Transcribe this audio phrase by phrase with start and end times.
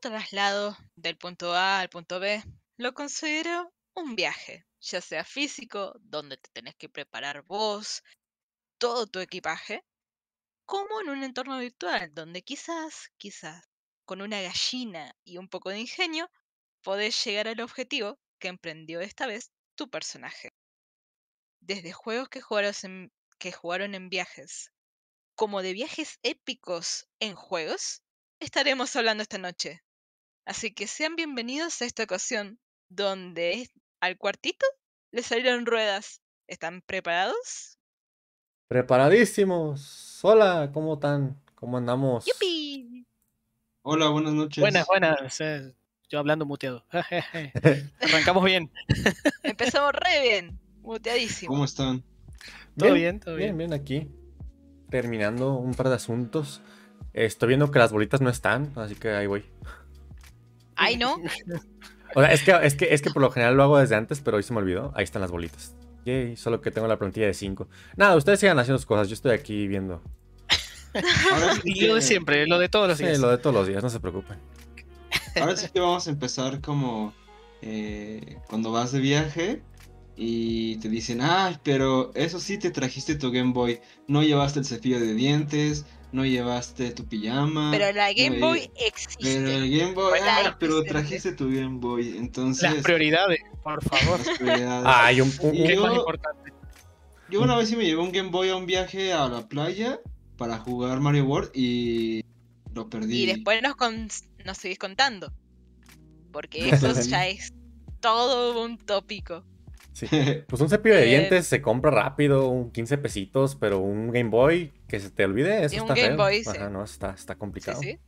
[0.00, 2.42] traslado del punto A al punto B
[2.76, 8.02] lo considero un viaje, ya sea físico, donde te tenés que preparar vos,
[8.78, 9.84] todo tu equipaje,
[10.64, 13.68] como en un entorno virtual, donde quizás, quizás,
[14.06, 16.30] con una gallina y un poco de ingenio,
[16.82, 20.54] podés llegar al objetivo que emprendió esta vez tu personaje.
[21.60, 24.72] Desde juegos que jugaron en, que jugaron en viajes,
[25.34, 28.02] como de viajes épicos en juegos,
[28.40, 29.82] estaremos hablando esta noche.
[30.46, 32.58] Así que sean bienvenidos a esta ocasión,
[32.88, 33.68] donde
[34.00, 34.66] al cuartito
[35.12, 36.22] le salieron ruedas.
[36.48, 37.78] ¿Están preparados?
[38.68, 40.18] Preparadísimos.
[40.22, 41.40] Hola, ¿cómo están?
[41.54, 42.24] ¿Cómo andamos?
[42.26, 43.06] ¡Yupi!
[43.82, 44.60] Hola, buenas noches.
[44.62, 45.40] Buenas, buenas.
[45.40, 45.74] eh,
[46.08, 46.84] Yo hablando muteado.
[48.00, 48.70] Arrancamos bien.
[49.42, 51.52] Empezamos re bien, muteadísimo.
[51.52, 52.02] ¿Cómo están?
[52.76, 53.70] Todo bien, todo Bien, bien.
[53.70, 54.08] bien, aquí.
[54.90, 56.60] Terminando un par de asuntos.
[57.12, 59.44] Estoy viendo que las bolitas no están, así que ahí voy.
[60.80, 61.16] Ay, no.
[62.16, 64.20] O sea, es que, es que, es que por lo general lo hago desde antes,
[64.20, 64.92] pero hoy se me olvidó.
[64.96, 65.76] Ahí están las bolitas.
[66.04, 67.68] Yay, solo que tengo la plantilla de 5.
[67.96, 69.06] Nada, ustedes sigan haciendo sus cosas.
[69.08, 70.02] Yo estoy aquí viendo.
[71.62, 73.20] Sí, Y lo de siempre, lo de todos los Sí, días.
[73.20, 74.38] lo de todos los días, no se preocupen.
[75.40, 77.14] ahora sí que vamos a empezar como
[77.62, 79.62] eh, cuando vas de viaje
[80.16, 83.78] y te dicen, ay, pero eso sí te trajiste tu Game Boy,
[84.08, 87.70] no llevaste el cepillo de dientes, no llevaste tu pijama.
[87.70, 89.22] Pero la Game no Boy existe.
[89.22, 92.72] Pero el Game Boy, ah, pero trajiste tu Game Boy, entonces...
[92.74, 94.18] Las prioridades, por favor.
[94.26, 94.84] las prioridades.
[94.86, 96.52] Ah, hay un, un- Y ¿Qué es yo- importante?
[97.30, 100.00] Yo una vez sí me llevé un Game Boy a un viaje a la playa
[100.36, 102.24] para jugar Mario World y
[102.74, 103.22] lo perdí.
[103.22, 104.08] Y después nos, con-
[104.44, 105.32] nos seguís contando.
[106.32, 107.52] Porque eso ya es
[108.00, 109.44] todo un tópico.
[109.92, 110.06] sí.
[110.48, 114.30] Pues un cepillo de Eh, dientes se compra rápido, un 15 pesitos, pero un Game
[114.30, 116.16] Boy que se te olvide, eso Y un está Game feo.
[116.18, 116.50] Boy, sí.
[116.50, 117.80] Ajá, no, está, está complicado.
[117.80, 117.98] sí.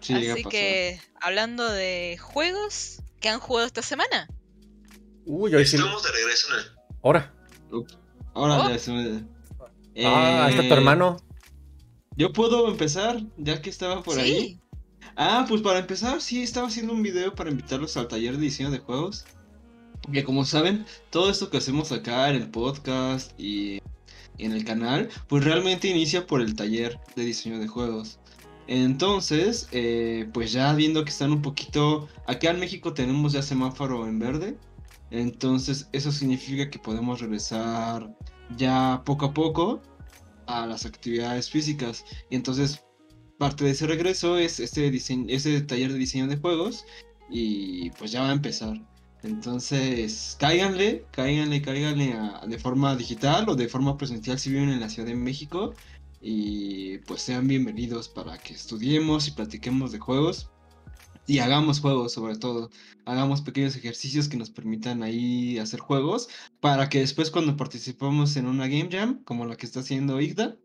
[0.00, 4.28] Sí, Así que, hablando de juegos que han jugado esta semana.
[5.24, 5.76] Uy, hoy sí.
[5.76, 6.66] Estamos de regreso en el
[7.02, 7.34] Ahora.
[8.34, 8.78] Órale, Oh.
[8.78, 9.24] se me-
[10.06, 11.16] Ah, ahí está tu Eh, hermano.
[12.16, 14.32] Yo puedo empezar, ya que estaba por ahí.
[14.32, 14.60] sí,
[15.16, 18.70] Ah, pues para empezar, sí, estaba haciendo un video para invitarlos al taller de diseño
[18.70, 19.24] de juegos.
[20.12, 23.80] Que como saben, todo esto que hacemos acá en el podcast y
[24.38, 28.18] en el canal, pues realmente inicia por el taller de diseño de juegos.
[28.68, 32.08] Entonces, eh, pues ya viendo que están un poquito...
[32.26, 34.58] Acá en México tenemos ya semáforo en verde.
[35.10, 38.12] Entonces eso significa que podemos regresar
[38.56, 39.82] ya poco a poco
[40.46, 42.04] a las actividades físicas.
[42.28, 42.82] Y entonces
[43.38, 46.84] parte de ese regreso es este, diseño, ese taller de diseño de juegos
[47.30, 48.80] y pues ya va a empezar.
[49.26, 54.78] Entonces, cáiganle, cáiganle, cáiganle a- de forma digital o de forma presencial si viven en
[54.80, 55.74] la Ciudad de México
[56.20, 60.50] y pues sean bienvenidos para que estudiemos y platiquemos de juegos
[61.26, 62.70] y hagamos juegos sobre todo.
[63.04, 66.28] Hagamos pequeños ejercicios que nos permitan ahí hacer juegos
[66.60, 70.56] para que después cuando participamos en una Game Jam, como la que está haciendo Igda,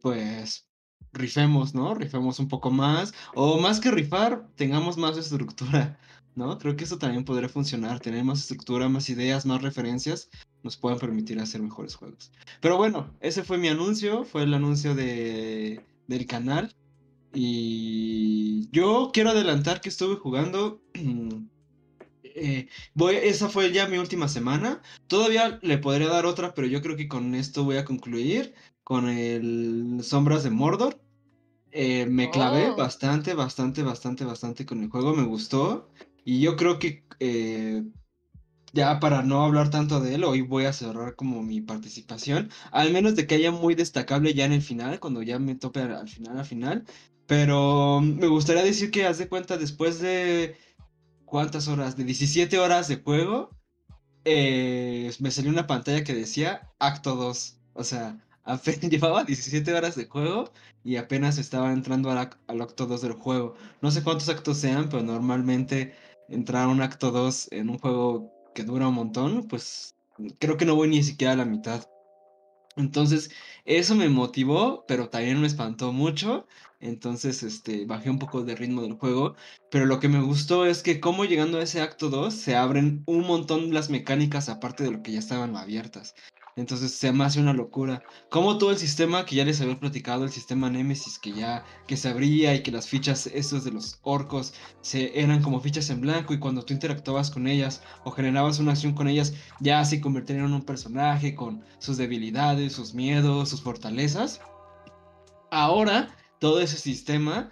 [0.00, 0.68] pues
[1.12, 1.94] rifemos, ¿no?
[1.94, 3.14] Rifemos un poco más.
[3.34, 5.98] O más que rifar, tengamos más estructura,
[6.36, 6.58] ¿no?
[6.58, 7.98] Creo que eso también podría funcionar.
[7.98, 10.28] Tener más estructura, más ideas, más referencias,
[10.62, 12.30] nos pueden permitir hacer mejores juegos.
[12.60, 16.74] Pero bueno, ese fue mi anuncio, fue el anuncio de, del canal.
[17.34, 20.80] Y yo quiero adelantar que estuve jugando.
[22.22, 24.82] eh, voy, esa fue ya mi última semana.
[25.08, 28.54] Todavía le podría dar otra, pero yo creo que con esto voy a concluir
[28.84, 31.00] con el Sombras de Mordor.
[31.72, 32.76] Eh, me clavé Oh.
[32.76, 35.90] bastante, bastante, bastante, bastante con el juego, me gustó.
[36.26, 37.84] Y yo creo que eh,
[38.74, 42.50] ya para no hablar tanto de él, hoy voy a cerrar como mi participación.
[42.72, 45.80] Al menos de que haya muy destacable ya en el final, cuando ya me tope
[45.82, 46.84] al, al final, al final.
[47.26, 50.56] Pero me gustaría decir que haz de cuenta después de...
[51.24, 51.96] ¿Cuántas horas?
[51.96, 53.50] De 17 horas de juego.
[54.24, 57.60] eh, me salió una pantalla que decía Acto 2.
[57.72, 60.52] O sea, apenas llevaba 17 horas de juego
[60.82, 63.54] y apenas estaba entrando al, al acto 2 del juego.
[63.82, 65.94] No sé cuántos actos sean, pero normalmente
[66.28, 69.94] entrar a un acto 2 en un juego que dura un montón, pues
[70.38, 71.86] creo que no voy ni siquiera a la mitad.
[72.76, 73.30] Entonces,
[73.64, 76.46] eso me motivó, pero también me espantó mucho.
[76.80, 79.34] Entonces, este, bajé un poco de ritmo del juego.
[79.70, 83.02] Pero lo que me gustó es que como llegando a ese acto 2 se abren
[83.06, 86.14] un montón las mecánicas aparte de lo que ya estaban abiertas.
[86.56, 88.02] Entonces se me hace una locura.
[88.30, 91.98] Como todo el sistema que ya les había platicado, el sistema Nemesis que ya que
[91.98, 96.00] se abría y que las fichas estos de los orcos se eran como fichas en
[96.00, 100.00] blanco y cuando tú interactuabas con ellas o generabas una acción con ellas ya se
[100.00, 104.40] convertían en un personaje con sus debilidades, sus miedos, sus fortalezas.
[105.50, 106.08] Ahora
[106.38, 107.50] todo ese sistema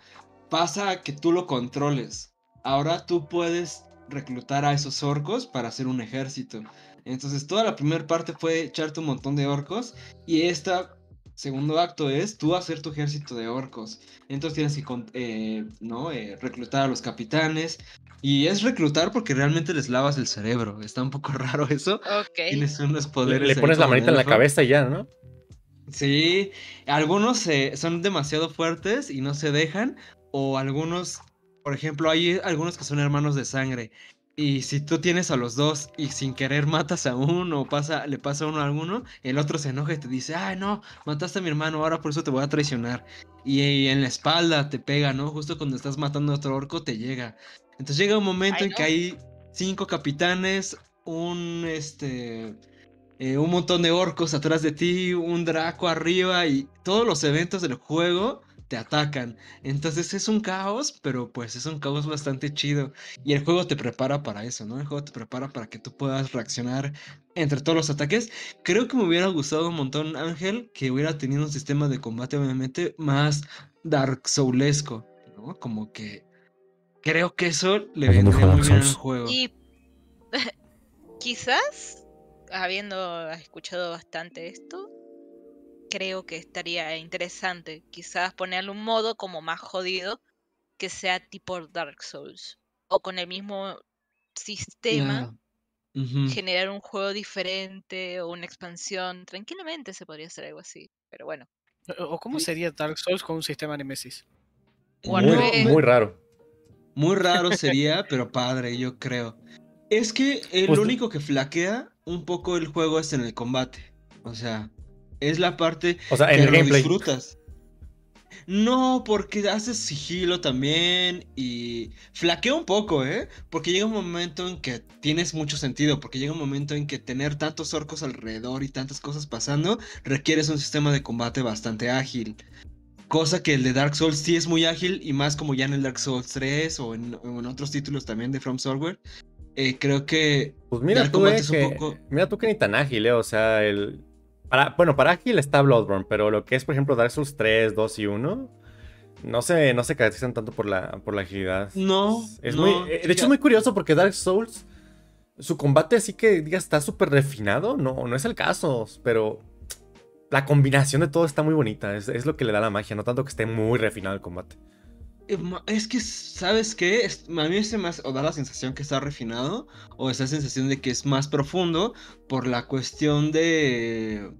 [0.48, 2.34] pasa a que tú lo controles.
[2.64, 6.62] Ahora tú puedes reclutar a esos orcos para hacer un ejército.
[7.04, 9.94] Entonces toda la primera parte fue echarte un montón de orcos
[10.26, 10.96] y esta
[11.34, 14.00] segundo acto es tú hacer tu ejército de orcos.
[14.28, 16.12] Entonces tienes que eh, ¿no?
[16.12, 17.78] Eh, reclutar a los capitanes.
[18.22, 20.80] Y es reclutar porque realmente les lavas el cerebro.
[20.80, 22.00] Está un poco raro eso.
[22.34, 23.48] Tienes unos poderes.
[23.48, 25.06] Le, pones la manita en la cabeza y ya, ¿no?
[25.90, 26.50] Sí,
[26.86, 29.96] algunos son demasiado fuertes y no se dejan.
[30.32, 31.20] O algunos,
[31.62, 33.90] por ejemplo, hay algunos que son hermanos de sangre.
[34.36, 38.06] Y si tú tienes a los dos y sin querer matas a uno o pasa,
[38.08, 41.38] le pasa uno a alguno, el otro se enoja y te dice, ay no, mataste
[41.38, 43.04] a mi hermano, ahora por eso te voy a traicionar.
[43.44, 45.28] Y, en la espalda te pega, ¿no?
[45.28, 47.36] Justo cuando estás matando a otro orco te llega.
[47.72, 49.18] Entonces llega un momento en que hay
[49.52, 52.56] cinco capitanes, un este
[53.18, 57.62] eh, un montón de orcos atrás de ti, un draco arriba y todos los eventos
[57.62, 59.36] del juego te atacan.
[59.62, 62.92] Entonces es un caos, pero pues es un caos bastante chido.
[63.24, 64.80] Y el juego te prepara para eso, ¿no?
[64.80, 66.92] El juego te prepara para que tú puedas reaccionar
[67.34, 68.30] entre todos los ataques.
[68.62, 72.36] Creo que me hubiera gustado un montón, Ángel, que hubiera tenido un sistema de combate,
[72.36, 73.42] obviamente, más
[73.82, 75.06] Dark Soulesco,
[75.36, 75.54] ¿no?
[75.58, 76.24] Como que
[77.02, 79.26] creo que eso le vendría muy bien al juego.
[79.28, 79.52] Y
[81.20, 82.04] quizás,
[82.50, 84.93] habiendo escuchado bastante esto,
[85.94, 87.84] creo que estaría interesante.
[87.92, 90.20] Quizás ponerle un modo como más jodido
[90.76, 92.58] que sea tipo Dark Souls.
[92.88, 93.78] O con el mismo
[94.34, 95.36] sistema.
[95.94, 99.24] Generar un juego diferente o una expansión.
[99.24, 100.90] Tranquilamente se podría hacer algo así.
[101.10, 101.46] Pero bueno.
[102.00, 104.26] ¿O cómo sería Dark Souls con un sistema Nemesis?
[105.04, 105.22] Muy,
[105.64, 106.20] muy raro.
[106.96, 109.38] Muy raro sería, pero padre, yo creo.
[109.90, 113.92] Es que el pues único que flaquea un poco el juego es en el combate.
[114.24, 114.70] O sea,
[115.30, 117.38] es la parte o sea, que lo disfrutas.
[118.46, 123.28] No, porque haces sigilo también y flaquea un poco, ¿eh?
[123.48, 126.98] Porque llega un momento en que tienes mucho sentido, porque llega un momento en que
[126.98, 132.36] tener tantos orcos alrededor y tantas cosas pasando requieres un sistema de combate bastante ágil.
[133.08, 135.74] Cosa que el de Dark Souls sí es muy ágil y más como ya en
[135.74, 137.14] el Dark Souls 3 o en,
[137.46, 138.98] otros títulos también de From Software.
[139.56, 140.54] Eh, creo que...
[140.68, 141.40] Pues mira tú, eh,
[142.10, 143.12] mira tú que ni tan ágil, ¿eh?
[143.12, 144.02] O sea, el,
[144.76, 147.98] bueno, para ágil está Bloodborne, pero lo que es, por ejemplo, Dark Souls 3, 2
[147.98, 148.50] y 1,
[149.24, 151.70] no se, no se caracterizan tanto por la, por la agilidad.
[151.74, 152.22] No.
[152.42, 154.66] Es muy, eh, de hecho, es muy curioso porque Dark Souls,
[155.38, 157.76] su combate así que diga está súper refinado.
[157.76, 159.40] No, no es el caso, pero
[160.30, 161.96] la combinación de todo está muy bonita.
[161.96, 164.20] Es, es, lo que le da la magia, no tanto que esté muy refinado el
[164.20, 164.56] combate.
[165.28, 167.08] Eh, es que, ¿sabes qué?
[167.28, 169.66] A mí se más, o da la sensación que está refinado,
[169.96, 171.94] o esa sensación de que es más profundo
[172.28, 174.32] por la cuestión de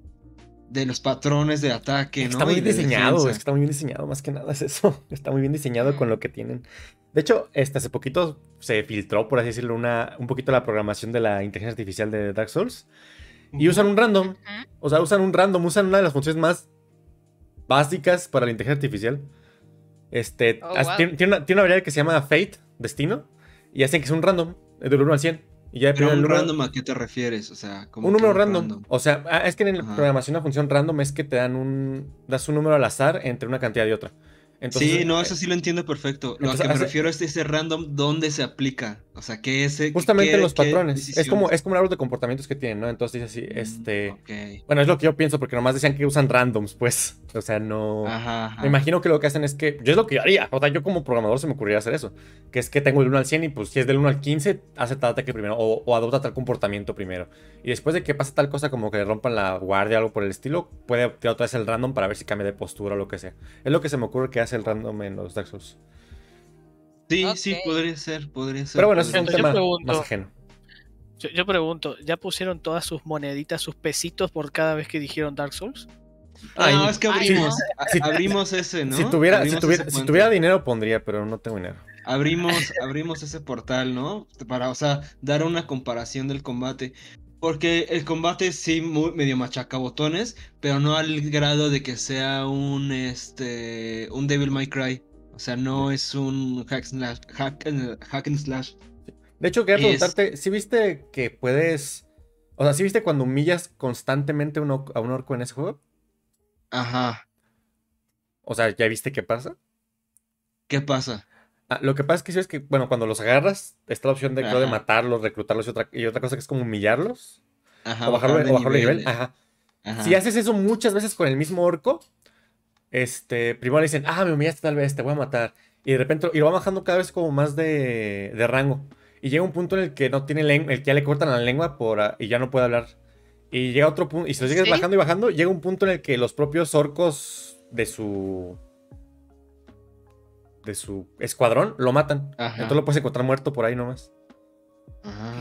[0.75, 2.31] de los patrones de ataque, ¿no?
[2.31, 5.05] Está muy bien diseñado, está muy bien diseñado, más que nada es eso.
[5.11, 6.67] Está muy bien diseñado con lo que tienen.
[7.13, 11.13] De hecho, este, hace poquito se filtró, por así decirlo, una, un poquito la programación
[11.13, 12.89] de la inteligencia artificial de Dark Souls.
[13.53, 14.35] Y usan un random.
[14.81, 16.69] O sea, usan un random, usan una de las funciones más
[17.69, 19.21] básicas para la inteligencia artificial.
[20.15, 23.25] Este, oh, tiene, una, variable que se llama Fate, Destino,
[23.73, 25.43] y hacen que es un random, de 1 al 100.
[25.73, 27.51] Y ya Pero un random a qué te refieres?
[27.51, 28.85] O sea, como un número random.
[28.87, 31.57] O sea, ah, es que en la programación una función random es que te dan
[31.57, 34.13] un das un número al azar entre una cantidad y otra
[34.71, 36.37] sí, no, eso sí lo entiendo perfecto.
[36.41, 39.01] Lo que me refiero es ese random, ¿dónde se aplica?
[39.17, 41.17] O sea, ¿qué es Justamente los patrones.
[41.17, 42.89] Es como, es como el árbol de comportamientos que tienen, ¿no?
[42.89, 44.63] Entonces dice así, mm, este...
[44.67, 47.21] Bueno, es lo que yo pienso, porque nomás decían que usan randoms, pues.
[47.33, 48.05] O sea, no...
[48.61, 49.79] Me imagino que lo que hacen es que...
[49.85, 50.49] Yo es lo que yo haría.
[50.51, 52.13] O sea, yo como programador se me ocurriría hacer eso.
[52.51, 54.21] Que es que tengo el 1 al 100 y pues si es del 1 al
[54.21, 55.57] 15, hace tal ataque primero.
[55.59, 57.29] O, adopta tal comportamiento primero.
[57.63, 60.25] Y después de que pase tal cosa como que rompan la guardia o algo por
[60.25, 62.99] el estilo, puede tirar otra vez el random para ver si cambia de postura o
[62.99, 63.35] lo que sea.
[63.65, 65.77] Es lo que se me ocurre que hace el random en los Dark Souls.
[67.09, 68.79] Sí, sí, podría ser, podría ser.
[68.79, 70.31] Pero bueno, es un tema más ajeno.
[71.33, 75.55] Yo, pregunto, ¿ya pusieron todas sus moneditas, sus pesitos por cada vez que dijeron Dark
[75.55, 75.89] Souls?
[76.57, 77.55] Ah, no, es que abrimos,
[78.03, 78.97] abrimos ese, ¿no?
[78.97, 79.57] Si tuviera, si
[80.05, 81.77] tuviera, dinero pondría, pero no tengo dinero.
[82.05, 84.27] Abrimos, abrimos ese portal, ¿no?
[84.47, 86.93] Para, o sea, dar una comparación del combate.
[87.41, 92.91] Porque el combate sí medio machaca botones, pero no al grado de que sea un
[92.91, 95.03] este un Devil May Cry.
[95.35, 98.75] O sea, no es un hack, slash, hack, and slash.
[99.41, 102.07] De hecho, quería preguntarte, si viste que puedes...
[102.55, 105.83] O sea, si viste cuando humillas constantemente a un orco en ese juego?
[106.71, 107.29] Ajá.
[108.43, 109.57] O sea, ¿ya viste qué pasa?
[110.69, 111.27] ¿Qué pasa?
[111.69, 114.13] Ah, lo que pasa es que si es que, bueno, cuando los agarras, está la
[114.13, 117.43] opción de, de matarlos, reclutarlos y otra, y otra cosa que es como humillarlos.
[117.85, 119.07] Ajá, o bajarlo, de, nivel.
[119.07, 119.35] Ajá.
[120.03, 122.01] Si haces eso muchas veces con el mismo orco,
[122.91, 125.55] este, primero le dicen, ah, me humillaste tal vez, te voy a matar.
[125.85, 128.81] Y de repente, y lo va bajando cada vez como más de, de rango.
[129.21, 131.31] Y llega un punto en el que no tiene lengua, el que ya le cortan
[131.31, 132.87] la lengua por, ah, y ya no puede hablar.
[133.51, 135.93] Y llega otro punto, y si lo sigues bajando y bajando, llega un punto en
[135.93, 138.59] el que los propios orcos de su.
[140.65, 142.31] De su escuadrón lo matan.
[142.39, 144.13] Entonces lo puedes encontrar muerto por ahí nomás.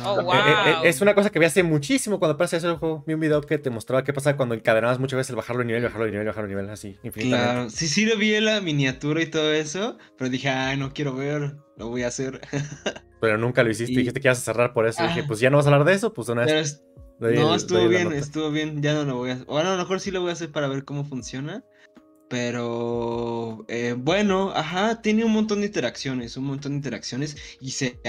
[0.06, 2.76] Oh, eh, eh, eh, es una cosa que vi hace muchísimo cuando pasa eso el
[2.76, 3.04] juego.
[3.08, 5.68] Vi un video que te mostraba qué pasa cuando encadenabas muchas veces el bajarlo de
[5.68, 7.54] nivel, bajarlo de nivel, bajarlo de nivel, así, infinitamente.
[7.54, 10.94] Claro, sí, sí lo vi en la miniatura y todo eso, pero dije, ay, no
[10.94, 12.42] quiero ver, lo voy a hacer.
[13.22, 15.02] pero nunca lo hiciste, dijiste que ibas a cerrar por eso.
[15.04, 16.84] Dije, pues ya no vas a hablar de eso, pues una vez.
[17.20, 19.46] no, estuvo bien, estuvo bien, ya no lo voy a hacer.
[19.46, 21.64] Bueno, a lo mejor sí lo voy a hacer para ver cómo funciona.
[22.34, 23.64] Pero
[23.98, 28.00] bueno, ajá, tiene un montón de interacciones, un montón de interacciones y se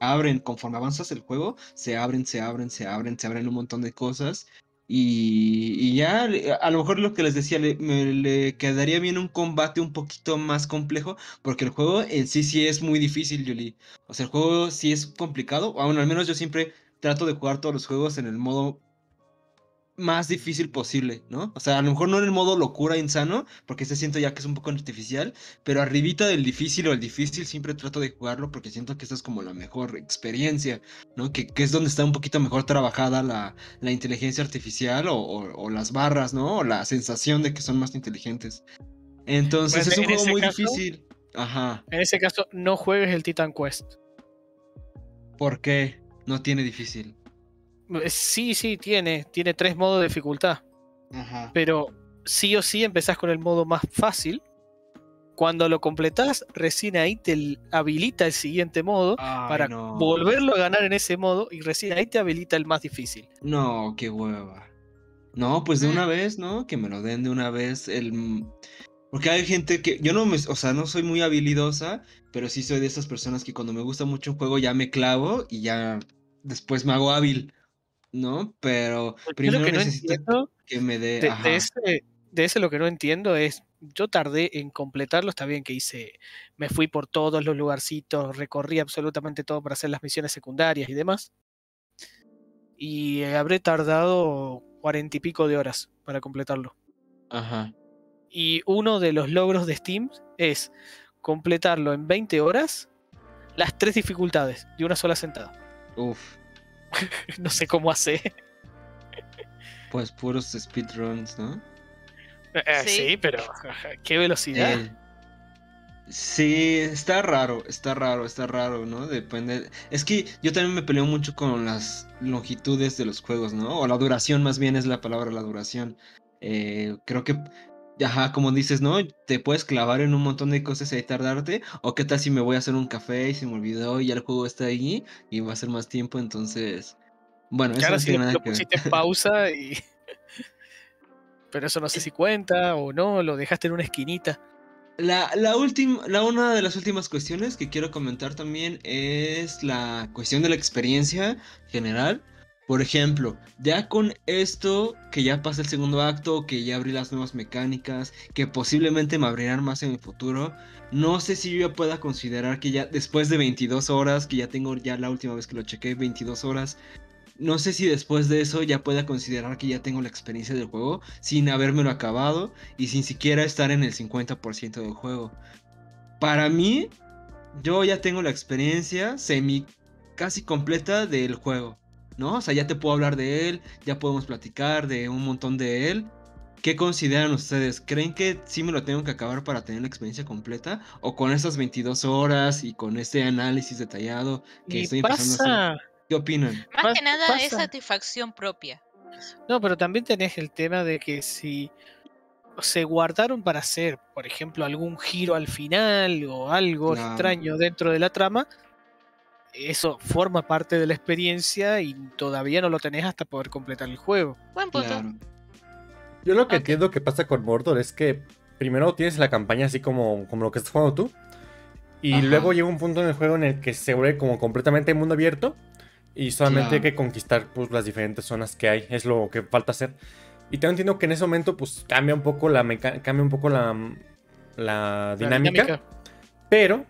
[0.00, 3.80] abren, conforme avanzas el juego, se abren, se abren, se abren, se abren un montón
[3.82, 4.48] de cosas.
[4.88, 6.24] Y, ya,
[6.60, 9.92] a lo mejor lo que les decía, le, me, le quedaría bien un combate un
[9.92, 13.76] poquito más complejo, porque el juego en sí sí es muy difícil, Julie.
[14.08, 17.60] O sea, el juego sí es complicado, bueno, al menos yo siempre trato de jugar
[17.60, 18.80] todos los juegos en el modo
[19.98, 21.52] más difícil posible, ¿no?
[21.54, 24.32] O sea, a lo mejor no en el modo locura insano, porque se siento ya
[24.32, 28.10] que es un poco artificial, pero arribita del difícil o el difícil siempre trato de
[28.10, 30.80] jugarlo porque siento que esta es como la mejor experiencia,
[31.16, 31.32] ¿no?
[31.32, 33.54] Que, es donde está un poquito mejor trabajada la,
[33.90, 36.58] inteligencia artificial o, las barras, ¿no?
[36.58, 38.62] O la sensación de que son más inteligentes.
[39.26, 41.04] Entonces pues, es un juego muy difícil.
[41.34, 41.84] Ajá.
[41.90, 43.94] En ese caso, no juegues el Titan Quest.
[45.36, 46.00] ¿Por qué?
[46.26, 47.14] No tiene difícil.
[47.90, 49.24] Eh, sí, sí, tiene.
[49.32, 50.58] Tiene tres modos de dificultad.
[51.54, 51.88] Pero
[52.24, 54.42] sí o sí empezás con el modo más fácil.
[55.34, 60.92] Cuando lo completás, recién ahí te habilita el siguiente modo para volverlo a ganar en
[60.92, 63.28] ese modo y recién ahí te habilita el más difícil.
[63.40, 64.66] No, qué hueva.
[65.34, 66.08] No, pues de una mm.
[66.08, 66.66] vez, ¿no?
[66.66, 68.44] Que me lo den de una vez el...
[69.12, 72.02] Porque hay gente que yo no me, o sea, no soy muy habilidosa,
[72.32, 74.90] pero sí soy de esas personas que cuando me gusta mucho un juego ya me
[74.90, 76.00] clavo y ya
[76.42, 77.52] después me hago hábil.
[78.12, 78.54] ¿No?
[78.60, 81.20] Pero primero que necesito que me dé...
[81.20, 85.64] De, ese, de ese lo que no entiendo es, yo tardé en completarlo, está bien
[85.64, 86.12] que hice,
[86.56, 90.94] me fui por todos los lugarcitos, recorrí absolutamente todo para hacer las misiones secundarias y
[90.94, 91.32] demás.
[92.76, 96.76] Y habré tardado cuarenta y pico de horas para completarlo.
[97.30, 97.72] Ajá.
[98.30, 100.70] Y uno de los logros de Steam es
[101.20, 102.88] completarlo en 20 horas,
[103.56, 105.52] las tres dificultades, de una sola sentada.
[105.96, 106.37] Uf.
[107.38, 108.32] no sé cómo hace.
[109.90, 111.60] Pues puros speedruns, ¿no?
[112.54, 113.16] Eh, eh, sí.
[113.16, 113.42] pero
[114.02, 114.80] qué velocidad.
[114.80, 114.90] Eh,
[116.08, 119.06] sí, está raro, está raro, está raro, ¿no?
[119.06, 119.70] Depende.
[119.90, 123.80] Es que yo también me peleo mucho con las longitudes de los juegos, ¿no?
[123.80, 125.96] O la duración, más bien es la palabra, la duración.
[126.40, 127.36] creo que
[128.04, 129.04] ajá, como dices, ¿no?
[129.26, 131.62] Te puedes clavar en un montón de cosas y tardarte.
[131.82, 134.06] O qué tal si me voy a hacer un café y se me olvidó y
[134.06, 136.96] ya el juego está ahí y va a ser más tiempo, entonces.
[137.50, 139.78] Bueno, eso no tiene nada lo pusiste en pausa y.
[141.50, 144.38] Pero eso no sé si cuenta o no, lo dejaste en una esquinita.
[144.98, 150.10] La, la última, la una de las últimas cuestiones que quiero comentar también es la
[150.12, 151.38] cuestión de la experiencia
[151.68, 152.22] general.
[152.68, 157.10] Por ejemplo, ya con esto, que ya pasa el segundo acto, que ya abrí las
[157.10, 160.54] nuevas mecánicas, que posiblemente me abrirán más en el futuro,
[160.92, 164.48] no sé si yo ya pueda considerar que ya después de 22 horas, que ya
[164.48, 166.76] tengo ya la última vez que lo chequé, 22 horas,
[167.38, 170.66] no sé si después de eso ya pueda considerar que ya tengo la experiencia del
[170.66, 175.32] juego sin habérmelo acabado y sin siquiera estar en el 50% del juego.
[176.20, 176.90] Para mí,
[177.62, 179.64] yo ya tengo la experiencia semi
[180.16, 181.78] casi completa del juego.
[182.18, 182.34] ¿No?
[182.34, 185.90] O sea, ya te puedo hablar de él, ya podemos platicar de un montón de
[185.90, 186.06] él.
[186.60, 187.80] ¿Qué consideran ustedes?
[187.80, 190.82] ¿Creen que sí me lo tengo que acabar para tener la experiencia completa?
[191.00, 195.80] ¿O con esas 22 horas y con este análisis detallado que estoy empezando a hacer?
[196.08, 196.66] ¿Qué opinan?
[196.82, 198.82] Más que nada es satisfacción propia.
[199.48, 201.70] No, pero también tenés el tema de que si
[202.60, 207.98] se guardaron para hacer, por ejemplo, algún giro al final o algo extraño dentro de
[208.00, 208.48] la trama,
[209.52, 213.96] eso forma parte de la experiencia y todavía no lo tenés hasta poder completar el
[213.96, 214.36] juego.
[214.54, 215.02] Buen punto.
[216.24, 218.22] Yo lo que entiendo que pasa con Mordor es que
[218.58, 221.12] primero tienes la campaña así como, como lo que estás jugando tú.
[222.00, 224.94] Y luego llega un punto en el juego en el que se vuelve como completamente
[224.94, 225.56] mundo abierto.
[226.14, 228.86] Y solamente hay que conquistar pues, las diferentes zonas que hay.
[228.88, 229.94] Es lo que falta hacer.
[230.50, 232.62] Y también entiendo que en ese momento pues cambia un poco la,
[233.02, 233.76] cambia un poco la,
[234.56, 235.80] la dinámica.
[236.48, 236.86] Pero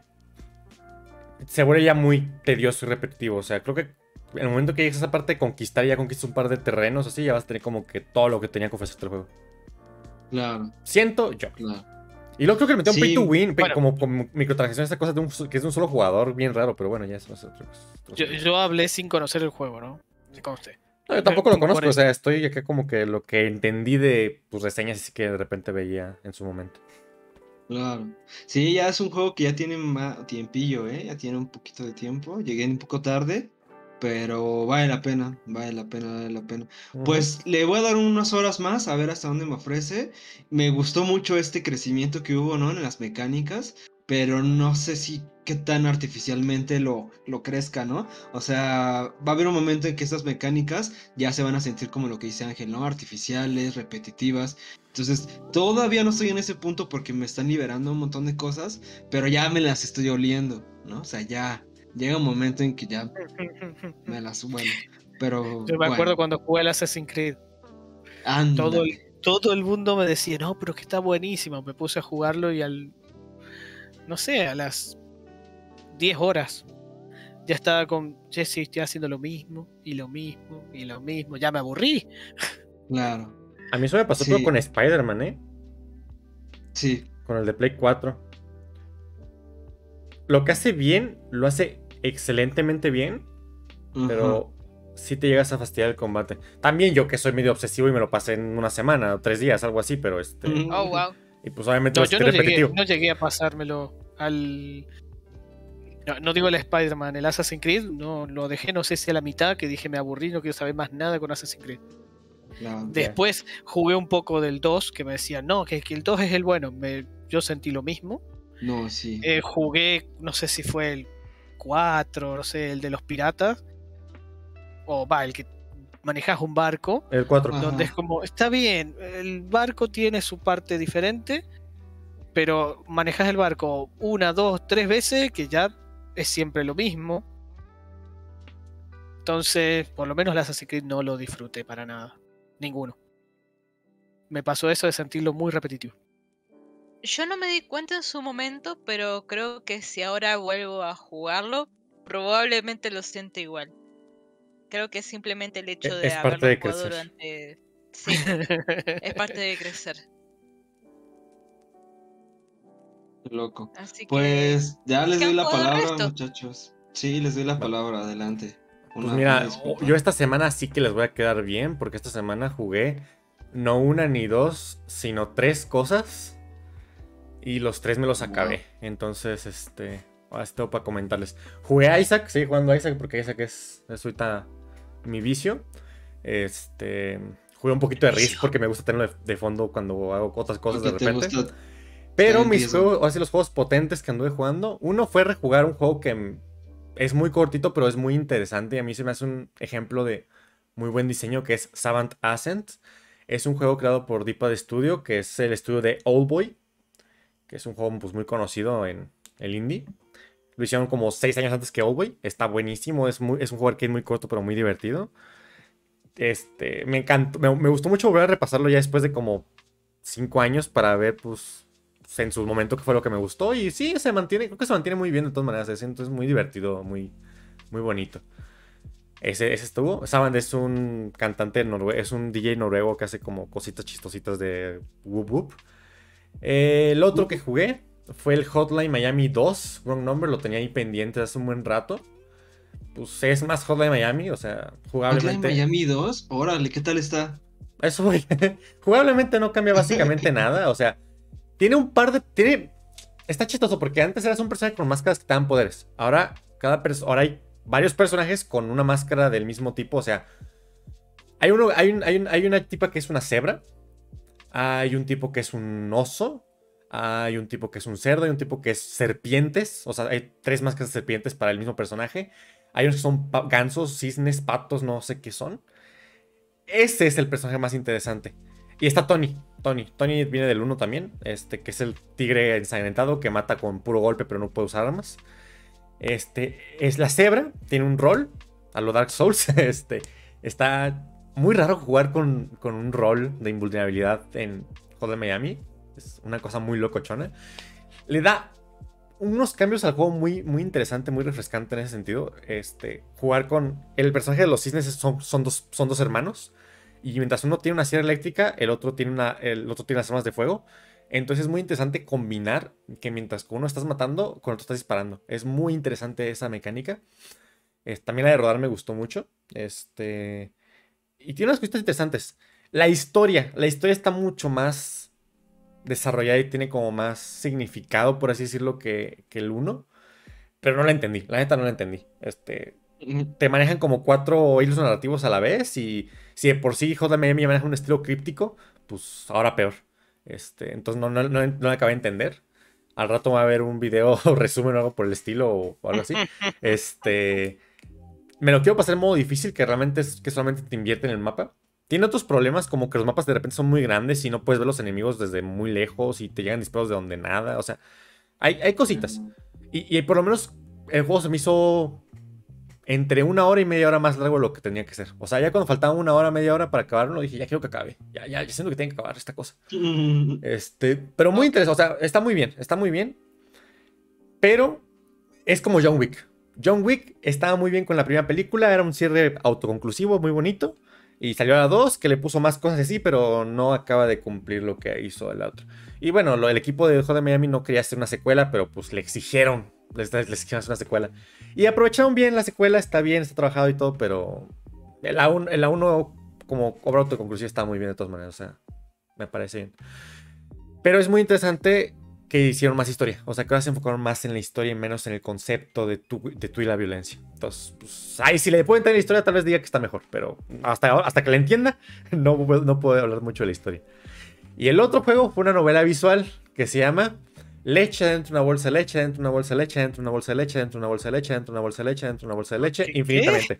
[1.46, 3.38] se vuelve ya muy tedioso y repetitivo.
[3.38, 3.88] O sea, creo que
[4.34, 6.56] en el momento que llegues a esa parte de conquistar, ya conquistas un par de
[6.56, 9.10] terrenos así, ya vas a tener como que todo lo que tenía que ofrecerte el
[9.10, 9.26] juego.
[10.30, 10.72] Claro.
[10.84, 11.50] Siento yo.
[11.52, 11.84] Claro.
[12.38, 15.12] Y luego creo que le metió un pay to win, como, como microtransacción, esta cosa
[15.12, 17.42] de un, que es de un solo jugador, bien raro, pero bueno, ya eso es
[17.42, 17.82] otra cosa.
[18.14, 20.00] Yo, hablé sin conocer el juego, ¿no?
[20.40, 20.78] conste.
[21.08, 24.42] No, yo tampoco lo conozco, o sea, estoy acá como que lo que entendí de
[24.50, 26.78] tus reseñas y que de repente veía en su momento.
[27.68, 28.08] Claro.
[28.46, 31.04] Sí, ya es un juego que ya tiene más tiempillo, ¿eh?
[31.04, 32.40] Ya tiene un poquito de tiempo.
[32.40, 33.50] Llegué un poco tarde,
[34.00, 36.66] pero vale la pena, vale la pena, vale la pena.
[37.04, 40.12] Pues le voy a dar unas horas más a ver hasta dónde me ofrece.
[40.48, 42.70] Me gustó mucho este crecimiento que hubo, ¿no?
[42.70, 43.74] En las mecánicas,
[44.06, 48.06] pero no sé si qué tan artificialmente lo, lo crezca, ¿no?
[48.34, 51.60] O sea, va a haber un momento en que estas mecánicas ya se van a
[51.60, 52.84] sentir como lo que dice Ángel, ¿no?
[52.84, 54.58] Artificiales, repetitivas.
[54.88, 58.82] Entonces, todavía no estoy en ese punto porque me están liberando un montón de cosas,
[59.10, 61.00] pero ya me las estoy oliendo, ¿no?
[61.00, 61.64] O sea, ya,
[61.96, 63.10] llega un momento en que ya
[64.04, 64.70] me las bueno,
[65.18, 67.36] pero yo me acuerdo cuando jugué el Assassin's Creed.
[68.54, 71.62] Todo el, todo el mundo me decía, no, pero que está buenísimo.
[71.62, 72.92] Me puse a jugarlo y al.
[74.06, 74.97] No sé, a las
[75.98, 76.64] 10 horas
[77.48, 81.38] ya estaba con Jesse, estoy haciendo lo mismo, y lo mismo, y lo mismo.
[81.38, 82.06] Ya me aburrí.
[82.90, 83.34] Claro.
[83.72, 85.38] A mí eso me pasó con Spider-Man, ¿eh?
[86.72, 87.04] Sí.
[87.26, 88.18] Con el de Play 4.
[90.26, 93.24] Lo que hace bien, lo hace excelentemente bien,
[94.06, 94.52] pero
[94.94, 96.38] si te llegas a fastidiar el combate.
[96.60, 99.40] También yo que soy medio obsesivo y me lo pasé en una semana o tres
[99.40, 100.48] días, algo así, pero este...
[100.70, 101.14] Oh, wow.
[101.44, 104.86] Y pues obviamente no, yo no llegué, no llegué, a pasármelo al...
[106.22, 109.20] No, digo el Spider-Man, el Assassin's Creed, no lo dejé, no sé si a la
[109.20, 111.80] mitad, que dije me aburrí, no quiero saber más nada con Assassin's Creed.
[112.86, 116.32] Después jugué un poco del 2, que me decían, no, que, que el 2 es
[116.32, 116.72] el bueno.
[116.72, 118.20] Me, yo sentí lo mismo.
[118.60, 119.20] No, sí.
[119.22, 121.08] Eh, jugué, no sé si fue el
[121.58, 123.64] 4, no sé, el de los piratas.
[124.86, 125.46] O va, el que
[126.02, 127.04] manejas un barco.
[127.10, 127.60] El 4.
[127.60, 131.44] Donde es como, está bien, el barco tiene su parte diferente,
[132.32, 135.68] pero manejas el barco una, dos, tres veces, que ya
[136.18, 137.24] es siempre lo mismo.
[139.18, 142.18] Entonces, por lo menos la Assassin's Creed no lo disfruté para nada.
[142.58, 142.98] Ninguno.
[144.28, 145.94] Me pasó eso de sentirlo muy repetitivo.
[147.02, 150.96] Yo no me di cuenta en su momento, pero creo que si ahora vuelvo a
[150.96, 151.68] jugarlo,
[152.04, 153.72] probablemente lo siento igual.
[154.68, 157.58] Creo que es simplemente el hecho de es haberlo parte de jugado durante.
[157.92, 158.12] Sí,
[159.02, 159.96] es parte de crecer.
[163.30, 163.72] Loco.
[164.08, 166.74] pues ya les doy la palabra, muchachos.
[166.92, 168.56] Sí, les doy la palabra, adelante.
[168.94, 169.46] pues mira,
[169.82, 173.02] yo esta semana sí que les voy a quedar bien, porque esta semana jugué
[173.52, 176.38] no una ni dos, sino tres cosas
[177.42, 178.64] y los tres me los acabé.
[178.80, 180.04] Entonces, este.
[180.30, 181.36] Ahora tengo para comentarles.
[181.62, 184.46] Jugué a Isaac, sí, jugando a Isaac, porque Isaac es, es ahorita
[185.04, 185.64] mi vicio.
[186.22, 187.20] Este.
[187.56, 190.82] Jugué un poquito de Risk porque me gusta tenerlo de, fondo cuando hago otras cosas
[190.82, 191.28] de repente.
[192.18, 194.76] Pero mis juegos, así los juegos potentes que anduve jugando.
[194.82, 196.36] Uno fue rejugar un juego que
[196.96, 198.76] es muy cortito, pero es muy interesante.
[198.76, 200.26] Y a mí se me hace un ejemplo de
[200.74, 202.72] muy buen diseño que es Savant Ascent.
[203.26, 206.56] Es un juego creado por Deepad Studio, que es el estudio de Oldboy
[207.48, 209.84] que es un juego pues, muy conocido en el indie.
[210.56, 212.16] Lo hicieron como 6 años antes que Oldboy.
[212.22, 215.10] Está buenísimo, es, muy, es un juego que es muy corto pero muy divertido.
[216.16, 219.44] Este, me encantó, me, gustó mucho volver a repasarlo ya después de como
[220.02, 221.66] 5 años para ver pues
[222.16, 223.54] en su momento qué fue lo que me gustó.
[223.54, 225.68] Y sí, se mantiene, creo que se mantiene muy bien de todas maneras.
[225.68, 227.12] Es, entonces muy divertido, muy,
[227.70, 228.20] muy bonito.
[229.20, 230.06] Ese, ese estuvo.
[230.06, 234.80] Saban es un cantante noruego, es un DJ noruego que hace como cositas chistositas de
[235.04, 235.54] whoop whoop
[236.40, 237.82] el otro que jugué
[238.16, 239.82] fue el Hotline Miami 2.
[239.84, 242.00] Wrong number, lo tenía ahí pendiente hace un buen rato.
[242.94, 245.48] Pues es más Hotline Miami, o sea, jugablemente.
[245.48, 246.26] ¿Hotline Miami 2?
[246.30, 247.38] Órale, ¿qué tal está?
[247.80, 248.24] Eso, güey.
[248.80, 250.68] jugablemente no cambia básicamente nada.
[250.70, 250.98] O sea,
[251.58, 252.20] tiene un par de.
[252.20, 252.72] Tiene.
[253.26, 255.86] Está chistoso porque antes eras un personaje con máscaras que te poderes.
[255.98, 259.98] Ahora, cada ahora hay varios personajes con una máscara del mismo tipo.
[259.98, 260.26] O sea,
[261.40, 263.60] hay, uno, hay, hay, hay una tipa que es una cebra
[264.50, 266.44] hay un tipo que es un oso,
[266.90, 270.06] hay un tipo que es un cerdo, hay un tipo que es serpientes, o sea,
[270.06, 272.30] hay tres máscaras de serpientes para el mismo personaje.
[272.72, 275.62] Hay unos que son gansos, cisnes, patos, no sé qué son.
[276.66, 278.34] Ese es el personaje más interesante.
[278.80, 279.36] Y está Tony.
[279.62, 279.86] Tony.
[279.96, 281.12] Tony viene del 1 también.
[281.24, 284.86] Este, que es el tigre ensangrentado que mata con puro golpe, pero no puede usar
[284.86, 285.18] armas.
[286.00, 287.52] Este, es la cebra.
[287.68, 288.30] Tiene un rol.
[288.74, 289.48] A lo Dark Souls.
[289.56, 290.02] Este,
[290.42, 294.66] está muy raro jugar con, un rol de invulnerabilidad en
[295.00, 295.58] de Miami.
[295.96, 297.32] Es una cosa muy locochona.
[298.06, 298.52] Le da
[299.20, 302.32] unos cambios al juego muy, muy interesante, muy refrescante en ese sentido.
[302.46, 303.80] Este, jugar con.
[303.96, 306.52] El personaje de los cisnes son, son, dos, son dos hermanos.
[307.02, 310.10] Y mientras uno tiene una sierra eléctrica, el otro tiene, una, el otro tiene las
[310.10, 310.64] armas de fuego.
[311.10, 315.22] Entonces es muy interesante combinar que mientras uno estás matando, con otro estás disparando.
[315.28, 317.00] Es muy interesante esa mecánica.
[318.04, 319.28] también la de rodar me gustó mucho.
[319.54, 320.52] Este.
[321.18, 322.38] Y tiene unas cosas interesantes.
[322.70, 323.52] La historia.
[323.56, 325.12] La historia está mucho más
[325.84, 329.86] desarrollada y tiene como más significado, por así decirlo, que, que el 1.
[330.60, 331.24] Pero no la entendí.
[331.28, 332.06] La neta no la entendí.
[332.20, 332.76] Este.
[333.38, 335.76] Te manejan como cuatro hilos narrativos a la vez.
[335.78, 339.74] Y si de por sí JMM maneja un estilo críptico, pues ahora peor.
[340.24, 342.42] Este, entonces no, no, no, no acabé de entender.
[342.94, 345.78] Al rato va a haber un video o resumen o algo por el estilo o,
[345.82, 346.14] algo así.
[346.60, 347.58] Este.
[348.38, 351.12] Me lo quiero pasar en modo difícil, que realmente es que solamente te invierte en
[351.12, 351.54] el mapa.
[351.88, 354.60] Tiene otros problemas, como que los mapas de repente son muy grandes y no puedes
[354.60, 357.58] ver los enemigos desde muy lejos y te llegan disparos de donde nada.
[357.58, 357.80] O sea,
[358.38, 359.20] hay, hay cositas.
[359.72, 360.52] Y, y por lo menos
[360.88, 362.00] el juego se me hizo
[362.90, 365.08] entre una hora y media hora más largo de lo que tenía que ser.
[365.18, 367.66] O sea, ya cuando faltaba una hora, media hora para acabarlo, dije, ya quiero que
[367.66, 367.98] acabe.
[368.12, 369.56] Ya, ya, ya siento que tiene que acabar esta cosa.
[370.40, 371.82] Este, pero muy interesante.
[371.82, 373.18] O sea, está muy bien, está muy bien.
[374.40, 374.80] Pero
[375.44, 376.26] es como John Wick.
[376.64, 380.78] John Wick estaba muy bien con la primera película, era un cierre autoconclusivo, muy bonito.
[381.20, 384.20] Y salió a la 2, que le puso más cosas así, pero no acaba de
[384.20, 385.66] cumplir lo que hizo el otro.
[386.00, 388.94] Y bueno, lo, el equipo de de Miami no quería hacer una secuela, pero pues
[388.94, 391.10] le exigieron les, les una secuela.
[391.54, 394.48] Y aprovecharon bien la secuela, está bien, está trabajado y todo, pero
[395.02, 396.12] el A1, el A1
[396.46, 398.58] como obra autoconclusiva está muy bien de todas maneras, o sea,
[399.16, 399.74] me parece bien.
[400.82, 401.94] Pero es muy interesante
[402.28, 404.74] que hicieron más historia, o sea, que ahora se enfocaron más en la historia y
[404.74, 407.18] menos en el concepto de tú, de tú y la violencia.
[407.32, 410.02] Entonces, pues, ahí si le pueden tener la historia, tal vez diga que está mejor,
[410.10, 411.78] pero hasta, hasta que la entienda,
[412.10, 413.82] no, no puedo hablar mucho de la historia.
[414.56, 417.16] Y el otro juego fue una novela visual que se llama
[417.68, 420.00] leche dentro de una bolsa de leche, dentro de una bolsa de leche, dentro de
[420.00, 421.90] una bolsa de leche, dentro de una bolsa de leche, dentro de una bolsa de
[421.90, 423.58] leche, dentro de una bolsa de leche, infinitamente.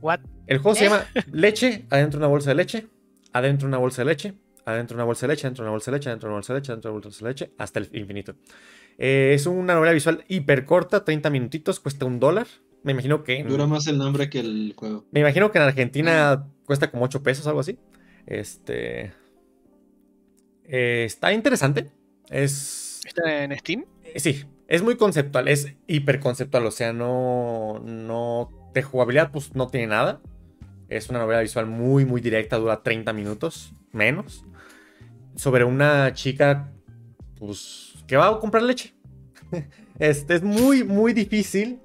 [0.00, 0.20] What?
[0.48, 2.88] El juego se llama leche adentro de una bolsa de leche,
[3.32, 5.72] adentro de una bolsa de leche, adentro de una bolsa de leche, dentro de una
[5.72, 7.50] bolsa de leche, dentro de una bolsa de leche, dentro de una bolsa de leche,
[7.58, 8.34] hasta el infinito.
[8.98, 12.48] es una novela visual hiper corta, 30 minutitos, cuesta un dólar.
[12.82, 13.44] Me imagino que.
[13.44, 15.06] Dura más el nombre que el juego.
[15.12, 17.78] Me imagino que en Argentina cuesta como 8 pesos, algo así.
[18.26, 19.12] Este.
[20.64, 21.99] está interesante.
[22.30, 23.00] Es...
[23.04, 23.84] ¿Está en Steam?
[24.04, 29.54] Eh, sí, es muy conceptual, es hiper conceptual, o sea, no, no, de jugabilidad pues
[29.54, 30.20] no tiene nada.
[30.88, 34.44] Es una novela visual muy, muy directa, dura 30 minutos, menos.
[35.34, 36.72] Sobre una chica,
[37.38, 38.94] pues, que va a comprar leche.
[39.98, 41.78] Este es muy, muy difícil.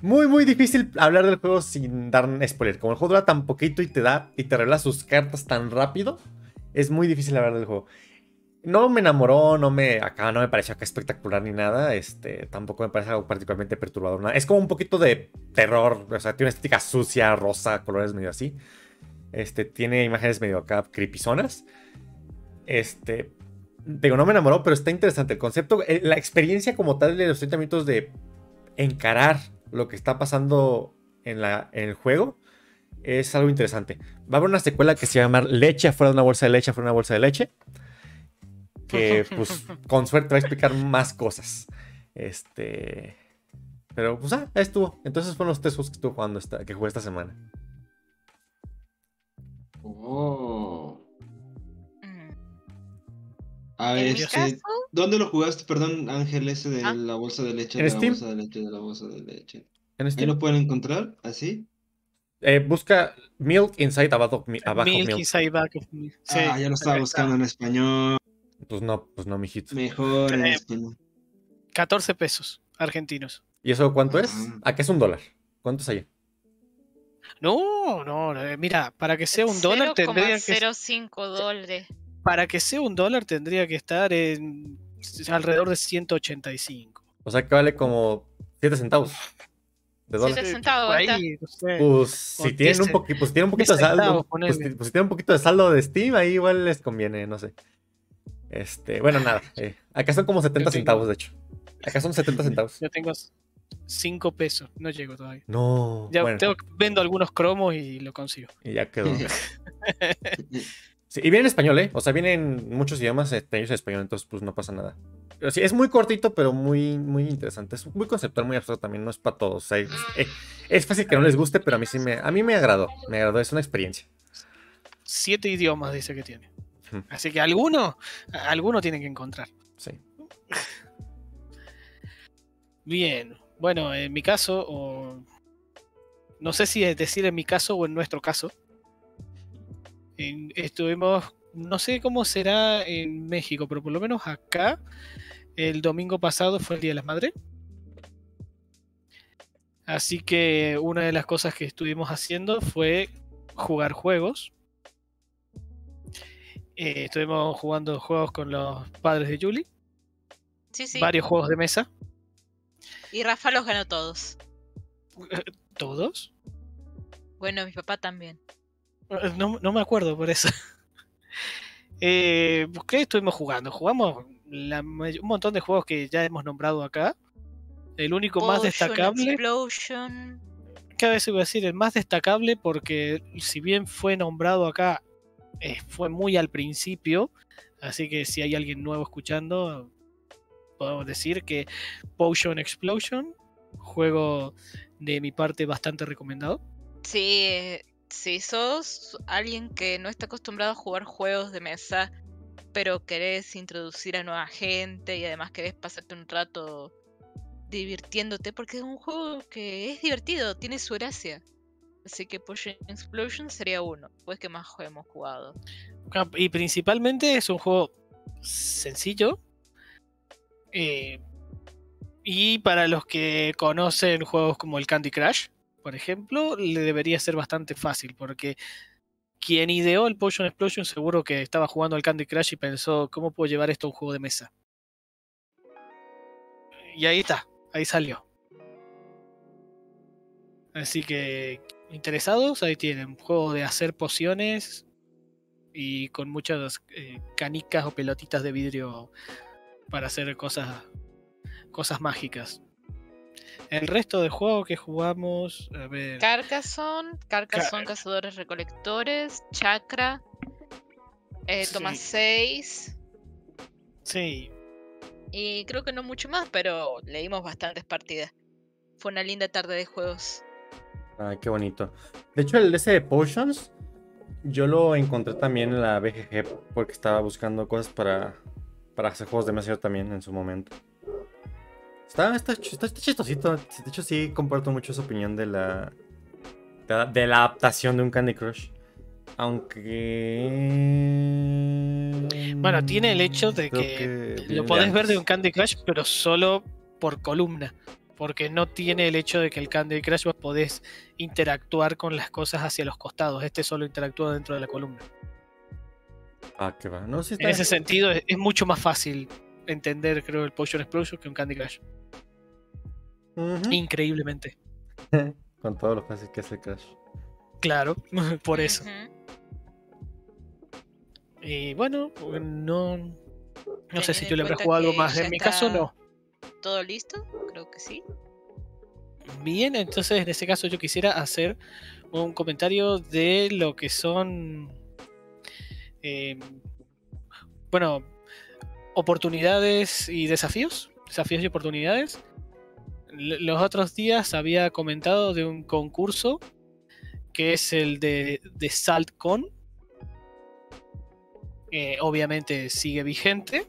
[0.00, 2.78] Muy, muy difícil hablar del juego sin dar un spoiler.
[2.78, 5.70] Como el juego dura tan poquito y te da y te revela sus cartas tan
[5.70, 6.18] rápido,
[6.74, 7.86] es muy difícil hablar del juego
[8.66, 12.82] no me enamoró, no me, acá no me pareció acá espectacular ni nada, este, tampoco
[12.82, 14.34] me parece algo particularmente perturbador, nada.
[14.34, 18.28] es como un poquito de terror, o sea, tiene una estética sucia, rosa, colores medio
[18.28, 18.56] así,
[19.30, 21.64] este, tiene imágenes medio acá creepyzonas,
[22.66, 23.30] este,
[23.84, 27.28] digo, no me enamoró, pero está interesante el concepto, eh, la experiencia como tal de
[27.28, 28.10] los 30 minutos de
[28.76, 29.38] encarar
[29.70, 32.36] lo que está pasando en, la, en el juego,
[33.04, 33.98] es algo interesante.
[34.22, 36.72] Va a haber una secuela que se llama Leche afuera de una bolsa de leche,
[36.72, 37.52] afuera de una bolsa de leche
[38.86, 41.66] que pues con suerte va a explicar más cosas.
[42.14, 43.16] Este.
[43.94, 45.00] Pero pues ah, ahí estuvo.
[45.04, 47.34] Entonces fueron los tres juegos que estuve jugando esta, que jugué esta semana.
[49.82, 51.00] Oh.
[53.78, 54.16] A ver,
[54.90, 55.64] ¿dónde lo jugaste?
[55.64, 56.94] Perdón, Ángel, ese de ah.
[56.94, 57.78] la bolsa de leche.
[57.78, 58.14] ¿En de Steam?
[58.14, 59.66] la bolsa de leche, de la bolsa de leche.
[59.98, 60.28] ¿En Steam?
[60.28, 61.14] ¿Ahí lo pueden encontrar?
[61.22, 61.66] ¿Así?
[62.40, 65.06] Eh, busca Milk Inside Abajo, abajo Milk.
[65.08, 65.18] Milk.
[65.18, 66.14] Inside Back of Milk.
[66.28, 68.18] ah, ya lo estaba buscando en español.
[68.68, 69.74] Pues no, pues no, mijito.
[69.74, 70.32] Mejor.
[70.34, 70.56] Eh,
[71.72, 73.42] 14 pesos argentinos.
[73.62, 74.32] ¿Y eso cuánto es?
[74.62, 75.20] ¿A qué es un dólar?
[75.62, 76.06] ¿Cuánto es allá?
[77.40, 80.54] No, no, eh, mira, para que sea un dólar tendría que.
[80.54, 81.86] 0,05 dólares.
[82.22, 84.78] Para que sea un dólar tendría que estar en
[85.28, 87.04] alrededor de 185.
[87.24, 88.24] O sea que vale como
[88.60, 89.12] 7 centavos.
[90.06, 90.34] De dólar.
[90.34, 90.94] 7 centavos.
[90.94, 94.92] Ahí, Pues si tienen, un pues, si tienen un poquito de saldo, pues, pues, si
[94.92, 97.52] tienen un poquito de saldo de Steam, ahí igual les conviene, no sé.
[98.50, 99.42] Este, bueno, nada.
[99.56, 101.32] Eh, acá son como 70 centavos, de hecho.
[101.84, 102.80] Acá son 70 centavos.
[102.80, 103.12] Yo tengo
[103.86, 105.44] 5 pesos, no llego todavía.
[105.46, 106.10] No.
[106.12, 106.24] Ya
[106.76, 108.48] vendo algunos cromos y lo consigo.
[108.64, 109.12] Y ya quedó.
[110.50, 111.90] y viene en español, ¿eh?
[111.92, 114.96] O sea, vienen muchos idiomas este, en español, entonces pues no pasa nada.
[115.38, 117.76] Pero sí, es muy cortito, pero muy, muy interesante.
[117.76, 119.70] Es muy conceptual, muy abstracto también, no es para todos.
[119.72, 120.26] es, eh,
[120.68, 122.88] es, fácil que no les guste, pero a mí sí me, a mí me agradó.
[123.08, 124.06] Me agradó, es una experiencia.
[125.02, 126.50] Siete idiomas dice que tiene.
[127.08, 127.98] Así que alguno,
[128.32, 129.48] alguno tiene que encontrar.
[129.76, 129.92] Sí.
[132.84, 133.36] Bien.
[133.58, 135.24] Bueno, en mi caso, o
[136.40, 138.52] no sé si es decir en mi caso o en nuestro caso,
[140.16, 144.78] estuvimos no sé cómo será en México, pero por lo menos acá,
[145.56, 147.32] el domingo pasado fue el Día de las Madres.
[149.86, 153.08] Así que una de las cosas que estuvimos haciendo fue
[153.54, 154.52] jugar juegos.
[156.76, 159.66] Eh, estuvimos jugando juegos con los padres de Julie.
[160.72, 161.00] Sí, sí.
[161.00, 161.90] Varios juegos de mesa.
[163.10, 164.36] Y Rafa los ganó todos.
[165.78, 166.34] ¿Todos?
[167.38, 168.38] Bueno, mi papá también.
[169.08, 170.48] Eh, no, me acuerdo por eso.
[172.00, 173.70] eh, ¿Qué estuvimos jugando?
[173.70, 177.16] Jugamos un montón de juegos que ya hemos nombrado acá.
[177.96, 179.32] El único más destacable.
[179.32, 180.42] Explosion.
[180.98, 185.02] Cada vez iba a decir el más destacable porque si bien fue nombrado acá,
[185.60, 187.30] eh, fue muy al principio.
[187.80, 189.90] Así que si hay alguien nuevo escuchando,
[190.78, 191.66] podemos decir que
[192.16, 193.34] Potion Explosion,
[193.78, 194.54] juego
[194.98, 196.60] de mi parte bastante recomendado.
[197.02, 202.12] Sí, si sos alguien que no está acostumbrado a jugar juegos de mesa,
[202.72, 206.92] pero querés introducir a nueva gente y además querés pasarte un rato
[207.68, 211.42] divirtiéndote, porque es un juego que es divertido, tiene su gracia.
[212.06, 215.54] Así que Potion Explosion sería uno, pues que más hemos jugado.
[216.36, 217.92] Y principalmente es un juego
[218.40, 219.40] sencillo,
[220.72, 221.18] eh,
[222.22, 225.48] y para los que conocen juegos como el Candy Crush,
[225.82, 228.56] por ejemplo, le debería ser bastante fácil, porque
[229.40, 233.32] quien ideó el Potion Explosion seguro que estaba jugando al Candy Crush y pensó, ¿cómo
[233.32, 234.52] puedo llevar esto a un juego de mesa?
[236.96, 238.24] Y ahí está, ahí salió.
[240.74, 244.86] Así que, interesados, ahí tienen, un juego de hacer pociones
[245.72, 249.10] y con muchas eh, canicas o pelotitas de vidrio
[249.90, 250.84] para hacer cosas,
[251.70, 252.62] cosas mágicas.
[253.70, 256.18] El resto del juego que jugamos, a ver.
[256.20, 260.22] Carcassonne, Carcassonne Cazadores Recolectores, Chakra,
[261.46, 262.96] eh, Toma 6.
[264.02, 264.50] Sí.
[265.32, 268.32] Y creo que no mucho más, pero leímos bastantes partidas.
[268.98, 270.42] Fue una linda tarde de juegos.
[271.18, 271.92] Ay, qué bonito.
[272.34, 273.72] De hecho, el ese de Potions,
[274.44, 278.34] yo lo encontré también en la BGG porque estaba buscando cosas para
[278.96, 280.74] para hacer juegos de mesa también en su momento.
[282.08, 283.54] Está, está, está, chistosito.
[283.56, 285.92] De hecho, sí comparto mucho esa opinión de la,
[287.12, 288.70] de la, adaptación de un Candy Crush.
[289.36, 290.48] Aunque.
[292.56, 296.64] Bueno, tiene el hecho de que, lo podés ver de un Candy Crush, pero solo
[296.98, 297.74] por columna.
[298.16, 300.82] Porque no tiene el hecho de que el Candy Crush vos podés
[301.18, 303.44] interactuar con las cosas hacia los costados.
[303.44, 305.00] Este solo interactúa dentro de la columna.
[306.58, 307.06] Ah, qué va.
[307.06, 309.28] No, en ese sentido es, mucho más fácil
[309.66, 311.78] entender, creo, el Potion Explosion que un Candy Crush.
[313.70, 314.56] Increíblemente.
[315.62, 316.84] Con todo lo fácil que es el Crash.
[317.60, 317.96] Claro,
[318.42, 318.84] por eso.
[321.42, 325.16] Y bueno, no, no sé si yo le habré jugado algo más.
[325.18, 325.94] En mi caso, no.
[326.62, 327.24] ¿Todo listo?
[327.48, 328.02] Creo que sí.
[329.42, 331.56] Bien, entonces en este caso yo quisiera hacer
[332.12, 334.70] un comentario de lo que son
[336.08, 336.38] Em,
[337.72, 338.04] bueno,
[338.94, 342.22] oportunidades y desafíos, desafíos y oportunidades.
[343.10, 346.38] los otros días había comentado de un concurso
[347.32, 349.50] que es el de, SaltCon.
[352.00, 353.66] obviamente sigue vigente.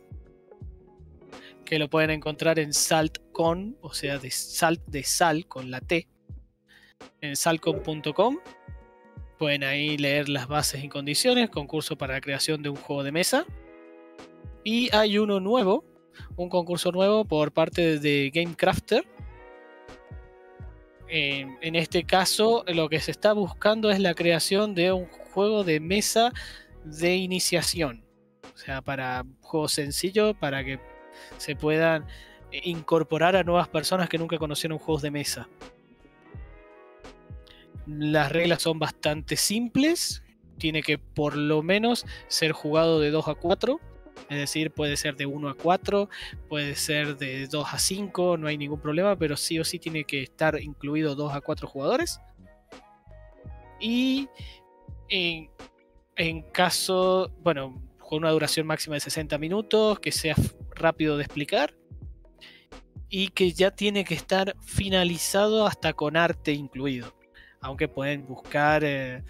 [1.67, 6.08] Que lo pueden encontrar en SaltCon, o sea, de salt de sal con la T,
[7.19, 8.38] en saltcon.com.
[9.38, 13.12] Pueden ahí leer las bases y condiciones, concurso para la creación de un juego de
[13.12, 13.45] mesa.
[14.63, 15.84] Y hay uno nuevo,
[16.38, 19.06] un concurso nuevo por parte de GameCrafter.
[21.10, 25.82] en este caso, lo que se está buscando es la creación de un juego de
[25.82, 26.32] mesa
[26.86, 28.06] de iniciación.
[28.56, 30.80] O sea, para un juego sencillo, para que
[31.38, 32.06] se puedan
[32.51, 35.47] incorporar a nuevas personas que nunca conocieron juegos de mesa.
[37.86, 40.23] Las reglas son bastante simples.
[40.58, 43.80] Tiene que por lo menos ser jugado de 2 a 4.
[44.30, 46.10] Es decir, puede ser de 1 a 4,
[46.49, 50.03] puede ser de 2 a 5, no hay ningún problema, pero sí o sí tiene
[50.03, 52.19] que estar incluido 2 a 4 jugadores.
[53.80, 54.27] Y
[55.08, 55.49] en,
[56.15, 60.35] en caso, bueno, con una duración máxima de 60 minutos, que sea
[60.71, 61.75] rápido de explicar
[63.09, 67.17] y que ya tiene que estar finalizado hasta con arte incluido
[67.61, 69.23] aunque pueden buscar, eh,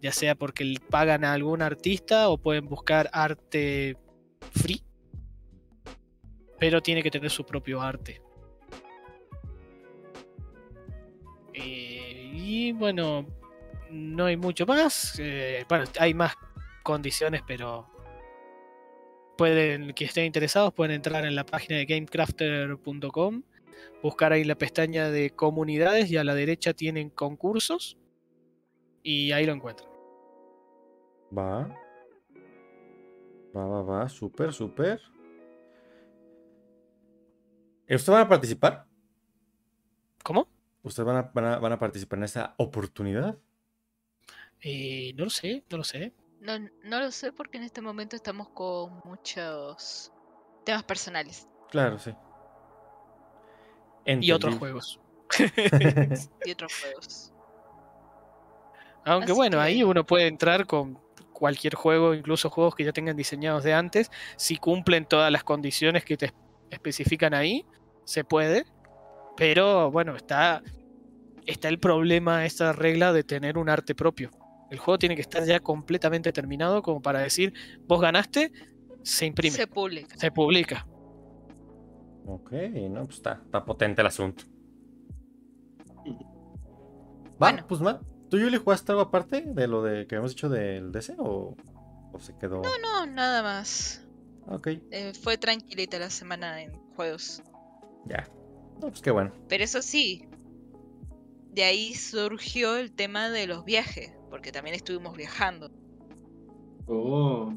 [0.00, 3.96] ya sea porque pagan a algún artista o pueden buscar arte
[4.52, 4.82] free,
[6.58, 8.20] pero tiene que tener su propio arte.
[11.52, 13.26] Eh, y bueno,
[13.90, 15.16] no hay mucho más.
[15.18, 16.34] Eh, bueno, hay más
[16.82, 17.86] condiciones, pero
[19.36, 23.42] pueden, que estén interesados, pueden entrar en la página de gamecrafter.com,
[24.02, 27.96] buscar ahí la pestaña de comunidades y a la derecha tienen concursos
[29.02, 29.90] y ahí lo encuentran.
[31.36, 31.68] Va.
[33.56, 34.08] Va, va, va.
[34.08, 35.00] Súper, súper.
[37.84, 38.86] ¿Ustedes van a participar?
[40.22, 40.48] ¿Cómo?
[40.82, 43.38] ¿Ustedes van a, van a, participar en esa oportunidad?
[44.60, 46.12] Eh, no lo sé, no lo sé.
[46.44, 50.12] No, no lo sé porque en este momento estamos con muchos
[50.62, 51.48] temas personales.
[51.70, 52.14] Claro, sí.
[54.04, 55.00] Y otros juegos.
[56.44, 57.32] y otros juegos.
[59.06, 61.00] Aunque bueno, ahí uno puede entrar con
[61.32, 66.04] cualquier juego, incluso juegos que ya tengan diseñados de antes, si cumplen todas las condiciones
[66.04, 66.34] que te
[66.68, 67.64] especifican ahí,
[68.04, 68.66] se puede.
[69.34, 70.62] Pero bueno, está,
[71.46, 74.30] está el problema, esta regla de tener un arte propio.
[74.74, 77.54] El juego tiene que estar ya completamente terminado como para decir,
[77.86, 78.50] vos ganaste,
[79.04, 79.54] se imprime.
[79.54, 80.16] Se publica.
[80.16, 80.84] Se publica.
[82.26, 82.50] Ok,
[82.90, 84.42] no, pues está, está potente el asunto.
[87.40, 87.64] Va, bueno.
[87.68, 88.00] pues mal.
[88.28, 91.54] ¿Tú, Yuli, jugaste algo aparte de lo de que habíamos dicho del DC o,
[92.18, 92.60] se quedó?
[92.60, 94.04] No, no, nada más.
[94.48, 94.66] Ok.
[94.90, 97.44] Eh, fue tranquilita la semana en juegos.
[98.06, 98.28] Ya.
[98.80, 99.32] No, pues qué bueno.
[99.48, 100.28] Pero eso sí,
[101.52, 105.70] de ahí surgió el tema de los viajes, porque también estuvimos viajando.
[106.88, 107.54] Oh.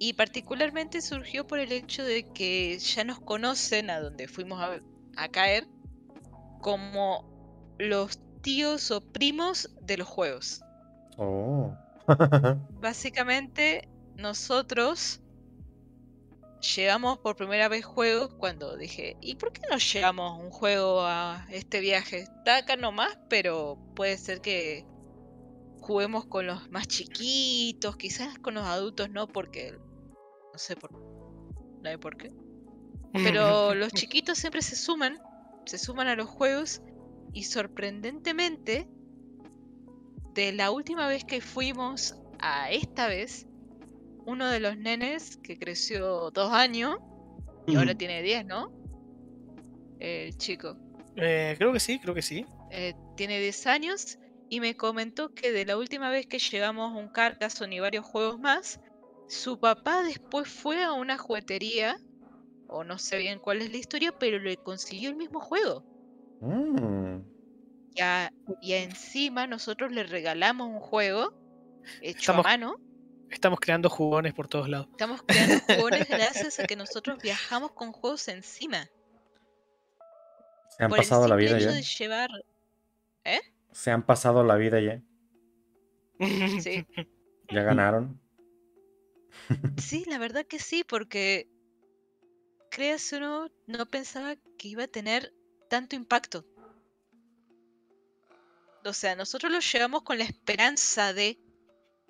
[0.00, 4.80] Y particularmente surgió por el hecho de que ya nos conocen a donde fuimos a,
[5.16, 5.68] a caer
[6.60, 7.24] como
[7.78, 10.62] los tíos o primos de los juegos.
[11.16, 11.72] Oh.
[12.80, 15.20] Básicamente, nosotros
[16.74, 21.46] llevamos por primera vez juegos cuando dije, ¿y por qué no llevamos un juego a
[21.52, 22.22] este viaje?
[22.22, 24.84] Está acá nomás, pero puede ser que
[25.88, 31.82] juguemos con los más chiquitos, quizás con los adultos no, porque no sé por no
[31.82, 32.30] sé por qué.
[33.14, 35.18] Pero los chiquitos siempre se suman,
[35.64, 36.82] se suman a los juegos
[37.32, 38.86] y sorprendentemente,
[40.34, 43.46] de la última vez que fuimos a esta vez,
[44.26, 46.98] uno de los nenes que creció dos años
[47.66, 48.70] y ahora tiene diez, ¿no?
[50.00, 50.76] El chico.
[51.16, 52.44] Eh, creo que sí, creo que sí.
[52.70, 57.08] Eh, tiene diez años y me comentó que de la última vez que llevamos un
[57.08, 58.80] Carcassonne y varios juegos más,
[59.28, 61.98] su papá después fue a una juguetería,
[62.66, 65.84] o no sé bien cuál es la historia, pero le consiguió el mismo juego.
[66.40, 67.18] Mm.
[68.60, 71.34] Y, encima nosotros le regalamos un juego
[72.00, 72.76] hecho a mano.
[73.28, 74.88] Estamos creando jugones por todos lados.
[74.92, 78.88] Estamos creando jugones gracias a que nosotros viajamos con juegos encima.
[80.76, 81.72] Se han pasado la vida ya.
[81.80, 82.30] llevar...
[83.24, 83.40] ¿Eh?
[83.78, 85.00] Se han pasado la vida ya.
[86.60, 86.84] Sí.
[87.48, 88.20] Ya ganaron.
[89.76, 91.48] Sí, la verdad que sí, porque
[92.72, 95.32] creas uno no pensaba que iba a tener
[95.70, 96.44] tanto impacto.
[98.84, 101.38] O sea, nosotros lo llevamos con la esperanza de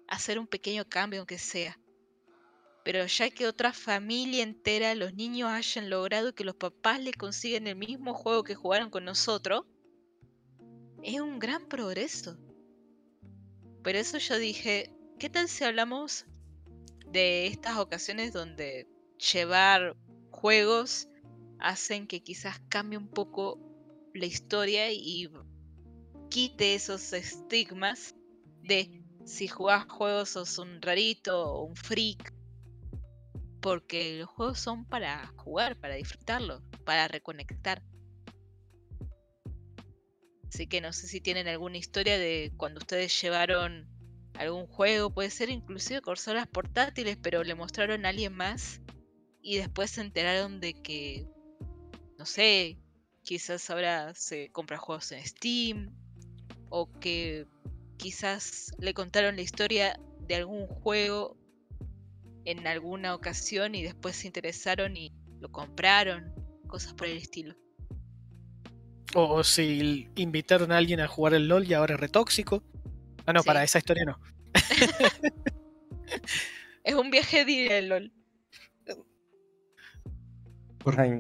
[0.08, 1.78] hacer un pequeño cambio, aunque sea.
[2.82, 7.66] Pero ya que otra familia entera, los niños hayan logrado que los papás le consigan
[7.66, 9.66] el mismo juego que jugaron con nosotros,
[11.02, 12.36] es un gran progreso.
[13.82, 16.26] Por eso yo dije, ¿qué tal si hablamos
[17.10, 18.86] de estas ocasiones donde
[19.32, 19.96] llevar
[20.30, 21.08] juegos
[21.58, 23.58] hacen que quizás cambie un poco
[24.14, 25.30] la historia y
[26.30, 28.14] quite esos estigmas
[28.62, 32.34] de si jugás juegos sos un rarito o un freak.
[33.60, 37.82] Porque los juegos son para jugar, para disfrutarlo, para reconectar.
[40.52, 43.86] Así que no sé si tienen alguna historia de cuando ustedes llevaron
[44.34, 48.80] algún juego, puede ser inclusive consolas portátiles, pero le mostraron a alguien más
[49.42, 51.26] y después se enteraron de que
[52.18, 52.78] no sé,
[53.22, 55.94] quizás ahora se compra juegos en Steam
[56.68, 57.46] o que
[57.96, 61.36] quizás le contaron la historia de algún juego
[62.44, 66.32] en alguna ocasión y después se interesaron y lo compraron,
[66.66, 67.54] cosas por el estilo.
[69.14, 72.62] O si invitaron a alguien a jugar el LOL y ahora es retóxico.
[73.26, 74.18] Ah, no, para esa historia no.
[76.84, 78.12] es un viaje de el LOL.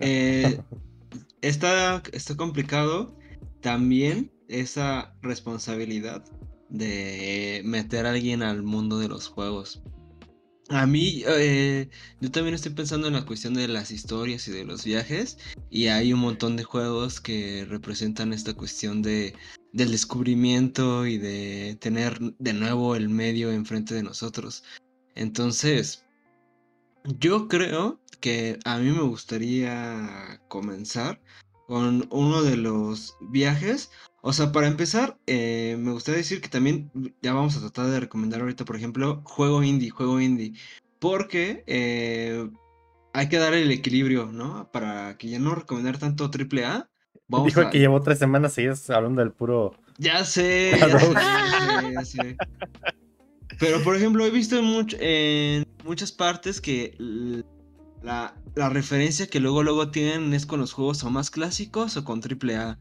[0.00, 0.60] Eh,
[1.42, 3.14] está, está complicado
[3.60, 6.24] también esa responsabilidad
[6.68, 9.82] de meter a alguien al mundo de los juegos.
[10.70, 11.88] A mí, eh,
[12.20, 15.38] yo también estoy pensando en la cuestión de las historias y de los viajes.
[15.70, 19.34] Y hay un montón de juegos que representan esta cuestión de,
[19.72, 24.62] del descubrimiento y de tener de nuevo el medio enfrente de nosotros.
[25.14, 26.04] Entonces,
[27.18, 31.20] Yo creo que a mí me gustaría comenzar
[31.66, 33.90] con uno de los viajes.
[34.20, 36.90] O sea, para empezar, eh, me gustaría decir que también
[37.22, 40.54] ya vamos a tratar de recomendar ahorita, por ejemplo, juego indie, juego indie.
[40.98, 42.48] Porque eh,
[43.12, 44.70] hay que dar el equilibrio, ¿no?
[44.72, 46.88] Para que ya no recomendar tanto AAA.
[47.28, 49.74] Vamos Dijo que llevó tres semanas seguidas hablando del puro.
[49.98, 52.36] Ya sé, ya sé, ya sé.
[53.58, 56.96] Pero por ejemplo, he visto en, en muchas partes que
[58.02, 62.20] la, referencia que luego luego tienen es con los juegos o más clásicos o con
[62.20, 62.78] AAA.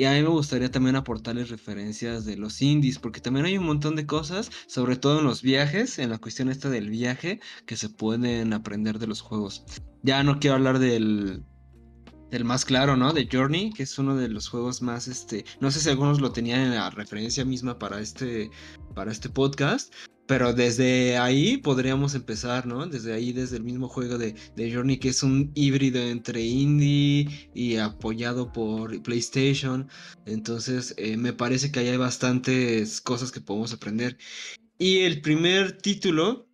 [0.00, 3.66] Y a mí me gustaría también aportarles referencias de los indies, porque también hay un
[3.66, 7.76] montón de cosas, sobre todo en los viajes, en la cuestión esta del viaje, que
[7.76, 9.62] se pueden aprender de los juegos.
[10.02, 11.44] Ya no quiero hablar del,
[12.30, 13.12] del más claro, ¿no?
[13.12, 16.32] De Journey, que es uno de los juegos más, este, no sé si algunos lo
[16.32, 18.50] tenían en la referencia misma para este,
[18.94, 19.92] para este podcast,
[20.30, 22.86] pero desde ahí podríamos empezar, ¿no?
[22.86, 27.78] Desde ahí, desde el mismo juego de, Journey, que es un híbrido entre indie y
[27.78, 29.88] apoyado por PlayStation.
[30.26, 34.18] Entonces, eh, me parece que ahí hay bastantes cosas que podemos aprender.
[34.78, 36.49] Y el primer título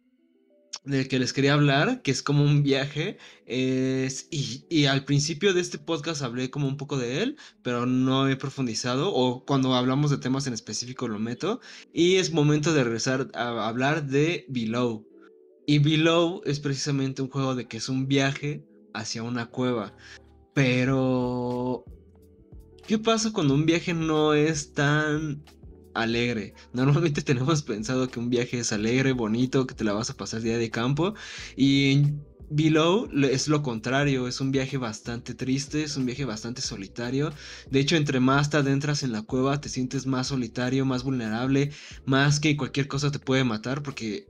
[0.86, 5.60] del que les quería hablar, que es como un viaje, es, y, al principio de
[5.60, 10.10] este podcast hablé como un poco de él, pero no he profundizado, o cuando hablamos
[10.10, 11.60] de temas en específico lo meto,
[11.92, 15.06] y es momento de regresar a hablar de Below.
[15.66, 18.64] Y Below es precisamente un juego de que es un viaje
[18.94, 19.94] hacia una cueva,
[20.54, 21.84] pero...
[22.86, 25.42] ¿Qué pasa cuando un viaje no es tan
[26.02, 26.54] alegre.
[26.72, 30.42] Normalmente tenemos pensado que un viaje es alegre, bonito, que te la vas a pasar
[30.42, 31.14] día de campo.
[31.56, 32.14] Y
[32.48, 37.32] Below es lo contrario, es un viaje bastante triste, es un viaje bastante solitario.
[37.70, 41.72] De hecho, entre más te adentras en la cueva, te sientes más solitario, más vulnerable,
[42.04, 44.28] más que cualquier cosa te puede matar porque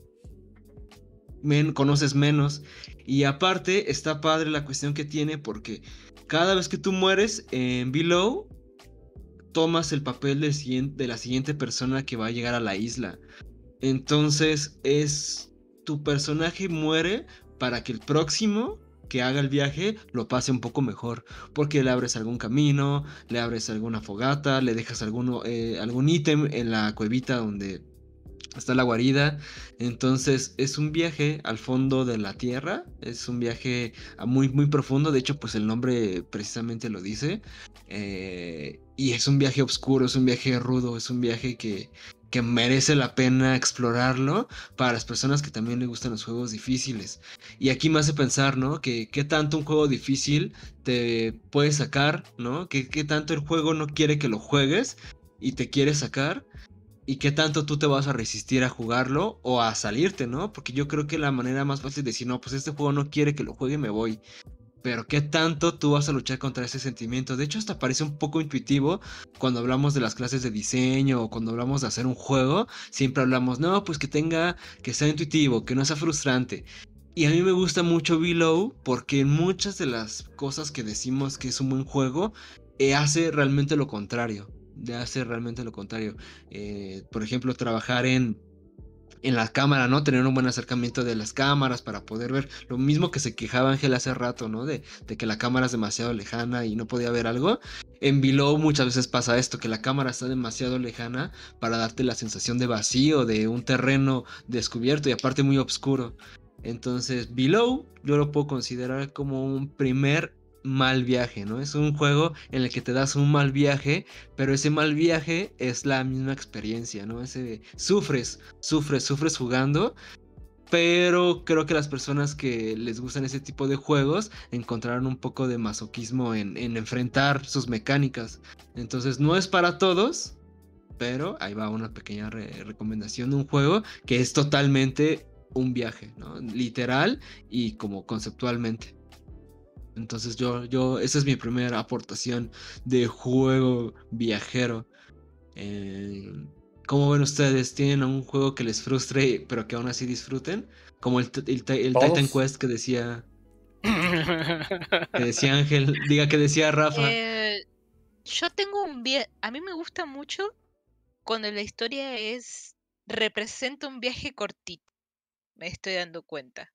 [1.74, 2.62] conoces menos.
[3.04, 5.82] Y aparte, está padre la cuestión que tiene porque
[6.26, 8.48] cada vez que tú mueres en Below,
[9.56, 13.18] tomas el papel de la siguiente persona que va a llegar a la isla.
[13.80, 15.50] Entonces es
[15.86, 17.24] tu personaje muere
[17.58, 18.78] para que el próximo
[19.08, 21.24] que haga el viaje lo pase un poco mejor.
[21.54, 25.02] Porque le abres algún camino, le abres alguna fogata, le dejas
[25.46, 27.80] eh, algún ítem en la cuevita donde
[28.58, 29.38] está la guarida.
[29.78, 32.84] Entonces es un viaje al fondo de la tierra.
[33.00, 33.94] Es un viaje
[34.26, 35.12] muy, muy profundo.
[35.12, 37.40] De hecho, pues el nombre precisamente lo dice.
[37.88, 41.90] Eh, y es un viaje oscuro, es un viaje rudo, es un viaje que,
[42.30, 47.20] que merece la pena explorarlo para las personas que también le gustan los juegos difíciles.
[47.58, 48.80] Y aquí me hace pensar, ¿no?
[48.80, 52.68] Que qué tanto un juego difícil te puede sacar, ¿no?
[52.68, 54.96] Que qué tanto el juego no quiere que lo juegues
[55.40, 56.44] y te quiere sacar
[57.06, 60.52] y qué tanto tú te vas a resistir a jugarlo o a salirte, ¿no?
[60.52, 63.10] Porque yo creo que la manera más fácil de decir, no, pues este juego no
[63.10, 64.20] quiere que lo juegue, me voy.
[64.86, 67.36] Pero qué tanto tú vas a luchar contra ese sentimiento.
[67.36, 69.00] De hecho, hasta parece un poco intuitivo
[69.36, 72.68] cuando hablamos de las clases de diseño o cuando hablamos de hacer un juego.
[72.90, 76.64] Siempre hablamos, no, pues que tenga, que sea intuitivo, que no sea frustrante.
[77.16, 81.48] Y a mí me gusta mucho Below porque muchas de las cosas que decimos que
[81.48, 82.32] es un buen juego,
[82.78, 86.16] eh, hace realmente lo contrario de hacer realmente lo contrario.
[86.50, 88.38] Eh, por ejemplo, trabajar en,
[89.22, 90.02] en la cámara, ¿no?
[90.02, 93.72] Tener un buen acercamiento de las cámaras para poder ver lo mismo que se quejaba
[93.72, 94.64] Ángel hace rato, ¿no?
[94.64, 97.60] De, que la cámara es demasiado lejana y no podía ver algo.
[98.00, 102.14] En Below muchas veces pasa esto, que la cámara está demasiado lejana para darte la
[102.14, 106.14] sensación de vacío, de un terreno descubierto y aparte muy oscuro.
[106.62, 110.34] Entonces, Below yo lo puedo considerar como un primer
[110.66, 111.60] mal viaje, ¿no?
[111.60, 114.06] Es un juego en el que te das un mal viaje,
[114.36, 117.22] pero ese mal viaje es la misma experiencia, ¿no?
[117.22, 119.94] Ese sufres, sufres, sufres jugando,
[120.70, 125.46] pero creo que las personas que les gustan ese tipo de juegos encontrarán un poco
[125.46, 128.40] de masoquismo en, enfrentar sus mecánicas.
[128.74, 130.36] Entonces no es para todos,
[130.98, 136.40] pero ahí va una pequeña recomendación de un juego que es totalmente un viaje, ¿no?
[136.40, 138.95] Literal y como conceptualmente.
[139.96, 142.50] Entonces yo, yo, esa es mi primera aportación
[142.84, 144.86] de juego viajero.
[145.54, 146.32] Eh,
[146.86, 147.74] ¿Cómo ven ustedes?
[147.74, 150.68] ¿Tienen un juego que les frustre pero que aún así disfruten?
[151.00, 153.24] Como el, el, Titan Quest que decía...
[153.82, 157.10] que decía Ángel, diga que decía Rafa.
[157.10, 157.64] Eh,
[158.24, 159.02] yo tengo un...
[159.02, 160.54] viaje, A mí me gusta mucho
[161.24, 162.76] cuando la historia es...
[163.06, 164.84] representa un viaje cortito.
[165.54, 166.70] Me estoy dando cuenta.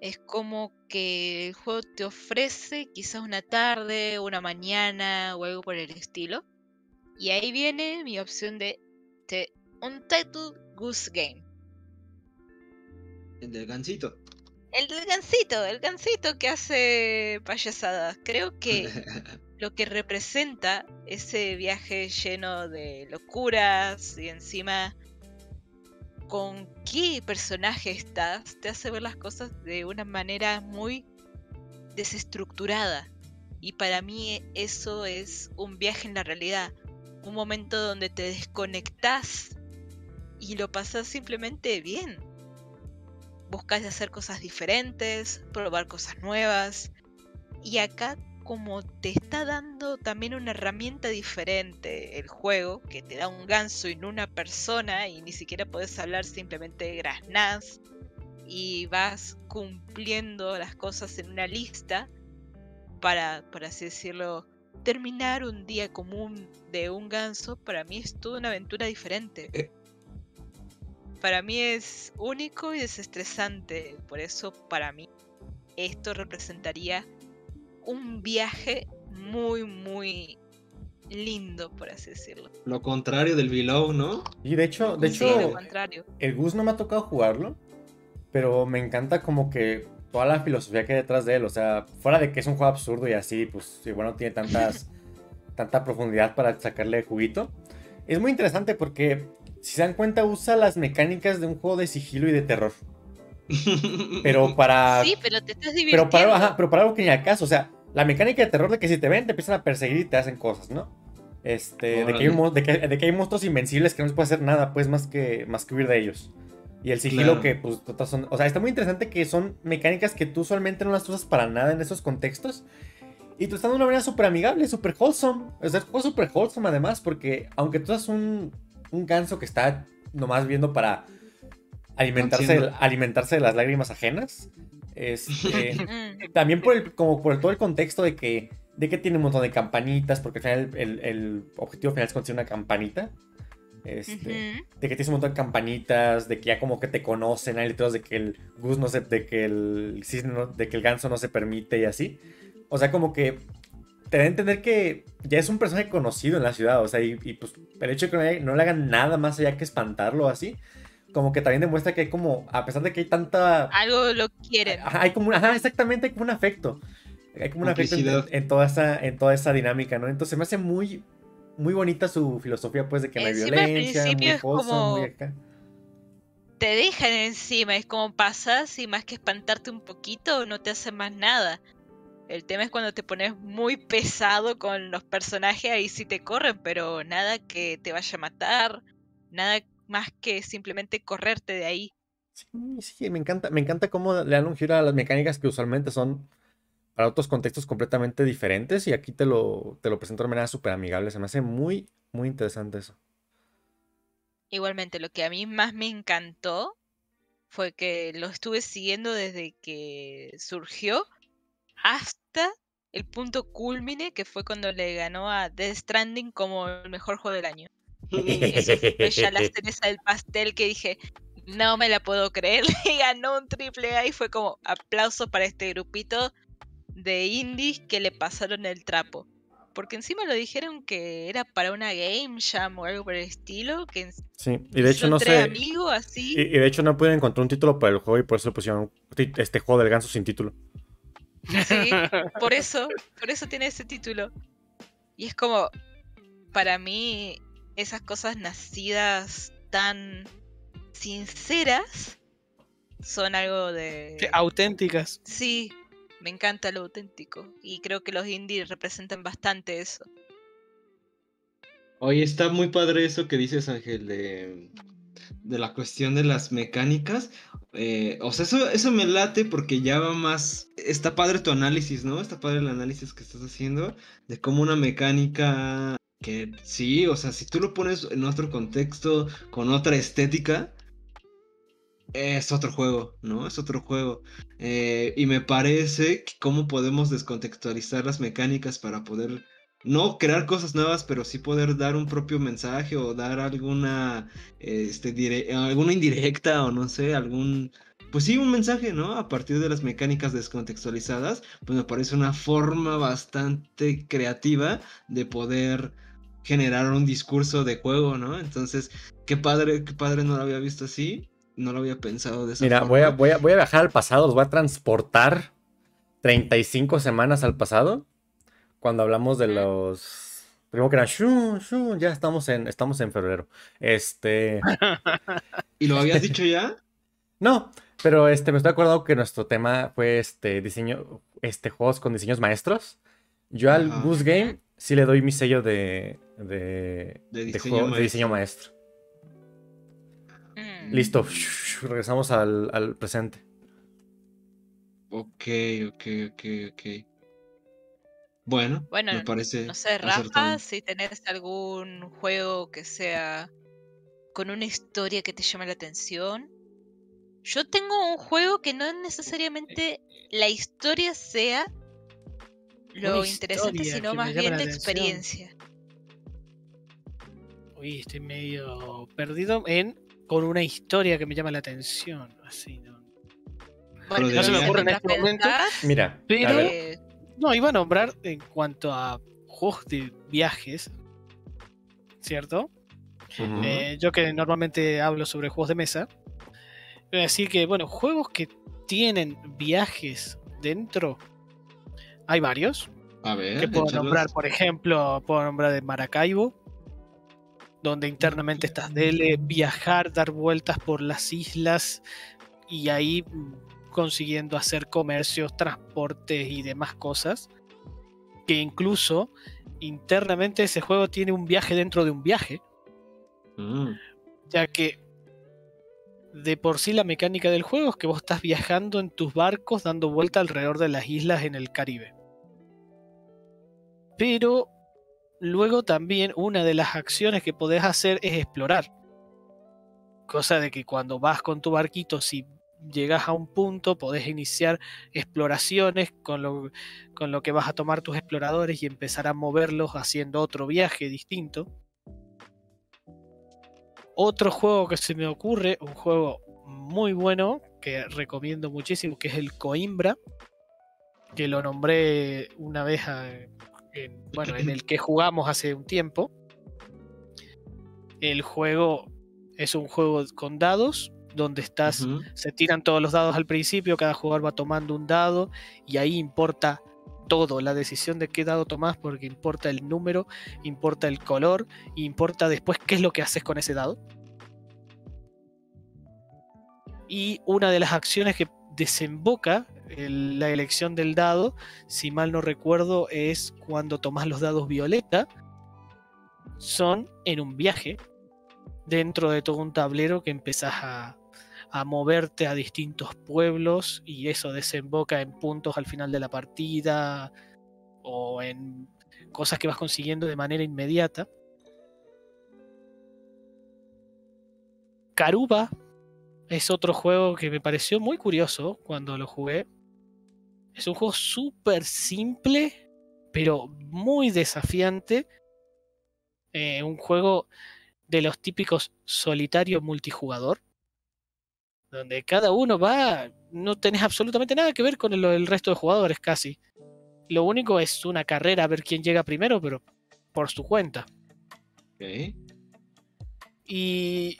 [0.00, 5.74] Es como que el juego te ofrece quizás una tarde, una mañana o algo por
[5.74, 6.44] el estilo.
[7.18, 8.80] Y ahí viene mi opción de,
[9.80, 11.44] un Untitled Goose Game.
[13.40, 14.16] El del gancito.
[14.72, 18.18] El gancito, el gancito que hace payasadas.
[18.24, 18.88] Creo que
[19.58, 24.96] lo que representa ese viaje lleno de locuras y encima
[26.32, 31.04] con qué personaje estás te hace ver las cosas de una manera muy
[31.94, 33.06] desestructurada.
[33.60, 36.72] Y para mí eso es un viaje en la realidad,
[37.22, 39.58] un momento donde te desconectas
[40.40, 42.16] y lo pasas simplemente bien.
[43.50, 46.92] Buscas hacer cosas diferentes, probar cosas nuevas.
[47.62, 53.28] Y acá como te está dando también una herramienta diferente el juego, que te da
[53.28, 57.80] un ganso y no una persona y ni siquiera puedes hablar simplemente grasnaz
[58.46, 62.08] y vas cumpliendo las cosas en una lista
[63.00, 64.46] para, por así decirlo,
[64.84, 69.50] terminar un día común de un ganso, para mí es toda una aventura diferente.
[69.52, 69.70] Eh.
[71.20, 75.08] Para mí es único y desestresante, por eso para mí
[75.76, 77.06] esto representaría
[77.86, 80.38] un viaje muy, muy
[81.10, 82.50] lindo, por así decirlo.
[82.64, 84.24] Lo contrario del Below, ¿no?
[84.42, 85.54] Y de hecho, de hecho,
[86.18, 87.56] el Gus no me ha tocado jugarlo,
[88.30, 91.44] pero me encanta como que toda la filosofía que hay detrás de él.
[91.44, 94.34] O sea, fuera de que es un juego absurdo y así, pues igual no tiene
[94.34, 94.88] tantas,
[95.56, 97.50] tanta profundidad para sacarle juguito.
[98.06, 99.26] Es muy interesante porque,
[99.60, 102.72] si se dan cuenta, usa las mecánicas de un juego de sigilo y de terror.
[104.22, 105.02] Pero para.
[105.04, 106.08] Sí, pero te estás divirtiendo.
[106.10, 107.44] Pero para, ajá, pero para algo que ni al caso.
[107.44, 109.98] O sea, la mecánica de terror de que si te ven, te empiezan a perseguir
[109.98, 110.88] y te hacen cosas, ¿no?
[111.44, 114.26] Este, de que, hay, de, que, de que, hay, monstruos invencibles que no se puede
[114.26, 116.32] hacer nada, pues, más que, más que huir de ellos.
[116.84, 118.26] Y el sigilo que, pues, son...
[118.30, 121.46] O sea, está muy interesante que son mecánicas que tú usualmente no las usas para
[121.46, 122.64] nada en esos contextos.
[123.38, 125.44] Y tú estás de una manera súper amigable, súper wholesome.
[125.60, 128.52] O sea, es súper wholesome además, porque aunque tú seas un,
[128.92, 131.06] un ganso que está nomás viendo para
[131.96, 134.50] alimentarse, alimentarse de las lágrimas ajenas,
[134.94, 135.76] este,
[136.34, 139.42] también por el, como por todo el contexto de que, de que tiene un montón
[139.42, 143.10] de campanitas, porque al final el, el objetivo final es conseguir una campanita.
[143.84, 147.58] Este, De que tienes un montón de campanitas, de que ya como que te conocen,
[147.58, 150.04] hay letreros de que el Gus no se, de que el
[150.56, 152.20] de que el ganso no se permite y así.
[152.68, 153.38] O sea, como que
[154.08, 157.00] te da a entender que ya es un personaje conocido en la ciudad, o sea,
[157.00, 160.58] y, pues el hecho de que no, le hagan nada más allá que espantarlo así,
[161.12, 163.64] como que también demuestra que hay como, a pesar de que hay tanta...
[163.66, 164.80] Algo lo quieren.
[164.84, 166.80] hay como, ajá, exactamente, hay como un afecto.
[167.40, 167.96] Hay como un afecto
[168.30, 170.08] en, toda esa, en toda esa dinámica, ¿no?
[170.08, 171.02] Entonces me hace muy,
[171.56, 174.96] muy bonita su filosofía, pues, de que no hay violencia, muy es como...
[174.96, 175.32] muy acá.
[176.58, 180.92] Te dejan encima, es como pasas y más que espantarte un poquito, no te hace
[180.92, 181.60] más nada.
[182.28, 186.58] El tema es cuando te pones muy pesado con los personajes, ahí sí te corren,
[186.62, 188.82] pero nada que te vaya a matar,
[189.30, 191.92] nada más que simplemente correrte de ahí.
[192.32, 192.46] Sí,
[192.80, 195.90] sí, me encanta, me encanta cómo le dan un giro a las mecánicas que usualmente
[195.90, 196.28] son
[196.94, 200.72] para otros contextos completamente diferentes y aquí te lo, te lo presento de manera súper
[200.72, 201.10] amigable.
[201.10, 202.96] Se me hace muy, muy interesante eso.
[204.50, 206.76] Igualmente, lo que a mí más me encantó
[207.48, 211.06] fue que lo estuve siguiendo desde que surgió
[211.82, 212.50] hasta
[212.92, 217.36] el punto culmine que fue cuando le ganó a Death Stranding como el mejor juego
[217.36, 217.68] del año.
[218.56, 220.98] Eso fue ya la cereza del pastel que dije,
[221.46, 225.44] no me la puedo creer, le ganó un triple A y fue como aplauso para
[225.44, 226.32] este grupito
[226.94, 229.26] de indies que le pasaron el trapo.
[229.72, 233.86] Porque encima lo dijeron que era para una game jam o algo por el estilo.
[233.86, 235.50] Que sí, y de hecho no sé.
[235.90, 236.32] así.
[236.32, 238.52] Y, de hecho no pueden encontrar un título para el juego y por eso le
[238.52, 240.52] pusieron este juego del ganso sin título.
[241.66, 241.90] Sí,
[242.40, 242.86] por eso,
[243.18, 244.30] por eso tiene ese título.
[245.16, 245.70] Y es como,
[246.52, 247.40] para mí,
[247.76, 250.24] esas cosas nacidas tan
[250.92, 252.18] sinceras
[253.02, 254.28] son algo de...
[254.32, 255.20] auténticas.
[255.24, 255.72] Sí,
[256.20, 260.04] me encanta lo auténtico y creo que los indies representan bastante eso.
[261.98, 264.70] Oye, está muy padre eso que dices, Ángel, de,
[265.44, 267.30] de la cuestión de las mecánicas.
[267.72, 270.68] Eh, o sea, eso, eso me late porque ya va más...
[270.76, 272.20] Está padre tu análisis, ¿no?
[272.20, 273.96] Está padre el análisis que estás haciendo
[274.26, 279.28] de cómo una mecánica que sí, o sea, si tú lo pones en otro contexto,
[279.50, 280.72] con otra estética,
[282.12, 283.46] es otro juego, ¿no?
[283.46, 284.22] Es otro juego.
[284.58, 289.44] Eh, y me parece que cómo podemos descontextualizar las mecánicas para poder
[289.84, 294.28] no crear cosas nuevas, pero sí poder dar un propio mensaje o dar alguna,
[294.60, 297.72] este, alguna indirecta o no sé, algún,
[298.12, 299.14] pues sí, un mensaje, ¿no?
[299.14, 305.92] A partir de las mecánicas descontextualizadas, pues me parece una forma bastante creativa de poder
[306.44, 308.38] generar un discurso de juego, ¿no?
[308.38, 308.90] Entonces,
[309.26, 311.28] qué padre, qué padre no lo había visto así.
[311.56, 313.90] no lo había pensado de esa Mira, Voy, a, voy, a, voy a viajar al
[313.90, 315.52] pasado, los voy a transportar
[316.22, 318.06] 35 semanas al pasado.
[318.80, 320.44] Cuando hablamos de los.
[320.70, 323.46] Primero que era shu, shu, ya estamos en, estamos en febrero.
[323.78, 324.60] Este.
[325.78, 326.76] ¿Y lo habías dicho ya?
[327.38, 327.72] No,
[328.04, 332.38] pero este, me estoy acordando que nuestro tema fue este diseño, este, juegos con diseños
[332.38, 333.00] maestros.
[333.50, 338.72] Yo al Goose Game sí le doy mi sello de, de, diseño, maestro.
[340.56, 340.92] Mm.
[340.92, 341.24] Listo,
[341.82, 343.46] regresamos al, presente.
[345.08, 345.44] Ok,
[345.86, 346.82] ok, ok, ok.
[348.44, 349.66] Bueno, bueno, me parece.
[349.66, 353.48] No sé, Rafa, si tenés algún juego que sea
[354.34, 356.50] con una historia que te llame la atención.
[357.44, 361.66] Yo tengo un juego que no necesariamente la historia sea
[362.94, 365.54] lo interesante, sino más bien la experiencia.
[367.76, 372.34] Uy, estoy medio perdido en con una historia que me llama la atención.
[372.44, 373.02] Así, ¿no?
[374.08, 375.48] Bueno, no se me ocurre en este momento.
[375.82, 376.98] Mira, pero
[377.38, 380.90] no, iba a nombrar en cuanto a juegos de viajes,
[382.20, 382.70] ¿cierto?
[383.38, 386.08] Eh, yo que normalmente hablo sobre juegos de mesa,
[387.10, 388.48] voy a decir que, bueno, juegos que
[388.86, 391.18] tienen viajes dentro,
[392.26, 392.90] hay varios.
[393.24, 393.60] A ver.
[393.60, 396.54] Que puedo nombrar, por ejemplo, puedo nombrar de Maracaibo,
[397.82, 402.02] donde internamente estás de viajar, dar vueltas por las islas
[402.68, 403.24] y ahí
[403.90, 407.48] consiguiendo hacer comercios, transportes y demás cosas.
[408.46, 409.30] Que incluso
[409.78, 412.60] internamente ese juego tiene un viaje dentro de un viaje.
[413.56, 413.90] Mm.
[414.48, 414.98] Ya que
[416.32, 419.82] de por sí la mecánica del juego es que vos estás viajando en tus barcos
[419.82, 422.14] dando vuelta alrededor de las islas en el Caribe.
[424.16, 424.68] Pero
[425.40, 428.92] luego también una de las acciones que podés hacer es explorar.
[430.26, 432.46] Cosa de que cuando vas con tu barquito, si
[432.90, 434.78] llegas a un punto, podés iniciar
[435.12, 436.70] exploraciones con lo,
[437.14, 441.08] con lo que vas a tomar tus exploradores y empezar a moverlos haciendo otro viaje
[441.08, 441.66] distinto.
[444.24, 449.34] Otro juego que se me ocurre, un juego muy bueno que recomiendo muchísimo, que es
[449.34, 450.16] el Coimbra,
[451.34, 453.00] que lo nombré una vez
[453.94, 456.30] en, bueno, en el que jugamos hace un tiempo.
[458.20, 459.06] El juego
[459.56, 464.14] es un juego con dados, donde estás, se tiran todos los dados al principio, cada
[464.14, 465.50] jugador va tomando un dado
[465.84, 466.80] y ahí importa
[467.32, 470.26] todo, la decisión de qué dado tomás, porque importa el número,
[470.64, 473.98] importa el color, importa después qué es lo que haces con ese dado.
[477.08, 479.66] Y una de las acciones que desemboca
[479.96, 481.56] la elección del dado,
[481.86, 485.26] si mal no recuerdo, es cuando tomás los dados violeta,
[486.58, 487.96] son en un viaje
[488.84, 491.16] dentro de todo un tablero que empezás a,
[491.74, 497.32] a moverte a distintos pueblos y eso desemboca en puntos al final de la partida
[498.02, 498.86] o en
[499.32, 501.26] cosas que vas consiguiendo de manera inmediata.
[505.14, 505.70] Karuba
[506.50, 509.66] es otro juego que me pareció muy curioso cuando lo jugué.
[510.74, 512.90] Es un juego súper simple,
[513.32, 515.26] pero muy desafiante.
[516.52, 517.48] Eh, un juego
[518.08, 520.60] de los típicos solitario multijugador
[521.92, 526.18] donde cada uno va, no tenés absolutamente nada que ver con el, resto de jugadores
[526.18, 526.58] casi.
[527.28, 529.82] Lo único es una carrera a ver quién llega primero, pero
[530.32, 531.04] por su cuenta.
[533.66, 534.38] Y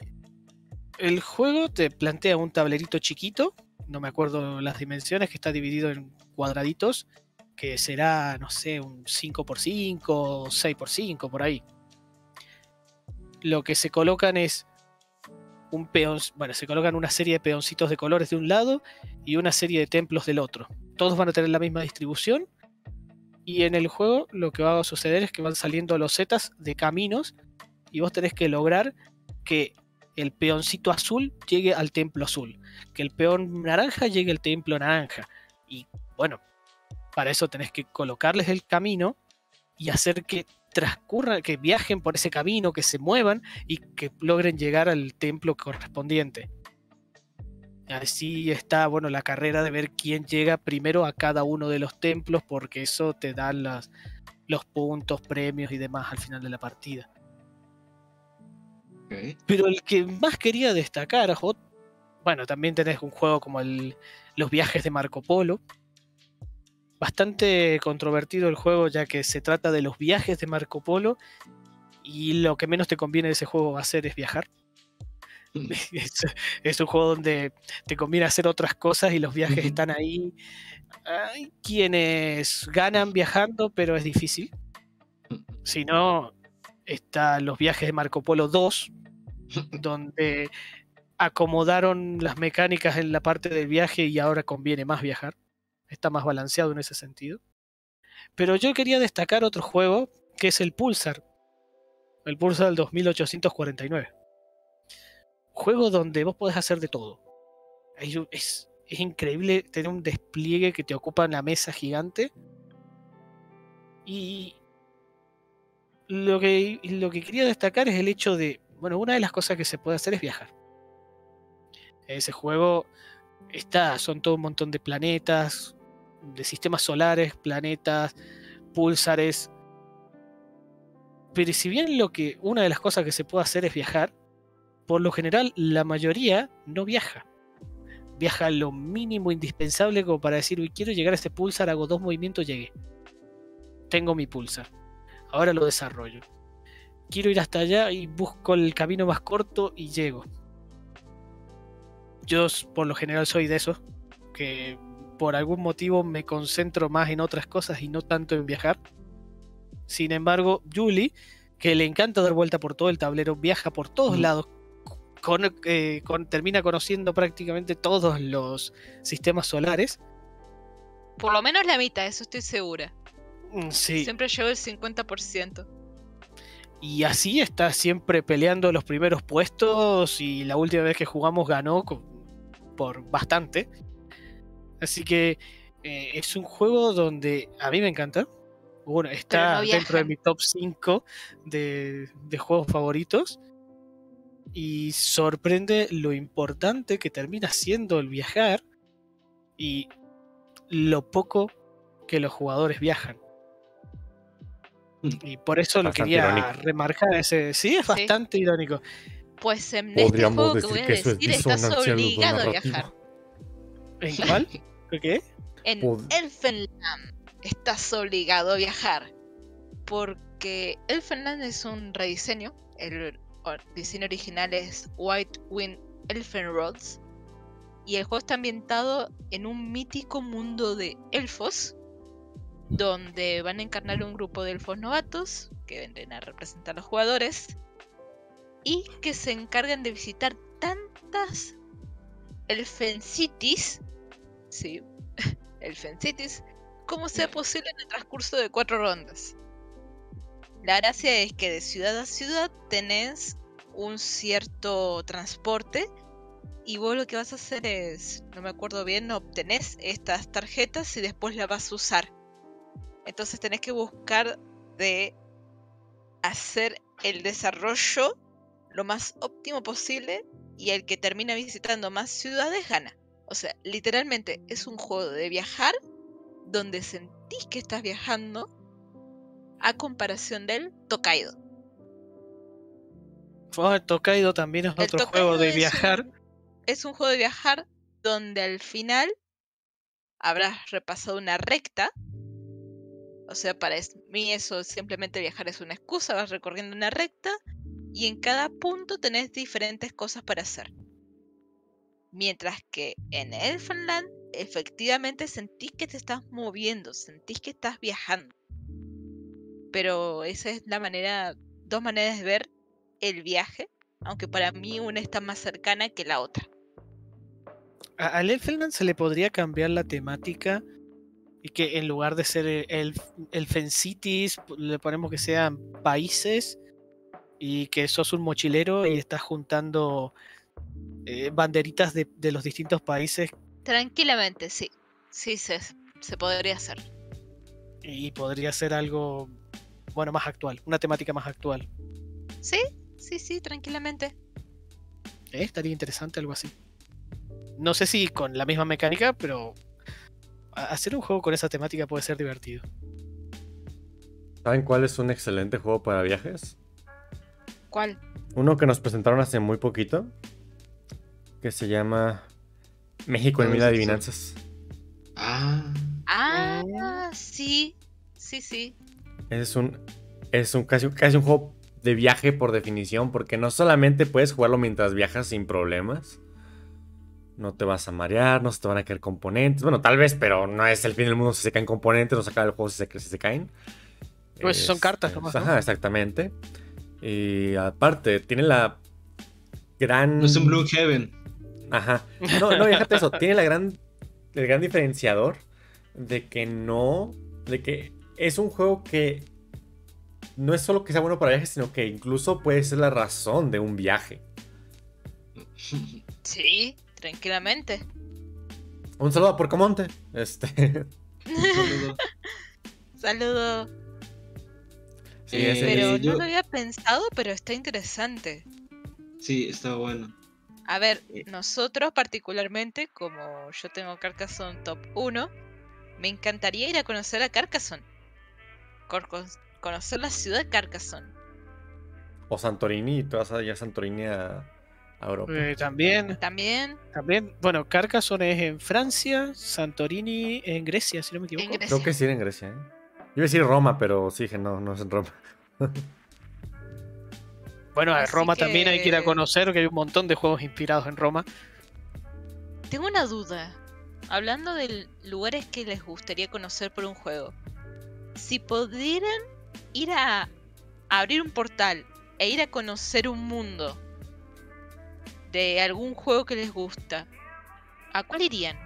[0.97, 3.53] el juego te plantea un tablerito chiquito,
[3.87, 7.07] no me acuerdo las dimensiones, que está dividido en cuadraditos,
[7.55, 11.63] que será, no sé, un 5x5, 6x5, por ahí.
[13.41, 14.65] Lo que se colocan es
[15.73, 18.83] un peón, bueno, se colocan una serie de peoncitos de colores de un lado
[19.25, 20.67] y una serie de templos del otro.
[20.97, 22.47] Todos van a tener la misma distribución
[23.43, 26.51] y en el juego lo que va a suceder es que van saliendo los zetas
[26.59, 27.35] de caminos
[27.91, 28.93] y vos tenés que lograr
[29.43, 29.73] que
[30.15, 32.59] el peoncito azul llegue al templo azul,
[32.93, 35.27] que el peón naranja llegue al templo naranja.
[35.67, 36.39] Y bueno,
[37.15, 39.17] para eso tenés que colocarles el camino
[39.75, 44.57] y hacer que transcurran, que viajen por ese camino, que se muevan y que logren
[44.57, 46.49] llegar al templo correspondiente.
[47.87, 51.99] Así está, bueno, la carrera de ver quién llega primero a cada uno de los
[51.99, 53.91] templos, porque eso te da las,
[54.47, 57.09] los puntos, premios y demás al final de la partida.
[59.45, 61.35] Pero el que más quería destacar,
[62.23, 63.95] bueno, también tenés un juego como el,
[64.35, 65.61] los viajes de Marco Polo,
[67.03, 71.17] bastante controvertido el juego ya que se trata de los viajes de Marco Polo
[72.01, 74.49] y lo que menos te conviene de ese juego hacer es viajar.
[76.63, 77.51] es, un juego donde
[77.85, 80.33] te conviene hacer otras cosas y los viajes están ahí.
[81.03, 84.49] Hay quienes ganan viajando, pero es difícil.
[85.63, 86.31] Si no,
[86.85, 88.93] están los viajes de Marco Polo 2,
[89.81, 90.49] donde
[91.17, 95.35] acomodaron las mecánicas en la parte del viaje y ahora conviene más viajar.
[95.93, 97.39] Está más balanceado en ese sentido.
[98.35, 101.23] Pero yo quería destacar otro juego que es el Pulsar.
[102.25, 104.11] El Pulsar del 2849.
[105.51, 107.21] Juego donde vos podés hacer de todo.
[107.99, 112.31] Es, es increíble tener un despliegue que te ocupa en la mesa gigante.
[114.03, 114.55] Y
[116.07, 119.57] lo que, lo que quería destacar es el hecho de, bueno, una de las cosas
[119.57, 120.51] que se puede hacer es viajar.
[122.07, 122.87] Ese juego
[123.49, 125.75] está, son todo un montón de planetas,
[126.35, 128.15] de sistemas solares, planetas,
[128.73, 129.51] pulsares.
[131.33, 134.13] Pero si bien lo que una de las cosas que se puede hacer es viajar,
[134.87, 137.25] por lo general la mayoría no viaja.
[138.19, 141.99] Viaja lo mínimo indispensable como para decir, uy, quiero llegar a este pulsar, hago dos
[141.99, 142.71] movimientos, llegué.
[143.89, 144.71] Tengo mi pulsar.
[145.31, 146.21] Ahora lo desarrollo.
[147.09, 150.25] Quiero ir hasta allá y busco el camino más corto y llego.
[152.25, 153.81] Yo por lo general soy de esos
[154.33, 154.77] que
[155.23, 158.77] por algún motivo me concentro más en otras cosas y no tanto en viajar.
[159.85, 161.13] Sin embargo, Julie,
[161.57, 164.49] que le encanta dar vuelta por todo el tablero, viaja por todos lados,
[165.63, 170.01] eh, termina conociendo prácticamente todos los sistemas solares.
[171.19, 172.93] Por lo menos la mitad, eso estoy segura.
[173.53, 174.03] Mm, sí.
[174.03, 175.65] Siempre llevo el 50%.
[176.81, 181.85] Y así está siempre peleando los primeros puestos y la última vez que jugamos ganó
[182.75, 183.69] por bastante.
[184.83, 185.39] Así que
[185.83, 188.27] eh, es un juego donde a mí me encanta.
[188.85, 191.05] Bueno, está dentro de mi top 5
[191.45, 193.39] de, juegos favoritos.
[194.53, 198.61] Y sorprende lo importante que termina siendo el viajar
[199.57, 199.87] y
[200.69, 201.49] lo poco
[202.07, 203.17] que los jugadores viajan.
[205.01, 205.09] Mm.
[205.23, 207.53] Y por eso lo quería remarcar ese.
[207.53, 208.81] Sí, es bastante irónico.
[209.41, 212.93] Pues en este juego que voy a decir, estás obligado a viajar.
[214.01, 214.47] ¿En cuál?
[214.99, 215.23] ¿Qué?
[215.63, 219.13] En Elfenland estás obligado a viajar.
[219.85, 222.53] Porque Elfenland es un rediseño.
[222.77, 223.19] El
[223.75, 225.79] diseño original es White Wind
[226.09, 226.99] Elfenrods.
[227.85, 231.75] Y el juego está ambientado en un mítico mundo de elfos.
[232.69, 235.51] Donde van a encarnar un grupo de elfos novatos.
[235.65, 237.57] Que vendrán a representar a los jugadores
[238.63, 241.55] y que se encargan de visitar tantas
[242.47, 243.81] Elfen Cities,
[244.53, 244.81] sí,
[245.61, 246.43] Elfen Cities,
[246.87, 249.35] como sea posible en el transcurso de cuatro rondas.
[250.63, 253.37] La gracia es que de ciudad a ciudad tenés
[253.73, 255.89] un cierto transporte
[256.65, 260.95] y vos lo que vas a hacer es, no me acuerdo bien, obtenés estas tarjetas
[260.95, 262.13] y después las vas a usar.
[263.05, 264.39] Entonces tenés que buscar
[264.77, 265.13] de
[266.21, 268.17] hacer el desarrollo
[268.69, 270.25] lo más óptimo posible
[270.57, 272.95] y el que termina visitando más ciudades gana.
[273.25, 275.73] O sea, literalmente es un juego de viajar
[276.45, 278.49] donde sentís que estás viajando
[279.59, 281.37] a comparación del Tokaido.
[283.55, 286.05] Oh, el Tokaido también es otro juego de viajar.
[286.65, 287.67] es un juego de viajar
[288.01, 289.09] donde al final
[290.19, 291.91] habrás repasado una recta.
[293.29, 293.77] O sea, para
[294.09, 297.31] mí eso simplemente viajar es una excusa, vas recorriendo una recta
[297.93, 300.73] y en cada punto tenés diferentes cosas para hacer.
[302.13, 308.35] Mientras que en Elfenland efectivamente sentís que te estás moviendo, sentís que estás viajando.
[309.71, 311.33] Pero esa es la manera,
[311.65, 312.49] dos maneras de ver
[313.01, 313.67] el viaje,
[314.01, 316.47] aunque para mí una está más cercana que la otra.
[317.97, 320.63] Al Elfenland se le podría cambiar la temática
[321.41, 322.93] y que en lugar de ser el,
[323.31, 326.59] Elfen Cities le ponemos que sean países
[327.39, 330.13] y que sos un mochilero y estás juntando
[331.05, 333.29] eh, banderitas de, los distintos países.
[333.63, 334.71] Tranquilamente, sí.
[335.09, 335.59] Sí, se,
[335.99, 336.77] se podría hacer.
[337.81, 339.29] Y podría ser algo,
[339.93, 341.67] bueno, más actual, una temática más actual.
[342.41, 342.59] Sí,
[342.97, 344.15] sí, sí, tranquilamente.
[345.31, 346.49] Eh, estaría interesante algo así.
[347.57, 349.53] No sé si con la misma mecánica, pero
[350.53, 352.63] hacer un juego con esa temática puede ser divertido.
[354.43, 356.57] ¿Saben cuál es un excelente juego para viajes?
[357.69, 357.99] ¿Cuál?
[358.35, 360.05] Uno que nos presentaron hace muy poquito.
[361.43, 362.23] Que se llama
[363.05, 364.33] México en mil adivinanzas.
[365.17, 365.73] Ah.
[366.07, 367.75] Ah, sí.
[368.15, 368.77] Sí, sí.
[369.29, 369.77] Es un.
[370.31, 374.57] Es un casi, casi un juego de viaje por definición, porque no solamente puedes jugarlo
[374.57, 376.21] mientras viajas sin problemas.
[377.35, 379.63] No te vas a marear, no se te van a caer componentes.
[379.63, 382.23] Bueno, tal vez, pero no es el fin del mundo si se caen componentes, no
[382.23, 383.51] se acaba el juego si se, si se caen.
[384.39, 385.35] Pues son cartas este, nomás.
[385.35, 386.31] Ajá, exactamente.
[387.01, 388.77] Y aparte, tiene la
[389.77, 390.19] gran.
[390.19, 391.22] No es un Blue Heaven.
[391.73, 392.05] Ajá.
[392.39, 393.09] No, no, fíjate eso.
[393.09, 393.75] Tiene la gran,
[394.35, 395.37] el gran diferenciador
[395.95, 397.13] de que no.
[397.45, 399.23] De que es un juego que
[400.37, 403.49] no es solo que sea bueno para viajes, sino que incluso puede ser la razón
[403.49, 404.21] de un viaje.
[406.23, 407.81] Sí, tranquilamente.
[408.97, 409.87] Un saludo a Porcomonte.
[410.13, 410.47] Este.
[411.25, 411.97] Saludo.
[412.95, 413.69] Saludo.
[415.31, 418.45] Eh, pero no lo había pensado, pero está interesante.
[419.19, 420.15] Sí, está bueno.
[420.67, 421.23] A ver, eh.
[421.27, 425.29] nosotros particularmente, como yo tengo Carcassonne top 1,
[425.99, 427.83] me encantaría ir a conocer a Carcassonne.
[429.59, 431.07] conocer la ciudad de Carcassonne.
[432.29, 434.49] O Santorini, te vas a ir a Santorini a,
[435.01, 435.33] Europa.
[435.35, 436.17] Eh, también.
[436.17, 436.77] También.
[436.93, 437.35] También.
[437.41, 441.57] Bueno, Carcassonne es en Francia, Santorini en Grecia, si no me equivoco.
[441.59, 442.53] Creo que sí en Grecia, ¿eh?
[443.15, 445.09] Yo iba a decir Roma, pero sí que no, no es en Roma.
[447.75, 450.41] bueno, a Roma también hay que ir a conocer, que hay un montón de juegos
[450.41, 451.25] inspirados en Roma.
[452.69, 453.53] Tengo una duda.
[454.09, 457.33] Hablando de lugares que les gustaría conocer por un juego.
[458.15, 459.09] Si pudieran
[459.73, 460.29] ir a,
[460.89, 461.85] abrir un portal
[462.19, 463.77] e ir a conocer un mundo
[465.31, 467.07] de algún juego que les gusta,
[467.91, 468.57] ¿a cuál irían?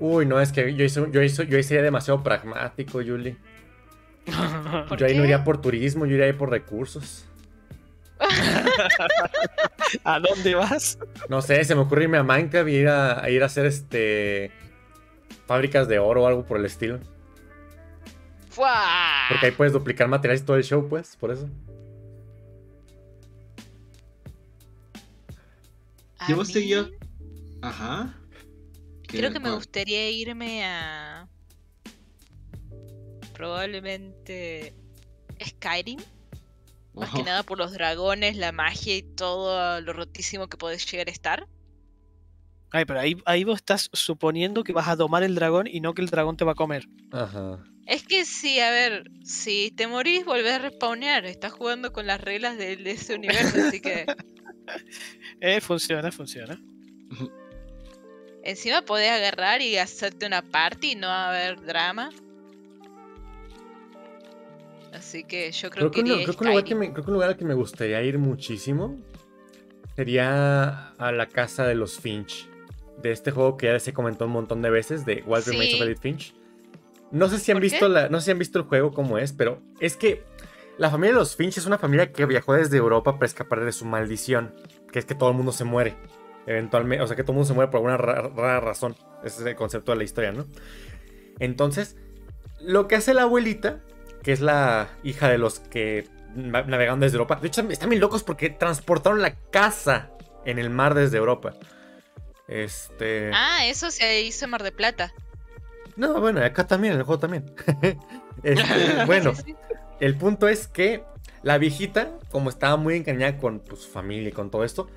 [0.00, 3.36] Uy, no, es que yo, hice, yo, hice, yo hice demasiado pragmático, Julie.
[4.98, 7.26] yo ahí no iría por turismo, yo iría ahí por recursos.
[10.04, 10.98] ¿A dónde vas?
[11.28, 14.50] No sé, se me ocurre irme a Minecraft y ir a, ir a hacer este
[15.46, 16.98] fábricas de oro o algo por el estilo.
[19.28, 21.48] Porque ahí puedes duplicar materiales todo el show, pues, por eso.
[26.28, 26.88] Yo seguía.
[27.60, 28.18] Ajá.
[29.06, 31.28] Creo que me gustaría irme a
[33.34, 34.74] probablemente
[35.44, 36.00] Skyrim.
[36.96, 41.08] Más que nada por los dragones, la magia y todo lo rotísimo que podés llegar
[41.08, 41.46] a estar.
[42.72, 45.94] Ay, pero ahí, ahí vos estás suponiendo que vas a domar el dragón y no
[45.94, 46.88] que el dragón te va a comer.
[47.12, 47.62] Ajá.
[47.86, 51.24] Es que sí, a ver, si te morís, volvés a respawnear.
[51.24, 54.06] Estás jugando con las reglas de, ese universo, así que.
[55.40, 56.60] Eh, funciona, funciona.
[58.42, 62.10] Encima podés agarrar y hacerte una party y no va a haber drama.
[64.96, 67.28] Así que yo creo, que, creo que, un lugar que me, creo que un lugar
[67.28, 68.96] al que me gustaría ir muchísimo
[69.94, 72.48] sería a la casa de los Finch.
[73.02, 75.74] De este juego que ya se comentó un montón de veces, de Walter sí.
[75.74, 76.34] of Edith Finch.
[77.10, 79.34] No sé si han visto la, no sé si han visto el juego como es,
[79.34, 80.24] pero es que
[80.78, 83.72] la familia de los Finch es una familia que viajó desde Europa para escapar de
[83.72, 84.54] su maldición,
[84.90, 85.94] que es que todo el mundo se muere.
[86.46, 88.96] Eventualmente, o sea que todo el mundo se muere por alguna rara razón.
[89.22, 90.46] Ese es el concepto de la historia, ¿no?
[91.38, 91.96] Entonces,
[92.60, 93.82] lo que hace la abuelita
[94.26, 97.36] que es la hija de los que navegaron desde Europa.
[97.36, 100.10] De hecho, están bien locos porque transportaron la casa
[100.44, 101.54] en el mar desde Europa.
[102.48, 103.30] Este.
[103.32, 105.14] Ah, eso se hizo en Mar de Plata.
[105.94, 107.54] No, bueno, acá también, en el juego también.
[108.42, 109.32] Este, bueno,
[110.00, 111.04] el punto es que
[111.42, 114.88] la viejita, como estaba muy encariñada con pues, su familia y con todo esto,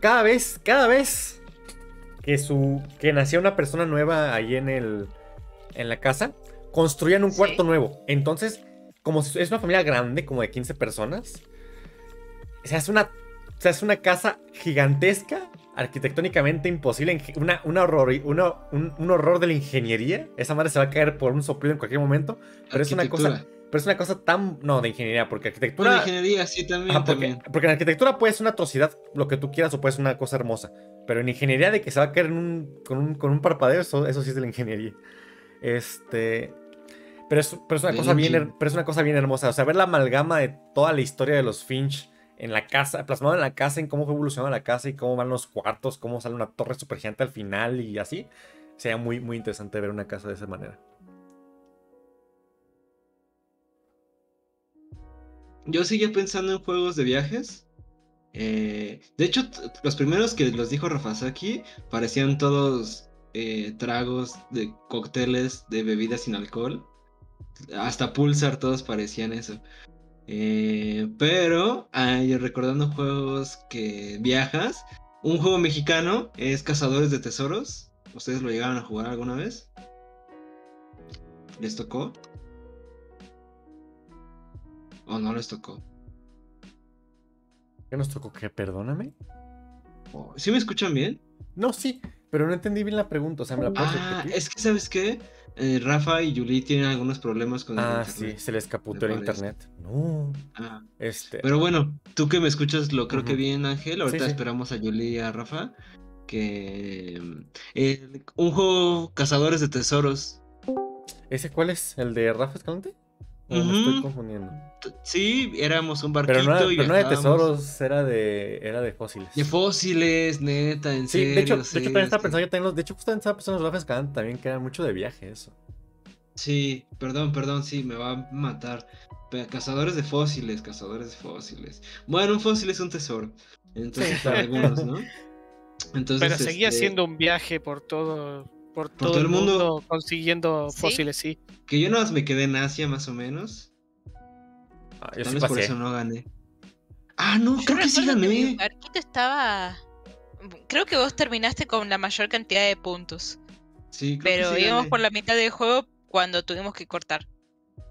[0.00, 1.40] cada vez, cada vez
[2.22, 5.06] que su que nacía una persona nueva ahí en el
[5.74, 6.32] en la casa,
[6.72, 8.04] construían un cuarto nuevo.
[8.06, 8.60] Entonces,
[9.02, 11.42] como es una familia grande, como de 15 personas,
[12.64, 13.10] se hace una,
[13.58, 20.28] se hace una casa gigantesca, arquitectónicamente imposible, una, un, horror de la ingeniería.
[20.36, 22.38] Esa madre se va a caer por un soplido en cualquier momento,
[22.70, 23.44] pero es una cosa...
[23.70, 24.58] Pero es una cosa tan.
[24.62, 25.90] No, de ingeniería, porque arquitectura.
[25.90, 27.04] de ingeniería, sí, también.
[27.04, 30.00] porque, porque, en arquitectura puede ser una atrocidad, lo que tú quieras, o puede ser
[30.00, 30.72] una cosa hermosa.
[31.06, 34.06] Pero en ingeniería, de que se va a caer con, un, con un parpadeo, eso,
[34.06, 34.94] eso sí es de la ingeniería.
[35.62, 36.54] Este.
[37.28, 39.50] Pero es, una cosa bien, pero es una cosa bien hermosa.
[39.50, 43.04] O sea, ver la amalgama de toda la historia de los Finch en la casa,
[43.04, 45.98] plasmado en la casa, en cómo fue evolucionando la casa y cómo van los cuartos,
[45.98, 48.26] cómo sale una torre super gigante al final y así.
[48.76, 50.78] Sería muy, muy interesante ver una casa de esa manera.
[55.66, 57.66] Yo seguía pensando en juegos de viajes.
[58.32, 59.42] Eh, de hecho,
[59.82, 63.07] los primeros que los dijo Rafasaki parecían todos
[63.40, 66.84] eh, tragos de cócteles de bebidas sin alcohol.
[67.72, 69.60] Hasta Pulsar todos parecían eso.
[70.26, 74.84] Eh, pero, recordando juegos que viajas,
[75.22, 77.92] un juego mexicano es Cazadores de Tesoros.
[78.12, 79.70] ¿Ustedes lo llegaron a jugar alguna vez?
[81.60, 82.12] ¿Les tocó?
[85.06, 85.80] ¿O no les tocó?
[87.88, 88.32] ¿Qué nos tocó?
[88.32, 88.50] ¿Qué?
[88.50, 89.14] Perdóname.
[90.12, 91.20] Oh, ¿Sí me escuchan bien?
[91.54, 92.00] No, sí,
[92.30, 93.42] pero no entendí bien la pregunta.
[93.42, 95.20] O sea, ¿me la puedes ah, Es que, ¿sabes qué?
[95.56, 98.34] Eh, Rafa y Julie tienen algunos problemas con el ah, internet.
[98.34, 99.68] Ah, sí, se les caputó el internet.
[99.80, 100.32] No.
[100.54, 100.82] Ah.
[100.98, 101.38] Este...
[101.38, 104.00] Pero bueno, tú que me escuchas lo creo que bien, Ángel.
[104.00, 105.72] Ahorita esperamos a Julie y a Rafa.
[106.26, 107.20] Que.
[107.74, 110.42] Eh, un juego Cazadores de Tesoros.
[111.30, 111.96] ¿Ese cuál es?
[111.98, 112.94] ¿El de Rafa Escalante?
[113.48, 114.52] No, me estoy confundiendo.
[115.02, 118.92] Sí, éramos un barquito pero no, y pero no de tesoros, era de, era de
[118.92, 119.34] fósiles.
[119.34, 121.34] De fósiles, neta, en sí, serio.
[121.34, 123.64] De hecho, de hecho también estaba pensando, yo también de hecho, justamente estaba pensando en
[123.64, 125.50] los Escalante también, que era mucho de viaje eso.
[126.34, 128.86] Sí, perdón, perdón, sí, me va a matar.
[129.50, 131.82] cazadores de fósiles, cazadores de fósiles.
[132.06, 133.32] Bueno, un fósil es un tesoro.
[133.74, 134.98] Entonces, para algunos, ¿no?
[135.94, 141.16] Entonces, Pero seguía este siendo un viaje por todo por, todo, el mundo, consiguiendo fósiles,
[141.16, 141.38] sí.
[141.66, 143.72] Que yo nada más me quedé en Asia, más o menos.
[145.00, 146.24] Ah, Tal vez por eso no gané.
[147.16, 148.56] Ah, no, creo que sí gané.
[148.94, 149.76] estaba.
[150.68, 153.38] Creo que vos terminaste con la mayor cantidad de puntos.
[153.90, 157.26] Sí, creo Pero íbamos por la mitad del juego cuando tuvimos que cortar.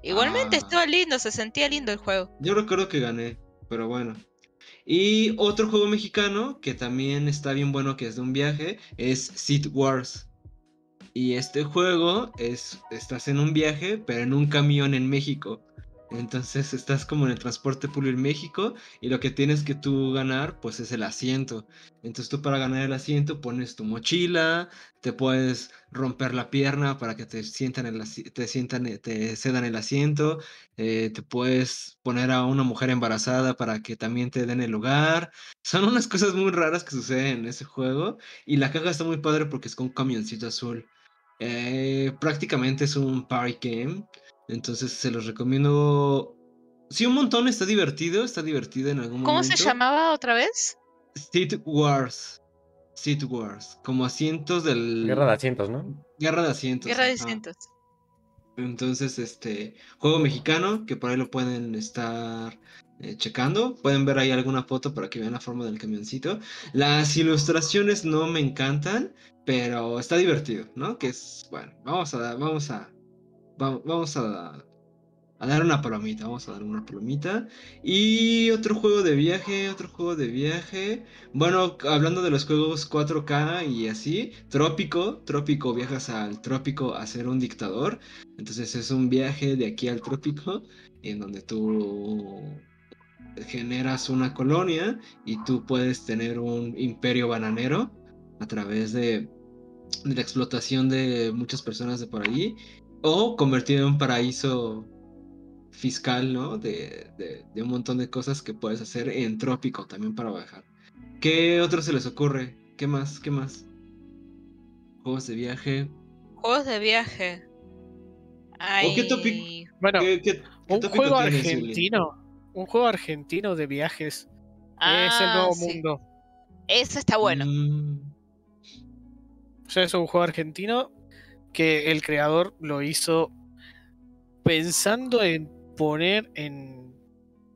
[0.03, 0.59] Igualmente ah.
[0.59, 2.35] estaba lindo, se sentía lindo el juego.
[2.39, 3.37] Yo recuerdo que gané,
[3.69, 4.15] pero bueno.
[4.85, 9.31] Y otro juego mexicano que también está bien bueno, que es de un viaje, es
[9.35, 10.26] Seed Wars.
[11.19, 15.63] Y este juego es, estás en un viaje, pero en un camión en México.
[16.11, 20.13] Entonces estás como en el transporte público en México y lo que tienes que tú
[20.13, 21.67] ganar pues es el asiento.
[22.03, 24.69] Entonces tú para ganar el asiento pones tu mochila,
[25.01, 29.75] te puedes romper la pierna para que te sientan el, te sientan, te cedan el
[29.75, 30.37] asiento,
[30.77, 35.31] eh, te puedes poner a una mujer embarazada para que también te den el lugar.
[35.63, 39.17] Son unas cosas muy raras que suceden en ese juego y la caja está muy
[39.17, 40.87] padre porque es con un camioncito azul.
[41.39, 44.05] Eh, prácticamente es un party game.
[44.47, 46.35] Entonces se los recomiendo.
[46.89, 49.29] Sí, un montón, está divertido, está divertido en algún momento.
[49.29, 50.77] ¿Cómo se llamaba otra vez?
[51.15, 52.41] Seat Wars.
[52.95, 53.77] Seat Wars.
[53.83, 55.05] Como asientos del.
[55.05, 56.05] Guerra de asientos, ¿no?
[56.19, 56.87] Guerra de asientos.
[56.87, 57.55] Guerra de asientos.
[58.55, 59.75] Entonces, este.
[59.99, 62.57] Juego mexicano, que por ahí lo pueden estar
[62.99, 63.75] eh, checando.
[63.75, 66.39] Pueden ver ahí alguna foto para que vean la forma del camioncito.
[66.73, 69.13] Las ilustraciones no me encantan,
[69.47, 70.97] pero está divertido, ¿no?
[70.99, 72.91] Que es, bueno, vamos a, vamos a,
[73.57, 74.61] vamos a,
[75.39, 77.47] a dar una palomita, vamos a dar una palomita.
[77.81, 81.05] Y otro juego de viaje, otro juego de viaje.
[81.31, 87.29] Bueno, hablando de los juegos 4K y así, Trópico, Trópico, viajas al Trópico a ser
[87.29, 87.99] un dictador.
[88.37, 90.63] Entonces es un viaje de aquí al Trópico
[91.03, 92.41] en donde tú
[93.47, 97.93] generas una colonia y tú puedes tener un imperio bananero
[98.41, 99.29] a través de
[100.03, 102.55] de la explotación de muchas personas de por allí,
[103.01, 104.85] o convertido en un paraíso
[105.71, 106.57] fiscal, ¿no?
[106.57, 110.63] De, de, un montón de cosas que puedes hacer en trópico también para bajar.
[111.21, 112.57] ¿Qué otro se les ocurre?
[112.77, 113.19] ¿Qué más?
[113.19, 113.65] ¿Qué más?
[115.03, 115.89] Juegos de viaje.
[116.35, 117.47] Juegos de viaje.
[118.83, 119.45] ¿O qué tópico?
[119.79, 119.99] Bueno,
[120.67, 122.23] un juego argentino.
[122.53, 124.27] Un juego argentino de viajes.
[124.81, 126.01] es el nuevo ah, mundo.
[126.67, 127.45] Ese está bueno.
[127.45, 128.06] Mm,
[129.67, 130.91] o sea, es un juego argentino
[131.53, 133.31] que el creador lo hizo
[134.43, 136.77] pensando en poner en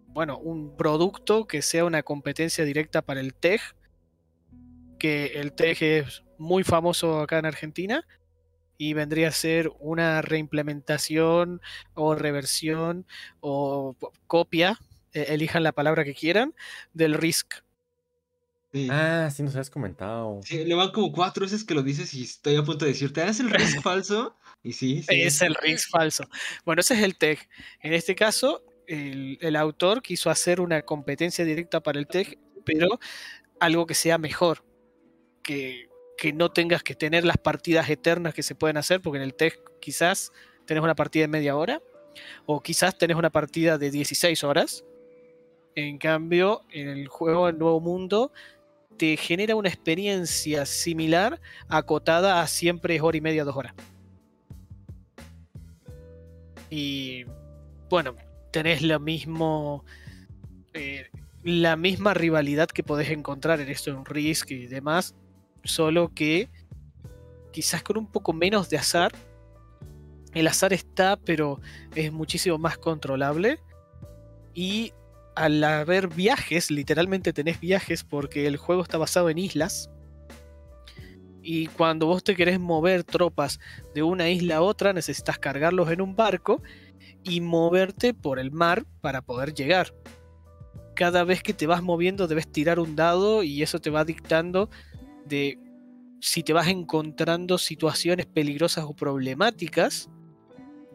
[0.07, 3.62] bueno, un producto que sea una competencia directa para el TEG,
[4.99, 8.05] que el TEG es muy famoso acá en Argentina
[8.78, 11.62] y vendría a ser una reimplementación
[11.93, 13.05] o reversión
[13.39, 13.95] o
[14.28, 14.80] copia,
[15.14, 16.53] e-, elijan la palabra que quieran,
[16.93, 17.64] del RISC.
[18.90, 20.40] Ah, sí nos has comentado.
[20.44, 23.24] Sí, le van como cuatro veces que lo dices y estoy a punto de decirte,
[23.28, 24.38] ¿es el RISC falso?
[24.64, 25.22] Y sí, sí.
[25.22, 26.24] Es el RISC falso.
[26.66, 27.40] Bueno, ese es el TEG.
[27.82, 33.00] En este caso, el, autor quiso hacer una competencia directa para el TEG, pero
[33.60, 34.64] algo que sea mejor.
[35.44, 39.24] Que, que no tengas que tener las partidas eternas que se pueden hacer, porque en
[39.24, 40.32] el TEG quizás
[40.66, 41.82] tenés una partida de media hora,
[42.46, 44.86] o quizás tenés una partida de 16 horas.
[45.76, 48.32] En cambio, en el juego El Nuevo Mundo
[48.98, 53.74] te genera una experiencia similar acotada a siempre hora y media, dos horas.
[56.70, 57.26] Y
[57.89, 58.16] bueno,
[58.52, 59.84] tenés lo mismo.
[60.74, 61.10] Eh,
[61.44, 65.16] la misma rivalidad que podés encontrar en esto en Risk y demás,
[65.64, 66.50] solo que
[67.52, 69.12] quizás con un poco menos de azar.
[70.34, 71.60] El azar está, pero
[71.96, 73.60] es muchísimo más controlable.
[74.54, 74.94] Y
[75.36, 79.90] al haber viajes, literalmente tenés viajes porque el juego está basado en islas.
[81.42, 83.60] Y cuando vos te querés mover tropas
[83.96, 86.62] de una isla a otra, necesitas cargarlos en un barco
[87.24, 89.94] y moverte por el mar para poder llegar.
[90.94, 94.70] cada vez que te vas moviendo debes tirar un dado y eso te va dictando
[95.26, 95.58] de
[96.20, 100.10] si te vas encontrando situaciones peligrosas o problemáticas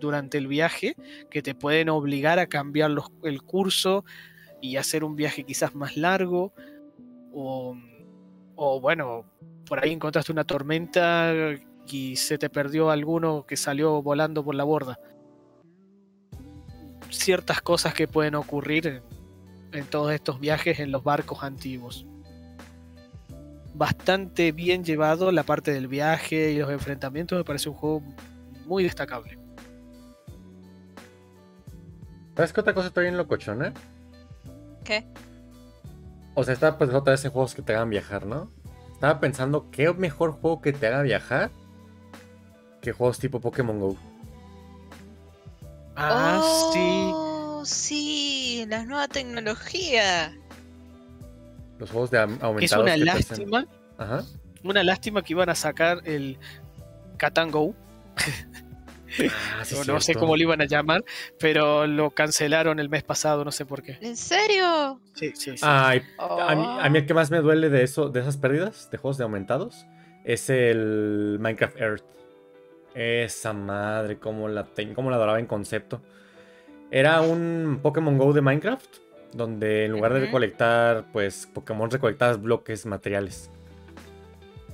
[0.01, 0.95] durante el viaje
[1.31, 2.91] que te pueden obligar a cambiar
[3.23, 4.05] el curso
[4.61, 6.53] y hacer un viaje quizás más largo
[7.33, 9.25] o, bueno,
[9.67, 11.33] por ahí encontraste una tormenta
[11.87, 14.99] y se te perdió alguno que salió volando por la borda.
[17.11, 19.03] Ciertas cosas que pueden ocurrir
[19.73, 22.07] en, todos estos viajes en los barcos antiguos.
[23.75, 28.03] Bastante bien llevado la parte del viaje y los enfrentamientos, me parece un juego
[28.65, 29.46] muy destacable.
[32.37, 33.73] ¿Sabes qué otra cosa está bien locochona?
[34.85, 35.07] ¿Qué?
[36.35, 38.51] O sea, está pues otra vez en juegos que te hagan viajar, ¿no?
[38.93, 41.51] Estaba pensando, ¿qué mejor juego que te haga viajar
[42.83, 43.97] que juegos tipo Pokémon Go?
[45.97, 46.43] Ah,
[46.75, 47.11] sí.
[47.15, 50.37] Oh, sí, la nueva tecnología.
[51.79, 52.63] Los juegos de aumentados.
[52.63, 53.67] Es una lástima.
[53.97, 54.25] Ajá.
[54.63, 56.39] Una lástima que iban a sacar el
[57.17, 57.75] Catan Go.
[59.31, 61.05] Ah, no sé cómo lo iban a llamar,
[61.39, 63.99] pero lo cancelaron el mes pasado, no sé por qué.
[64.01, 65.01] ¿En serio?
[65.15, 65.65] Sí, sí, sí.
[65.65, 69.25] a, mí, el que más me duele de eso, de esas pérdidas de juegos de
[69.25, 69.87] aumentados,
[70.25, 72.05] es el Minecraft Earth.
[72.95, 76.01] Esa madre, cómo la, cómo la adoraba en concepto.
[76.91, 78.97] Era un Pokémon Go de Minecraft,
[79.33, 83.51] donde en lugar de recolectar, pues, Pokémon recolectabas bloques materiales.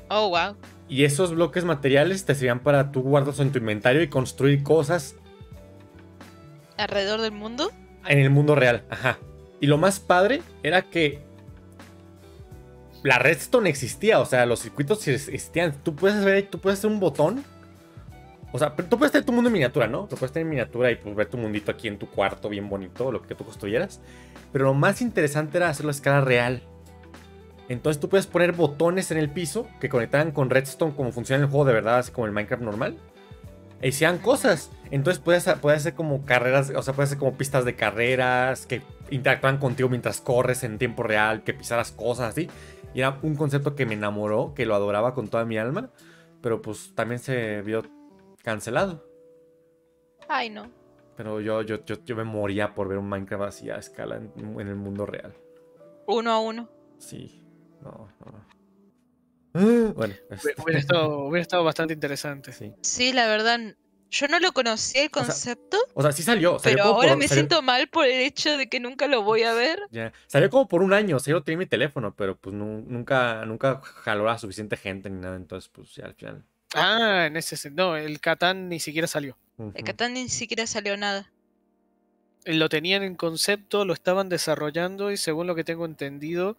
[0.08, 0.56] Oh, wow.
[0.88, 5.16] Y esos bloques materiales te servían para tú guardarlos en tu inventario y construir cosas.
[6.76, 7.70] ¿Alrededor del mundo?
[8.06, 9.18] En el mundo real, ajá.
[9.60, 11.22] Y lo más padre era que
[13.02, 15.74] la redstone existía, o sea, los circuitos existían.
[15.82, 17.44] Tú puedes ver, tú puedes hacer un botón.
[18.52, 20.06] O sea, tú puedes tener tu mundo en miniatura, ¿no?
[20.08, 22.68] Tú puedes tener en miniatura y pues, ver tu mundito aquí en tu cuarto, bien
[22.68, 24.00] bonito, lo que tú construyeras.
[24.52, 26.62] Pero lo más interesante era hacerlo a escala real.
[27.72, 31.48] Entonces tú puedes poner botones en el piso que conectaran con Redstone como funciona el
[31.48, 32.98] juego de verdad, así como el Minecraft normal.
[33.80, 34.70] E hicieran cosas.
[34.90, 38.82] Entonces puedes, puedes hacer como carreras, o sea, puedes hacer como pistas de carreras que
[39.10, 42.50] interactúan contigo mientras corres en tiempo real, que pisaras cosas así.
[42.92, 45.88] Y era un concepto que me enamoró, que lo adoraba con toda mi alma.
[46.42, 47.84] Pero pues también se vio
[48.42, 49.02] cancelado.
[50.28, 50.70] Ay, no.
[51.16, 54.68] Pero yo, yo, yo, me moría por ver un Minecraft así a escala en, en
[54.68, 55.32] el mundo real.
[56.06, 56.68] Uno a uno.
[56.98, 57.41] Sí.
[57.82, 58.08] No,
[59.94, 60.54] Bueno, este.
[60.58, 62.52] hubiera, estado, bastante interesante.
[62.52, 62.72] Sí.
[62.80, 63.58] sí, la verdad,
[64.10, 65.78] yo no lo conocía el concepto.
[65.94, 66.58] O sea, sí salió.
[66.62, 69.80] pero ahora me siento mal por el hecho de que nunca lo voy a ver.
[69.90, 70.12] Ya.
[70.26, 73.80] Salió como por un año, o sea, yo tenía mi teléfono, pero pues nunca, nunca
[73.82, 76.44] jaló a suficiente gente ni nada, entonces pues ya al final.
[76.74, 77.90] Ah, en ese sentido.
[77.90, 79.36] No, el Catán ni siquiera salió.
[79.74, 81.30] El Catán ni siquiera salió nada.
[82.44, 86.56] Lo tenían en concepto, lo estaban desarrollando y según lo que tengo entendido,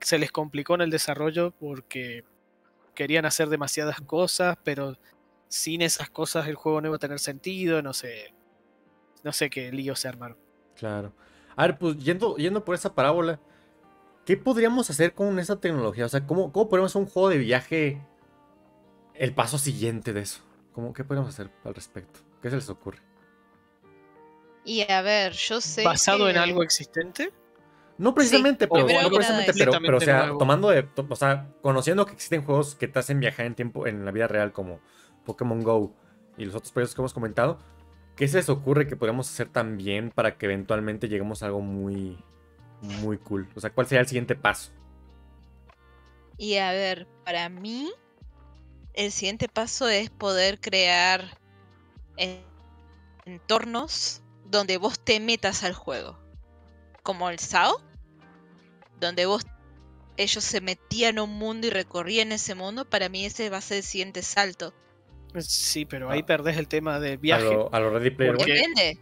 [0.00, 2.24] se les complicó en el desarrollo porque
[2.94, 4.96] querían hacer demasiadas cosas, pero
[5.48, 8.34] sin esas cosas el juego no iba a tener sentido, no sé.
[9.24, 10.38] No sé qué lío se armaron.
[10.76, 11.12] Claro.
[11.56, 13.40] A ver, pues yendo, yendo por esa parábola,
[14.24, 16.06] ¿qué podríamos hacer con esa tecnología?
[16.06, 18.00] O sea, ¿cómo, cómo podemos hacer un juego de viaje
[19.14, 20.40] el paso siguiente de eso?
[20.72, 22.20] ¿Cómo, ¿Qué podemos hacer al respecto?
[22.40, 23.00] ¿Qué se les ocurre?
[24.64, 25.82] Y a ver, yo sé.
[25.82, 27.32] ¿Basado en algo existente?
[27.98, 29.52] No precisamente, pero, no precisamente,
[29.82, 33.46] pero, o sea, tomando de, o sea, conociendo que existen juegos que te hacen viajar
[33.46, 34.80] en tiempo en la vida real como
[35.24, 35.94] Pokémon Go
[36.36, 37.58] y los otros proyectos que hemos comentado,
[38.14, 42.22] ¿qué se les ocurre que podríamos hacer también para que eventualmente lleguemos a algo muy,
[43.02, 43.48] muy cool?
[43.56, 44.70] O sea, ¿cuál sería el siguiente paso?
[46.36, 47.90] Y a ver, para mí,
[48.94, 51.36] el siguiente paso es poder crear
[53.24, 56.16] entornos donde vos te metas al juego.
[57.02, 57.80] Como el SAO,
[58.98, 59.44] donde vos
[60.16, 63.60] ellos se metían a un mundo y recorrían ese mundo, para mí ese va a
[63.60, 64.74] ser el siguiente salto.
[65.38, 66.26] Sí, pero ahí ah.
[66.26, 67.46] perdés el tema del viaje.
[67.70, 68.98] A lo, Ready Player Depende.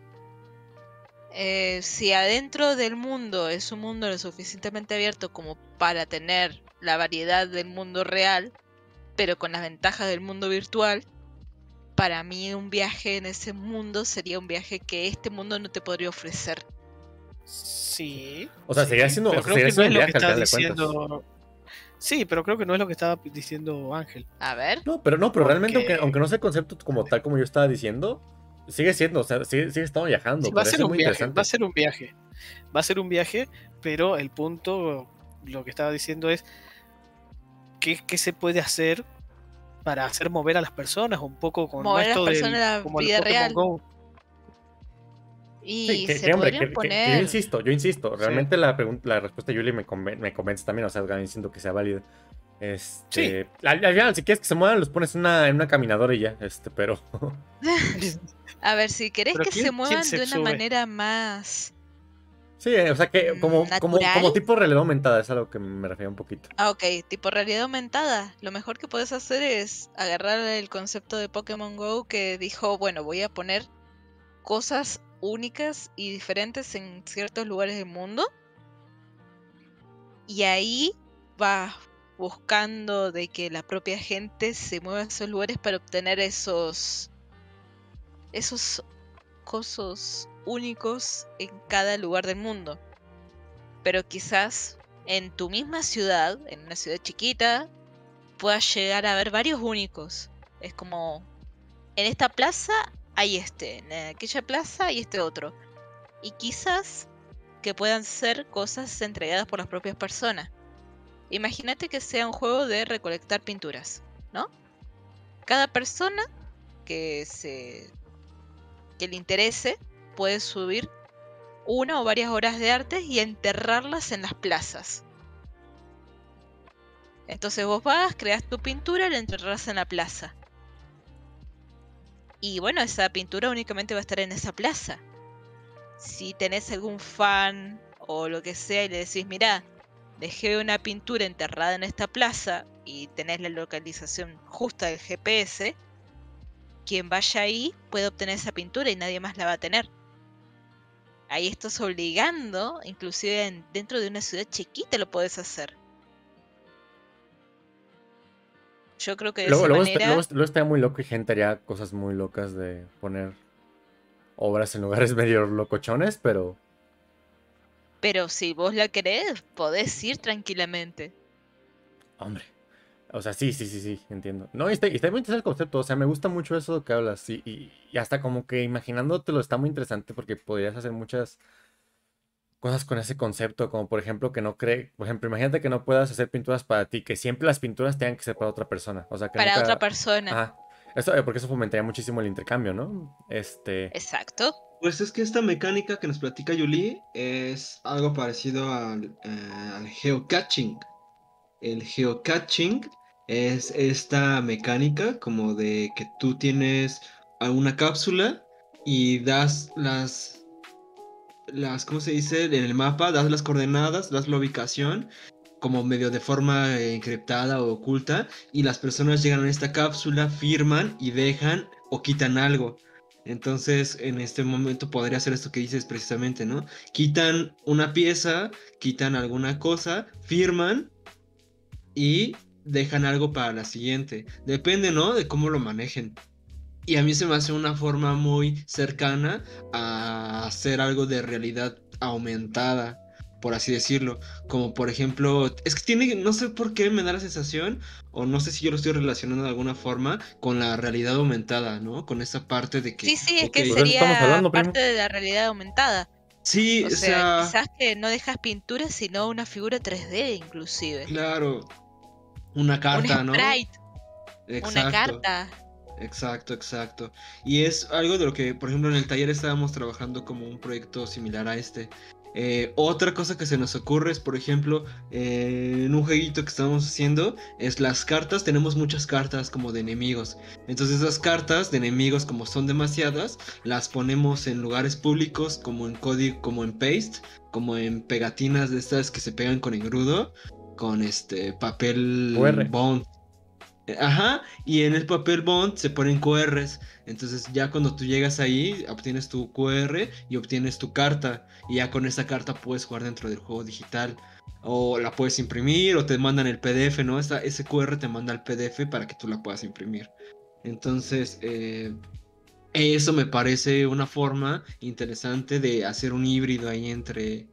[1.33, 6.97] Eh, si adentro del mundo es un mundo lo suficientemente abierto como para tener la
[6.97, 8.53] variedad del mundo real,
[9.17, 11.05] pero con las ventajas del mundo virtual,
[11.95, 15.81] para mí un viaje en ese mundo sería un viaje que este mundo no te
[15.81, 16.65] podría ofrecer.
[17.47, 18.51] Sí.
[18.67, 21.25] O sea, seguía siendo, pero creo que no es lo que estaba diciendo.
[21.99, 24.27] Sí, pero creo que no es lo que estaba diciendo Ángel.
[24.39, 24.83] A ver.
[24.85, 27.69] No, pero no, pero realmente, aunque, no sea el concepto como tal como yo estaba
[27.69, 28.21] diciendo,
[28.69, 30.51] sigue siendo, o sea, sigue, sigue estando viajando.
[30.51, 32.15] va a ser un viaje, va a ser un viaje.
[32.75, 33.49] Va a ser un viaje,
[33.81, 35.09] pero el punto,
[35.45, 36.45] lo que estaba diciendo es
[37.81, 39.05] qué, qué se puede hacer
[39.85, 42.91] para hacer mover a las personas un poco con mover esto a las personas de
[42.91, 43.55] la vida real.
[45.69, 47.17] Y se podrían poner...
[47.17, 48.15] yo insisto, yo insisto.
[48.15, 49.85] Realmente la, respuesta de Julie me,
[50.17, 52.03] me convence también, o sea, diciendo que sea válida.
[52.61, 56.21] Este, al, final, si quieres que se muevan, los pones una, en una caminadora y
[56.21, 56.99] ya, este, pero.
[58.63, 61.75] a ver, si querés que se muevan de una manera más.
[62.57, 65.87] Sí, o sea que como, como, como, tipo realidad aumentada, es a lo que me
[65.89, 66.49] refiero un poquito.
[66.57, 68.35] Ah, ok, tipo realidad aumentada.
[68.41, 73.05] Lo mejor que puedes hacer es agarrar el concepto de Pokémon Go que dijo, bueno,
[73.05, 73.65] voy a poner
[74.43, 78.25] cosas únicas y diferentes en ciertos lugares del mundo.
[80.27, 80.93] Y ahí
[81.41, 81.77] va
[82.19, 87.11] buscando de que la propia gente se mueva a esos lugares para obtener esos
[88.33, 88.83] esos
[90.45, 92.79] únicos en cada lugar del mundo.
[93.83, 97.71] Pero quizás en tu misma ciudad, en una ciudad chiquita,
[98.39, 100.31] puedas llegar a ver varios únicos.
[100.61, 101.23] Es como
[101.97, 102.73] en esta plaza
[103.17, 105.55] hay este, en aquella plaza hay este otro.
[106.23, 107.09] Y quizás
[107.63, 110.51] que puedan ser cosas entregadas por las propias personas.
[111.31, 114.03] Imagínate que sea un juego de recolectar pinturas,
[114.33, 114.49] ¿no?
[115.45, 116.23] Cada persona
[116.85, 117.91] que se
[118.99, 119.79] que le interese
[120.15, 120.89] puede subir
[121.67, 125.03] una o varias horas de arte y enterrarlas en las plazas.
[127.27, 130.35] Entonces vos vas, creas tu pintura y la enterras en la plaza.
[132.49, 135.01] Y bueno, esa pintura únicamente va a estar en esa plaza.
[135.99, 139.65] Si tenés algún fan o lo que sea y le decís, mira,
[140.21, 145.75] dejé una pintura enterrada en esta plaza y tenés la localización justa del GPS,
[146.87, 149.91] quien vaya ahí puede obtener esa pintura y nadie más la va a tener.
[151.29, 155.77] Ahí estás obligando, inclusive dentro de una ciudad chiquita lo puedes hacer.
[158.99, 159.83] Yo creo que de luego, luego,
[160.45, 163.33] está, muy loco y gente haría cosas muy locas de poner
[164.37, 166.57] obras en lugares medio locochones, pero
[168.01, 171.13] pero si vos la querés, podés ir tranquilamente.
[172.19, 172.45] Hombre.
[173.13, 174.49] O sea, sí, sí, sí, sí, entiendo.
[174.53, 175.79] No, y está, está muy interesante el concepto.
[175.79, 177.29] O sea, me gusta mucho eso que hablas.
[177.31, 181.39] Y, y, hasta como que imaginándotelo está muy interesante porque podrías hacer muchas
[182.67, 183.71] cosas con ese concepto.
[183.71, 184.93] Como por ejemplo, que no cree.
[184.97, 188.17] Por ejemplo, imagínate que no puedas hacer pinturas para ti, que siempre las pinturas tengan
[188.17, 189.07] que ser para otra persona.
[189.11, 190.31] O sea, que para otra persona.
[190.31, 190.57] Ajá.
[190.95, 193.17] Eso, eh, porque eso fomentaría muchísimo el intercambio, ¿no?
[193.29, 193.87] Este.
[193.87, 194.55] Exacto.
[194.81, 200.79] Pues es que esta mecánica que nos platica Yuli es algo parecido al, eh, geocaching.
[201.61, 202.89] El geocaching
[203.29, 207.01] es esta mecánica como de que tú tienes
[207.41, 208.43] una cápsula
[208.85, 210.46] y das las
[211.53, 212.45] las ¿cómo se dice?
[212.45, 215.09] en el mapa das las coordenadas, das la ubicación
[215.61, 220.97] como medio de forma encriptada o oculta y las personas llegan a esta cápsula, firman
[221.01, 222.77] y dejan o quitan algo.
[223.25, 226.65] Entonces, en este momento podría ser esto que dices precisamente, ¿no?
[226.93, 230.91] Quitan una pieza, quitan alguna cosa, firman
[231.95, 234.27] y dejan algo para la siguiente.
[234.47, 235.15] Depende, ¿no?
[235.15, 236.15] De cómo lo manejen.
[236.87, 239.43] Y a mí se me hace una forma muy cercana
[239.73, 243.01] a hacer algo de realidad aumentada
[243.47, 244.19] por así decirlo.
[244.49, 247.81] Como por ejemplo, es que tiene, no sé por qué me da la sensación,
[248.11, 251.79] o no sé si yo lo estoy relacionando de alguna forma, con la realidad aumentada,
[251.79, 252.07] ¿no?
[252.07, 253.07] Con esa parte de que...
[253.07, 256.09] Sí, sí, es que sería parte de la realidad aumentada.
[256.43, 261.05] Sí, o, sea, quizás que no dejas pintura, sino una figura 3D inclusive.
[261.05, 261.69] Claro.
[262.55, 263.33] Una carta, ¿no?
[263.33, 265.49] Una carta.
[265.99, 267.11] Exacto, exacto.
[267.45, 270.59] Y es algo de lo que, por ejemplo, en el taller estábamos trabajando como un
[270.59, 271.89] proyecto similar a este,
[272.39, 276.51] eh, otra cosa que se nos ocurre es, por ejemplo, eh, en un jueguito que
[276.51, 280.37] estamos haciendo, es las cartas, tenemos muchas cartas como de enemigos.
[280.69, 285.95] Entonces esas cartas de enemigos, como son demasiadas, las ponemos en lugares públicos, como en
[285.95, 287.21] código, como en paste,
[287.53, 290.35] como en pegatinas de estas que se pegan con engrudo,
[290.77, 292.37] con este papel
[292.69, 293.03] bond
[294.01, 296.81] Ajá, y en el papel bond se ponen QRs.
[297.07, 301.47] Entonces ya cuando tú llegas ahí, obtienes tu QR y obtienes tu carta.
[301.69, 304.17] Y ya con esa carta puedes jugar dentro del juego digital.
[304.63, 307.21] O la puedes imprimir o te mandan el PDF, ¿no?
[307.21, 310.11] ese QR te manda el PDF para que tú la puedas imprimir.
[310.65, 311.95] Entonces, eh,
[312.73, 317.47] eso me parece una forma interesante de hacer un híbrido ahí entre,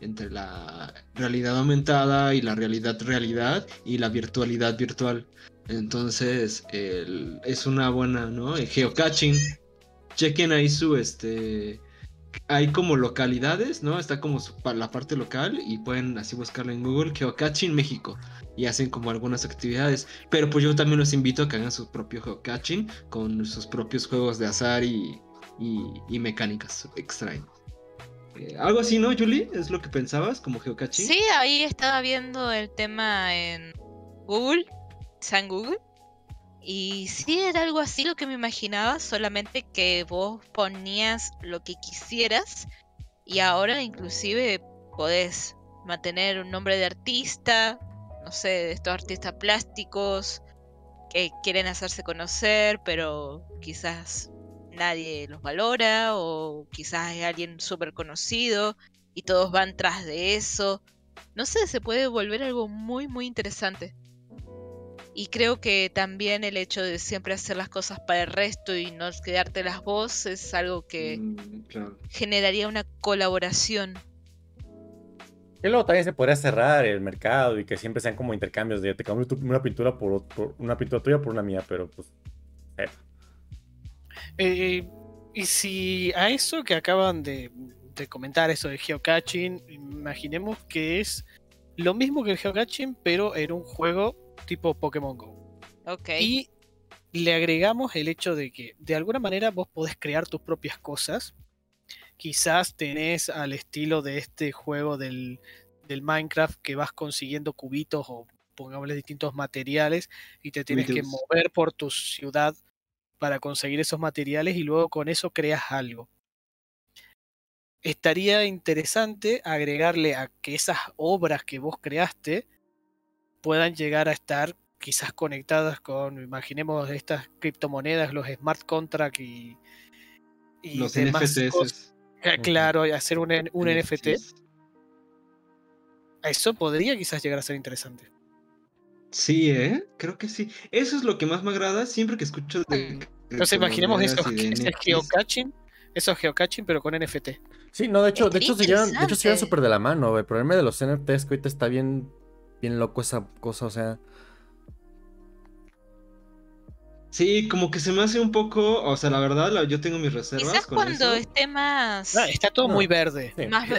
[0.00, 5.26] entre la realidad aumentada y la realidad realidad y la virtualidad virtual.
[5.68, 8.56] Entonces, es una buena, ¿no?
[8.56, 9.36] El geocaching.
[10.16, 11.80] Chequen ahí su, este...
[12.48, 13.98] Hay como localidades, ¿no?
[13.98, 18.18] Está como la parte local y pueden así buscarlo en Google, Geocaching México.
[18.56, 20.08] Y hacen como algunas actividades.
[20.30, 24.06] Pero pues yo también los invito a que hagan su propio geocaching con sus propios
[24.06, 25.20] juegos de azar y,
[25.58, 27.44] y, mecánicas extrañas.
[28.36, 29.50] Eh, algo así, ¿no, Julie?
[29.52, 31.06] ¿Es lo que pensabas como geocaching?
[31.06, 33.72] Sí, ahí estaba viendo el tema en
[34.26, 34.64] Google,
[35.20, 35.78] San Google.
[36.60, 41.74] Y sí, era algo así lo que me imaginaba, solamente que vos ponías lo que
[41.80, 42.68] quisieras
[43.24, 44.60] y ahora inclusive
[44.96, 45.54] podés
[45.86, 47.78] mantener un nombre de artista,
[48.24, 50.42] no sé, de estos artistas plásticos
[51.10, 54.30] que quieren hacerse conocer, pero quizás
[54.72, 58.76] nadie los valora o quizás es alguien súper conocido
[59.14, 60.82] y todos van tras de eso.
[61.34, 63.94] No sé, se puede volver algo muy, muy interesante.
[65.18, 68.92] Y creo que también el hecho de siempre hacer las cosas para el resto y
[68.92, 71.64] no quedarte las voces es algo que mm,
[72.08, 73.94] generaría una colaboración.
[75.60, 78.94] Y luego también se podría cerrar el mercado y que siempre sean como intercambios de
[78.94, 80.24] te cambio una pintura por,
[80.56, 82.06] una pintura tuya por una mía, pero pues.
[82.76, 82.86] Eh.
[84.38, 84.88] Eh,
[85.34, 87.50] y si a eso que acaban de,
[88.08, 91.26] comentar, eso de geocaching, imaginemos que es
[91.76, 95.58] lo mismo que el geocaching, pero en un juego tipo Pokémon Go.
[95.86, 96.10] Ok.
[96.20, 96.50] Y
[97.12, 101.34] le agregamos el hecho de que de alguna manera vos podés crear tus propias cosas.
[102.16, 105.40] Quizás tenés al estilo de este juego del,
[105.86, 110.10] del Minecraft que vas consiguiendo cubitos o pongámosle distintos materiales
[110.42, 112.54] y te tienes que mover por tu ciudad
[113.18, 116.08] para conseguir esos materiales y luego con eso creas algo.
[117.82, 122.48] Estaría interesante agregarle a que esas obras que vos creaste
[123.40, 129.56] puedan llegar a estar quizás conectadas con, imaginemos estas criptomonedas, los smart contracts y,
[130.62, 131.94] los NFTs.
[132.22, 134.08] Eh, claro, y hacer un, un NFT.
[136.22, 138.10] Eso podría quizás llegar a ser interesante.
[139.10, 139.86] Sí, ¿eh?
[139.96, 140.50] Creo que sí.
[140.70, 142.94] Eso es lo que más me agrada siempre que escucho de...
[142.94, 143.00] Hmm.
[143.30, 145.52] Entonces imaginemos eso, que es el geocaching,
[145.94, 147.28] eso es geocaching, pero con NFT.
[147.72, 150.18] Sí, no, de hecho, de hecho se llevan, de hecho se súper de la mano.
[150.18, 152.10] El problema de los NFTs que ahorita está bien,
[152.60, 153.98] bien loco esa cosa, o sea.
[157.10, 160.12] Sí, como que se me hace un poco, o sea, la verdad, yo tengo mis
[160.12, 160.52] reservas.
[160.52, 162.14] Quizás cuando esté más.
[162.16, 163.32] Ah, está todo muy verde.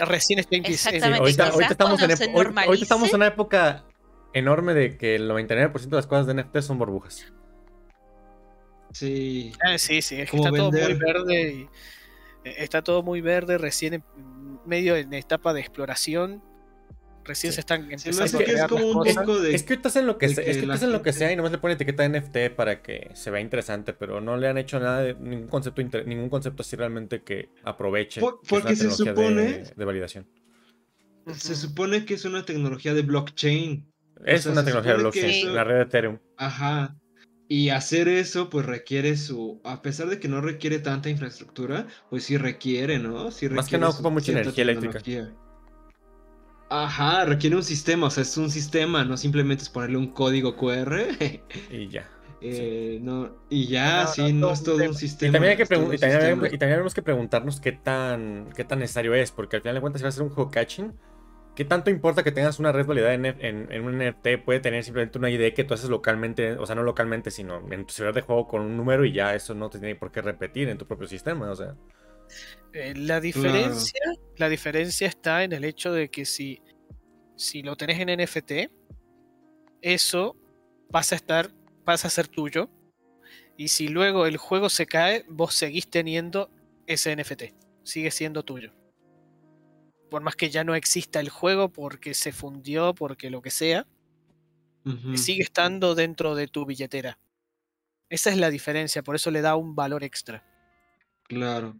[0.06, 1.18] Recién está en Exactamente.
[1.20, 2.10] ahorita, estamos en,
[2.58, 3.84] ahorita estamos en una época
[4.32, 7.32] enorme de que el 99% de las cosas de NFT son burbujas.
[8.92, 9.52] Sí.
[9.64, 11.52] Ah, sí, sí, es que está todo muy verde.
[11.52, 11.68] Y,
[12.48, 14.04] eh, está todo muy verde, recién en,
[14.66, 16.42] medio en etapa de exploración.
[17.24, 19.96] Recién se están empezando es que a es como un poco de, Es que estás
[19.96, 21.74] en lo que, sea, es que estás en lo que sea y nomás le pone
[21.74, 25.48] etiqueta NFT para que se vea interesante, pero no le han hecho nada de ningún
[25.48, 30.26] concepto ningún concepto así realmente que aproveche porque se supone de, validación.
[31.34, 33.86] Se supone que es una tecnología de blockchain.
[34.24, 36.18] Es una tecnología de blockchain, la red de Ethereum.
[36.36, 36.96] Ajá.
[37.52, 39.60] Y hacer eso, pues requiere su.
[39.64, 43.32] A pesar de que no requiere tanta infraestructura, pues sí requiere, ¿no?
[43.32, 45.00] Sí Más que no ocupa mucha energía eléctrica.
[46.70, 50.56] Ajá, requiere un sistema, o sea, es un sistema, no simplemente es ponerle un código
[50.56, 51.08] QR.
[51.70, 52.08] y ya.
[52.40, 55.30] Eh, no, y ya, sí, no, es todo un sistema.
[55.30, 59.30] Y también, hay que y también, tenemos que preguntarnos qué tan, qué tan necesario es,
[59.30, 60.94] porque al final de cuentas, si va a ser un juego catching,
[61.54, 64.44] ¿Qué tanto importa que tengas una red validada en, en, un NFT?
[64.44, 67.84] Puede tener simplemente una ID que tú haces localmente, o sea, no localmente, sino en
[67.84, 70.22] tu ciudad de juego con un número y ya eso no te tiene por qué
[70.22, 71.74] repetir en tu propio sistema, o sea.
[72.72, 74.00] Eh, la diferencia,
[74.36, 76.62] la diferencia está en el hecho de que si,
[77.36, 78.70] si lo tenés en NFT,
[79.82, 80.36] eso
[80.90, 81.50] pasa a estar,
[81.84, 82.70] pasa a ser tuyo.
[83.56, 86.50] Y si luego el juego se cae, vos seguís teniendo
[86.86, 87.54] ese NFT.
[87.82, 88.72] Sigue siendo tuyo
[90.10, 93.86] por más que ya no exista el juego porque se fundió, porque lo que sea,
[95.14, 97.18] sigue estando dentro de tu billetera.
[98.10, 100.44] Esa es la diferencia, por eso le da un valor extra.
[101.22, 101.76] Claro.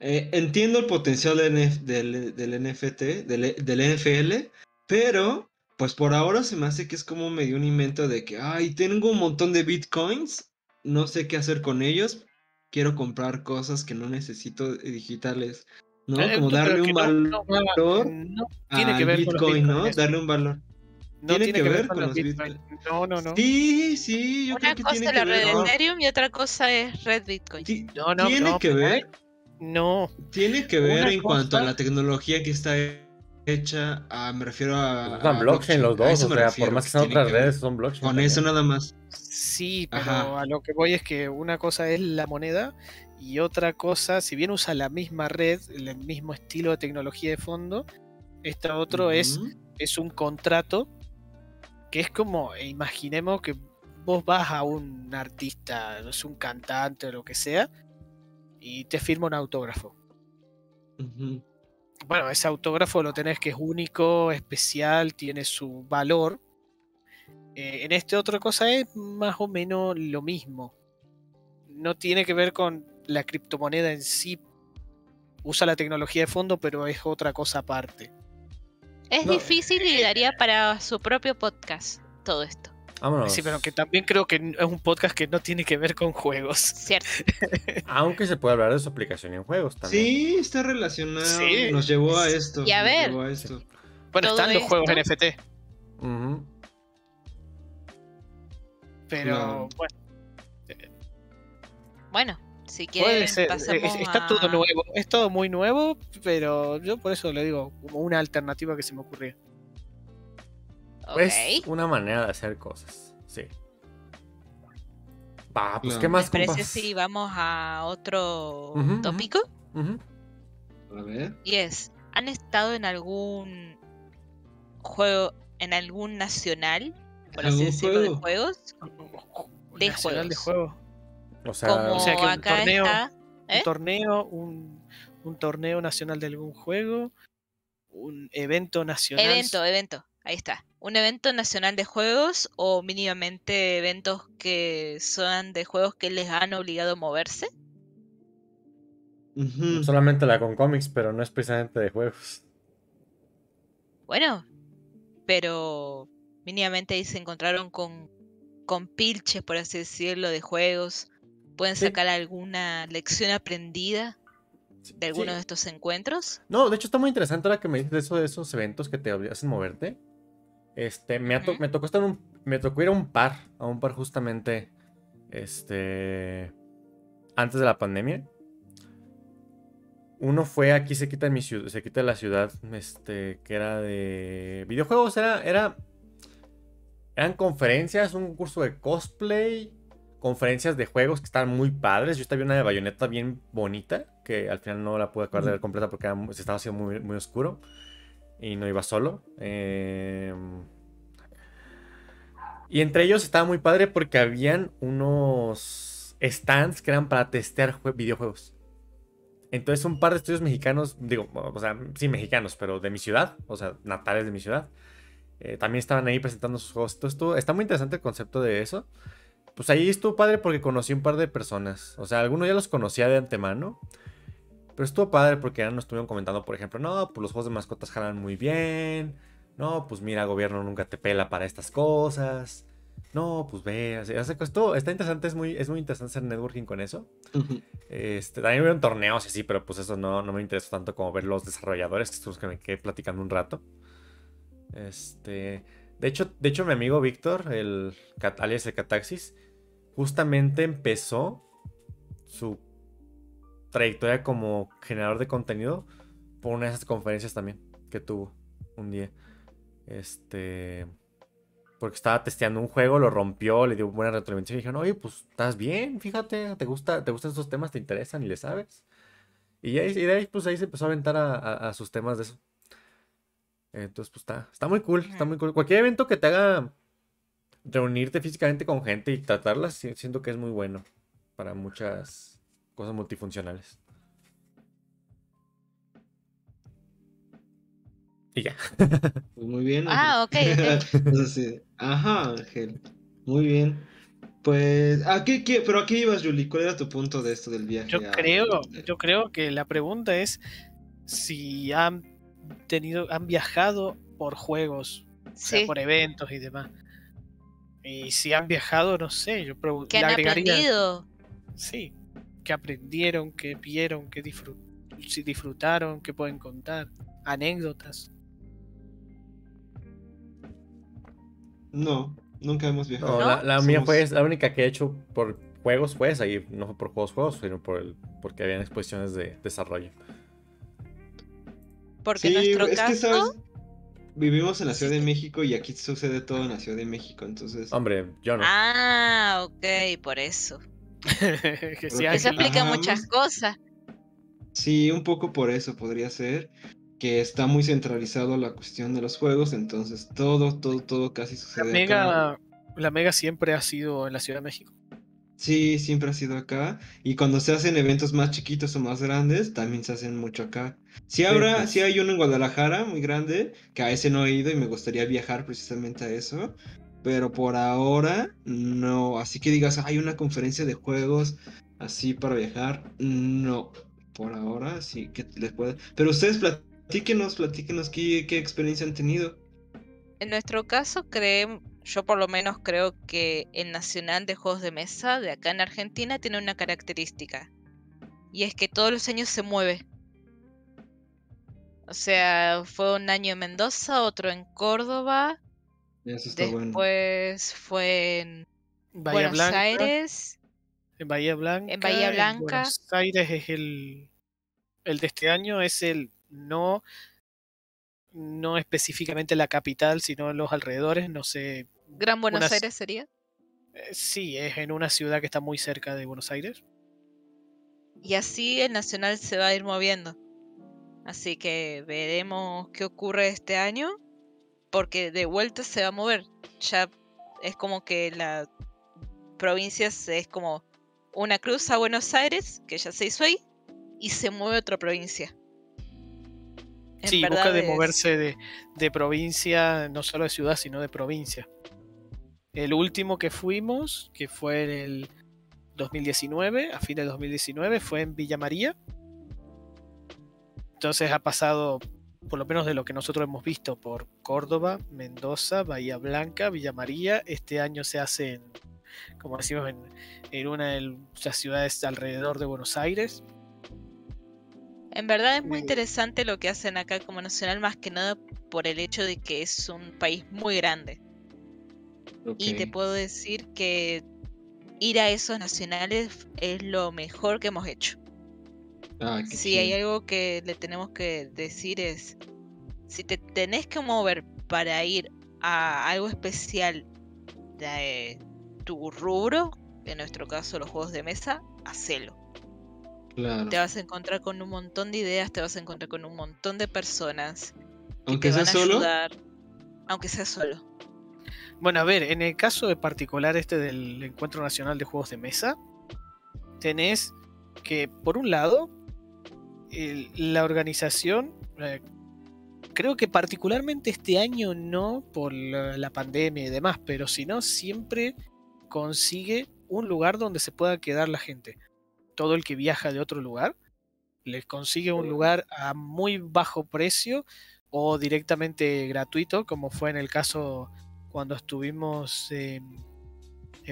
[0.00, 4.50] Eh, entiendo el potencial del, NFT, del, del, NFL,
[4.86, 8.38] pero pues por ahora se me hace que es como medio un invento de que,
[8.38, 10.50] ay, tengo un montón de bitcoins,
[10.84, 12.24] no sé qué hacer con ellos,
[12.70, 15.66] quiero comprar cosas que no necesito digitales.
[16.06, 16.20] ¿no?
[16.20, 19.90] Eh, como darle un valor no, tiene que ver Bitcoin, ¿no?
[19.90, 20.60] Darle un valor.
[21.20, 22.58] No tiene, que, ver, con, los Bitcoin.
[22.90, 23.36] No, no, no.
[23.36, 27.04] Sí, sí, yo Una creo que cosa es la red Ethereum y otra cosa es
[27.04, 27.64] red Bitcoin.
[27.94, 29.08] no, no, tiene que ver.
[29.60, 30.10] No.
[30.30, 32.74] Tiene que ver en cuanto a la tecnología que está
[33.46, 35.20] hecha, me refiero a.
[35.22, 38.02] Son blockchain los dos, o sea, por más que sean otras redes, son blockchain.
[38.02, 38.94] Con eso nada más.
[39.08, 42.74] Sí, pero a lo que voy es que una cosa es la moneda
[43.20, 47.36] y otra cosa, si bien usa la misma red, el mismo estilo de tecnología de
[47.36, 47.84] fondo,
[48.42, 49.38] esta otro es,
[49.78, 50.88] es un contrato
[51.90, 53.56] que es como, e imaginemos que
[54.04, 57.68] vos vas a un artista, es un cantante o lo que sea,
[58.60, 59.94] y te firma un autógrafo.
[62.06, 66.40] bueno, ese autógrafo lo tenés que es único, especial, tiene su valor.
[67.54, 70.74] Eh, en este otra cosa es más o menos lo mismo.
[71.68, 74.38] No tiene que ver con la criptomoneda en sí.
[75.42, 78.12] Usa la tecnología de fondo, pero es otra cosa aparte.
[79.08, 82.70] Es difícil y daría para su propio podcast todo esto.
[83.28, 86.12] Sí, pero que también creo que es un podcast que no tiene que ver con
[86.12, 86.58] juegos.
[86.58, 87.08] Cierto.
[87.86, 90.04] Aunque se puede hablar de su aplicación en juegos también.
[90.04, 91.24] Sí, está relacionado.
[91.24, 91.70] Sí.
[91.72, 92.64] Nos llevó a esto.
[92.66, 93.10] Y a ver.
[93.10, 95.24] Bueno, están los juegos NFT.
[99.08, 99.94] Pero bueno.
[102.12, 104.84] Bueno, si quieren, está todo nuevo.
[104.94, 108.94] Es todo muy nuevo, pero yo por eso le digo como una alternativa que se
[108.94, 109.34] me ocurrió.
[111.18, 113.42] Es una manera de hacer cosas, sí.
[115.56, 116.30] Va, pues, ¿qué más?
[116.30, 119.40] ¿Te parece si vamos a otro tópico?
[119.74, 121.36] A ver.
[121.44, 123.78] Y es, ¿han estado en algún
[124.82, 126.94] juego, en algún nacional,
[127.34, 128.76] por así decirlo, de juegos?
[129.76, 130.28] De juegos.
[130.28, 130.76] de juego.
[131.46, 133.10] O sea, o sea que un torneo, un
[133.48, 133.62] ¿eh?
[133.64, 134.86] torneo, un,
[135.24, 137.12] un torneo nacional de algún juego,
[137.88, 139.24] un evento nacional.
[139.26, 145.64] Evento, evento, ahí está un evento nacional de juegos o mínimamente eventos que son de
[145.64, 147.48] juegos que les han obligado a moverse?
[149.82, 152.42] Solamente la con cómics, pero no es precisamente de juegos.
[154.06, 154.44] Bueno,
[155.26, 156.08] pero
[156.44, 158.10] mínimamente ahí se encontraron con,
[158.66, 161.10] con pilches, por así decirlo, de juegos.
[161.56, 164.18] ¿Pueden sacar alguna lección aprendida
[164.96, 166.40] de alguno de estos encuentros?
[166.48, 168.98] No, de hecho está muy interesante ahora que me dices eso de esos eventos que
[168.98, 169.98] te hacen moverte.
[170.76, 173.92] Este, me, me tocó estar un, me tocó ir a un par, a un par
[173.92, 174.70] justamente,
[175.30, 176.52] este,
[177.36, 178.24] antes de la pandemia.
[180.18, 184.66] Uno fue aquí se quita mi ciudad, se quita la ciudad, este, que era de
[184.68, 185.76] videojuegos, era, era,
[187.16, 189.72] eran conferencias, un curso de cosplay,
[190.18, 192.18] conferencias de juegos que estaban muy padres.
[192.18, 195.52] Yo estaba una de bayoneta bien bonita, que al final no la pude acabar de
[195.52, 197.60] ver completa porque se estaba haciendo muy, muy oscuro
[198.40, 199.22] y no iba solo.
[199.38, 200.64] Em,
[202.68, 208.54] y entre ellos estaba muy padre porque habían unos stands que eran para testear videojuegos.
[209.50, 213.36] Entonces un par de estudios mexicanos, digo, o sea, sí mexicanos, pero de mi ciudad,
[213.48, 214.68] o sea, natales de mi ciudad,
[215.40, 216.94] eh, también estaban ahí presentando sus juegos.
[216.94, 218.86] Entonces está muy interesante el concepto de eso.
[219.56, 221.98] Pues ahí estuvo padre porque conocí un par de personas.
[221.98, 223.80] O sea, algunos ya los conocía de antemano.
[224.80, 227.50] Pero estuvo padre porque ya nos estuvieron comentando, por ejemplo, no, pues los juegos de
[227.50, 229.14] mascotas jalan muy bien.
[229.58, 232.66] No, pues mira, gobierno nunca te pela para estas cosas.
[233.12, 236.80] No, pues ve, hace, esto está interesante, es muy, es muy interesante hacer networking con
[236.80, 237.06] eso.
[237.90, 241.12] este, también veo torneos y así, pero pues eso no, no me interesa tanto como
[241.12, 243.60] ver los desarrolladores, que estos que me quedé platicando un rato.
[244.72, 245.62] Este,
[245.98, 247.92] de hecho, de hecho mi amigo Víctor, el
[248.38, 249.34] alias de Cataxis,
[249.94, 251.44] justamente empezó
[252.24, 252.69] su
[253.70, 255.86] trayectoria como generador de contenido
[256.40, 257.60] por una de esas conferencias también
[257.90, 258.32] que tuvo
[258.76, 259.10] un día.
[259.86, 260.86] Este.
[261.78, 265.26] Porque estaba testeando un juego, lo rompió, le dio buena retroalimentación y dijeron, oye, pues
[265.30, 268.84] estás bien, fíjate, te gusta, te gustan esos temas, te interesan y le sabes.
[269.62, 272.38] Y, ahí, de ahí, pues ahí se empezó a aventar a, sus temas de eso.
[273.72, 275.54] Entonces, pues está, está muy cool, está muy cool.
[275.54, 276.74] Cualquier evento que te haga
[277.64, 280.84] reunirte físicamente con gente y tratarlas, siento que es muy bueno
[281.36, 282.39] para muchas
[282.74, 283.78] cosas multifuncionales.
[288.34, 288.56] Y ya.
[289.34, 289.86] Pues muy bien.
[289.88, 290.36] Ah, ok.
[291.78, 292.80] Ajá, Ángel.
[293.24, 293.86] Muy bien.
[294.42, 296.48] Pues, ¿a qué, pero a qué ibas, Juli?
[296.48, 297.90] ¿Cuál era tu punto de esto del viaje?
[297.90, 300.40] Yo creo, yo creo que la pregunta es
[301.06, 302.02] si han
[302.66, 305.06] tenido, han viajado por juegos,
[305.66, 306.70] por eventos y demás.
[307.82, 309.88] Y si han viajado, no sé, yo pregunto.
[309.88, 311.06] ¿Qué han aprendido?
[311.54, 311.92] Sí,
[312.44, 314.22] que aprendieron, que vieron, que
[315.06, 316.88] si disfrutaron, que pueden contar,
[317.24, 318.10] anécdotas.
[321.72, 323.20] No, nunca hemos viajado.
[323.20, 326.76] No, la, mía fue la única que he hecho por juegos, pues ahí no fue
[326.76, 329.90] por juegos, juegos, sino por el, porque habían exposiciones de desarrollo.
[332.02, 333.36] Porque sí, nuestro es que sabes,
[334.14, 337.24] vivimos en la Ciudad de México y aquí sucede todo en la Ciudad de México,
[337.24, 337.72] entonces.
[337.72, 338.42] Hombre, yo no.
[338.46, 340.60] Ah, ok, por eso.
[341.82, 343.56] eso explica muchas cosas.
[344.52, 346.50] Sí, un poco por eso podría ser
[346.98, 351.66] que está muy centralizado la cuestión de los juegos, entonces todo, todo, todo casi sucede.
[351.66, 352.40] La Mega,
[352.76, 354.72] la Mega siempre ha sido en la Ciudad de México.
[355.40, 356.78] Sí, siempre ha sido acá.
[357.02, 360.76] Y cuando se hacen eventos más chiquitos o más grandes, también se hacen mucho acá.
[361.06, 364.50] Sí, ahora, sí hay uno en Guadalajara muy grande, que a ese no he ido
[364.50, 366.54] y me gustaría viajar precisamente a eso.
[367.02, 369.18] Pero por ahora, no.
[369.18, 371.36] Así que digas, hay una conferencia de juegos
[371.78, 372.82] así para viajar.
[372.98, 373.72] No.
[374.12, 375.76] Por ahora, sí que les puede.
[375.94, 379.38] Pero ustedes platíquenos, platíquenos qué, qué experiencia han tenido.
[380.18, 384.70] En nuestro caso, creemos yo por lo menos creo que el Nacional de Juegos de
[384.70, 387.50] Mesa de acá en Argentina tiene una característica.
[388.32, 389.86] Y es que todos los años se mueve.
[391.88, 395.40] O sea, fue un año en Mendoza, otro en Córdoba.
[396.04, 398.46] Después fue en
[398.92, 400.38] Buenos Aires.
[400.98, 401.72] En Bahía Blanca.
[401.72, 402.62] En Bahía Blanca.
[402.62, 404.08] Buenos Aires es el.
[404.84, 406.82] El de este año es el no
[408.12, 411.68] no específicamente la capital, sino los alrededores, no sé.
[411.88, 413.06] ¿Gran Buenos Aires sería?
[413.74, 416.64] Eh, sí, es en una ciudad que está muy cerca de Buenos Aires.
[418.02, 420.16] Y así el Nacional se va a ir moviendo.
[421.04, 423.90] Así que veremos qué ocurre este año,
[424.70, 426.24] porque de vuelta se va a mover.
[426.60, 426.90] Ya
[427.42, 428.48] es como que la
[429.38, 430.64] provincia es como
[431.14, 433.38] una cruz a Buenos Aires, que ya se hizo ahí,
[433.98, 435.34] y se mueve otra provincia
[437.08, 438.36] sí, busca de moverse
[438.76, 441.48] de, provincia, no solo de ciudad, sino de provincia.
[442.52, 445.08] El último que fuimos, que fue en el
[445.76, 448.76] 2019, a fin de 2019, fue en Villa María.
[450.74, 451.78] Entonces ha pasado,
[452.28, 456.72] por lo menos de lo que nosotros hemos visto, por Córdoba, Mendoza, Bahía Blanca, Villa
[456.72, 457.22] María.
[457.26, 458.42] Este año se hace, en,
[459.20, 459.76] como decimos, en,
[460.30, 463.22] en una de las ciudades alrededor de Buenos Aires.
[464.92, 468.18] En verdad es muy interesante lo que hacen acá como nacional, más que nada
[468.50, 471.00] por el hecho de que es un país muy grande.
[472.38, 474.04] Y te puedo decir que
[474.80, 477.99] ir a esos nacionales es lo mejor que hemos hecho.
[479.00, 482.18] Ah, si hay algo que le tenemos que decir es,
[482.86, 485.10] si te tenés que mover para ir
[485.40, 486.84] a algo especial
[487.56, 488.18] de
[488.64, 489.52] tu rubro,
[489.84, 492.16] en nuestro caso los juegos de mesa, hacelo.
[493.16, 496.16] Te vas a encontrar con un montón de ideas, te vas a encontrar con un
[496.16, 497.54] montón de personas.
[498.06, 498.80] Aunque sea solo.
[499.88, 500.62] aunque sea solo.
[501.60, 505.18] Bueno, a ver, en el caso de particular este del Encuentro Nacional de Juegos de
[505.18, 505.56] Mesa,
[506.60, 507.12] tenés
[507.62, 508.70] que, por un lado,
[510.16, 511.80] la organización, eh,
[512.74, 518.14] creo que particularmente este año no por la pandemia y demás, pero si no, siempre
[518.68, 521.56] consigue un lugar donde se pueda quedar la gente
[522.14, 523.56] todo el que viaja de otro lugar
[524.24, 527.24] les consigue un lugar a muy bajo precio
[527.70, 530.70] o directamente gratuito, como fue en el caso
[531.10, 532.76] cuando estuvimos en,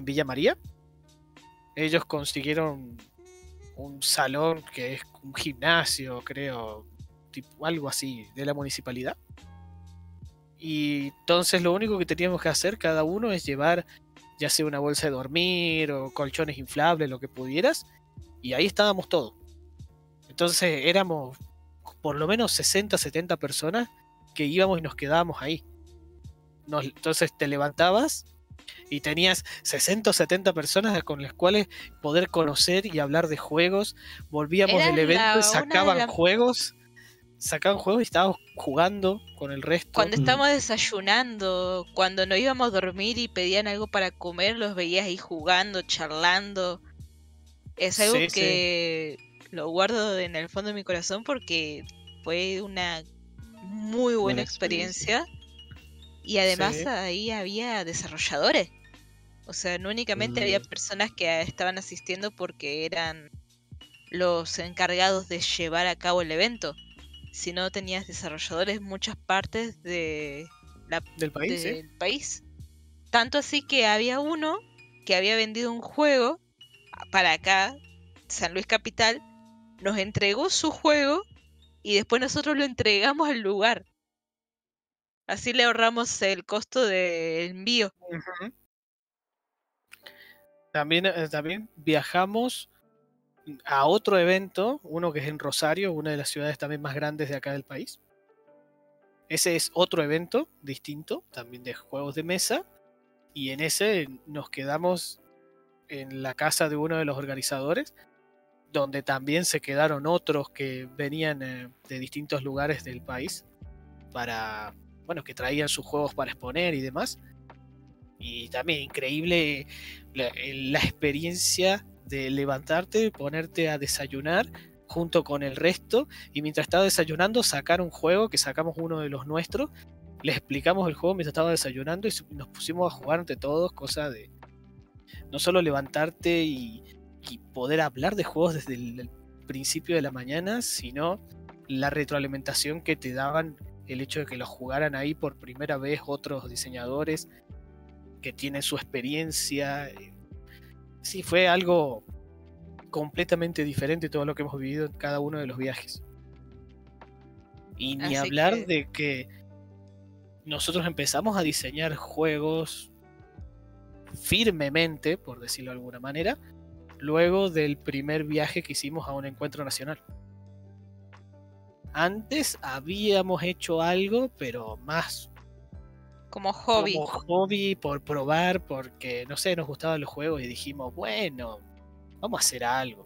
[0.02, 0.56] Villa María.
[1.74, 2.96] Ellos consiguieron
[3.78, 6.84] un salón que es un gimnasio, creo,
[7.30, 9.16] tipo, algo así, de la municipalidad.
[10.58, 13.86] Y entonces lo único que teníamos que hacer cada uno es llevar
[14.40, 17.86] ya sea una bolsa de dormir o colchones inflables, lo que pudieras,
[18.42, 19.32] y ahí estábamos todos.
[20.28, 21.36] Entonces éramos
[22.02, 23.88] por lo menos 60, 70 personas
[24.34, 25.64] que íbamos y nos quedábamos ahí.
[26.66, 28.24] entonces te levantabas
[28.90, 31.68] y tenías 60 o 70 personas con las cuales
[32.00, 33.96] poder conocer y hablar de juegos.
[34.30, 36.74] Volvíamos del evento sacaban juegos.
[37.40, 39.92] Sacaban juegos y estábamos jugando con el resto.
[39.92, 45.06] Cuando estábamos desayunando, cuando nos íbamos a dormir y pedían algo para comer, los veías
[45.06, 46.82] ahí jugando, charlando.
[47.76, 49.18] Es algo que
[49.52, 51.84] lo guardo en el fondo de mi corazón porque
[52.24, 53.04] fue una
[53.62, 55.24] muy buena, experiencia.
[56.28, 58.68] Y además ahí había desarrolladores.
[59.46, 60.66] O sea, no únicamente había mm.
[60.66, 63.30] personas que estaban asistiendo porque eran
[64.10, 66.76] los encargados de llevar a cabo el evento,
[67.32, 70.46] sino tenías desarrolladores en muchas partes de
[71.16, 71.62] del país.
[71.62, 72.44] Del país.
[73.08, 74.58] Tanto así que había uno
[75.06, 76.40] que había vendido un juego
[77.10, 77.74] para acá,
[78.26, 79.22] San Luis Capital,
[79.80, 81.22] nos entregó su juego
[81.82, 83.86] y después nosotros lo entregamos al lugar.
[85.28, 87.92] Así le ahorramos el costo del envío.
[90.72, 92.70] También, eh, también viajamos
[93.66, 97.28] a otro evento, uno que es en Rosario, una de las ciudades también más grandes
[97.28, 98.00] de acá del país.
[99.28, 102.64] Ese es otro evento distinto, también de juegos de mesa.
[103.34, 105.20] Y en ese nos quedamos
[105.88, 107.92] en la casa de uno de los organizadores,
[108.72, 113.44] donde también se quedaron otros que venían eh, de distintos lugares del país
[114.10, 114.74] para,
[115.08, 117.18] bueno, que traían sus juegos para exponer y demás.
[118.18, 119.66] Y también increíble
[120.12, 124.46] la, experiencia de levantarte, ponerte a desayunar
[124.86, 129.08] junto con el resto y mientras estaba desayunando sacar un juego que sacamos uno de
[129.08, 129.70] los nuestros,
[130.22, 134.10] les explicamos el juego mientras estaba desayunando y nos pusimos a jugar entre todos, cosa
[134.10, 134.30] de
[135.32, 136.84] no solo levantarte y,
[137.52, 139.10] poder hablar de juegos desde el,
[139.46, 141.18] principio de la mañana, sino
[141.68, 143.56] la retroalimentación que te daban
[143.88, 147.28] el hecho de que lo jugaran ahí por primera vez otros diseñadores
[148.22, 149.90] que tienen su experiencia.
[151.02, 152.04] Sí, fue algo
[152.90, 156.02] completamente diferente todo lo que hemos vivido en cada uno de los viajes.
[157.76, 159.28] Y ni hablar de que
[160.44, 162.90] nosotros empezamos a diseñar juegos
[164.20, 166.38] firmemente, por decirlo de alguna manera,
[166.98, 170.02] luego del primer viaje que hicimos a un encuentro nacional.
[171.98, 175.32] Antes habíamos hecho algo, pero más
[176.30, 176.92] como hobby.
[176.92, 181.58] Como hobby por probar, porque no sé, nos gustaban los juegos y dijimos, bueno,
[182.20, 183.04] vamos a hacer algo.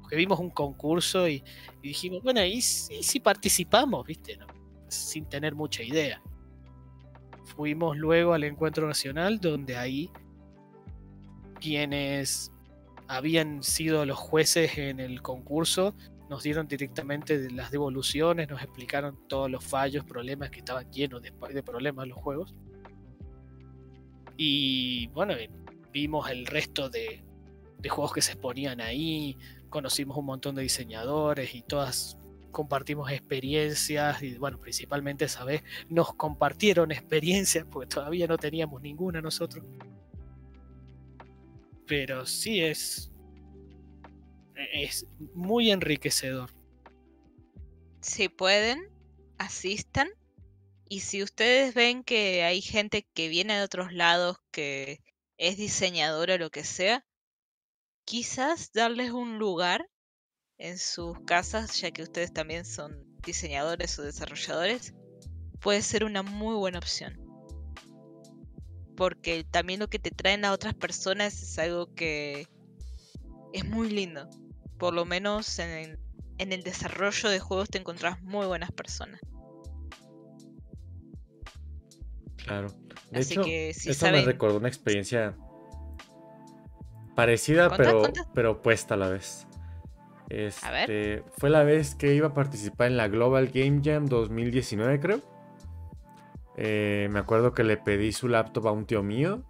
[0.00, 1.44] Porque vimos un concurso y,
[1.82, 4.06] dijimos, bueno, ¿y si, participamos?
[4.06, 4.38] ¿Viste?
[4.38, 4.46] ¿no?
[4.88, 6.22] Sin tener mucha idea.
[7.44, 10.10] Fuimos luego al encuentro nacional, donde ahí
[11.60, 12.52] quienes
[13.06, 15.94] habían sido los jueces en el concurso
[16.30, 21.32] nos dieron directamente las devoluciones, nos explicaron todos los fallos, problemas que estaban llenos de,
[21.52, 22.54] de problemas los juegos.
[24.36, 25.34] Y bueno,
[25.92, 27.24] vimos el resto de,
[27.78, 29.36] de juegos que se exponían ahí,
[29.70, 32.16] conocimos un montón de diseñadores y todas
[32.52, 39.20] compartimos experiencias y bueno, principalmente esa vez nos compartieron experiencias porque todavía no teníamos ninguna
[39.20, 39.64] nosotros.
[41.88, 43.09] Pero sí es
[44.72, 46.50] es muy enriquecedor.
[48.00, 48.88] Si pueden,
[49.38, 50.08] asistan.
[50.88, 55.00] Y si ustedes ven que hay gente que viene de otros lados, que
[55.36, 57.04] es diseñadora o lo que sea,
[58.04, 59.88] quizás darles un lugar
[60.58, 64.94] en sus casas, ya que ustedes también son diseñadores o desarrolladores,
[65.60, 67.18] puede ser una muy buena opción.
[68.96, 72.48] Porque también lo que te traen a otras personas es algo que
[73.52, 74.28] es muy lindo.
[74.80, 75.98] Por lo menos en,
[76.38, 79.20] el desarrollo de juegos te encontrás muy buenas personas.
[82.36, 82.68] Claro.
[83.12, 85.36] De hecho, eso me recordó una experiencia
[87.14, 88.02] Parecida, pero,
[88.34, 89.46] pero opuesta a la vez.
[90.30, 95.20] Este, Fue la vez que iba a participar en la Global Game Jam 2019, creo.
[96.56, 99.44] Eh, me acuerdo que le pedí su laptop a un tío mío.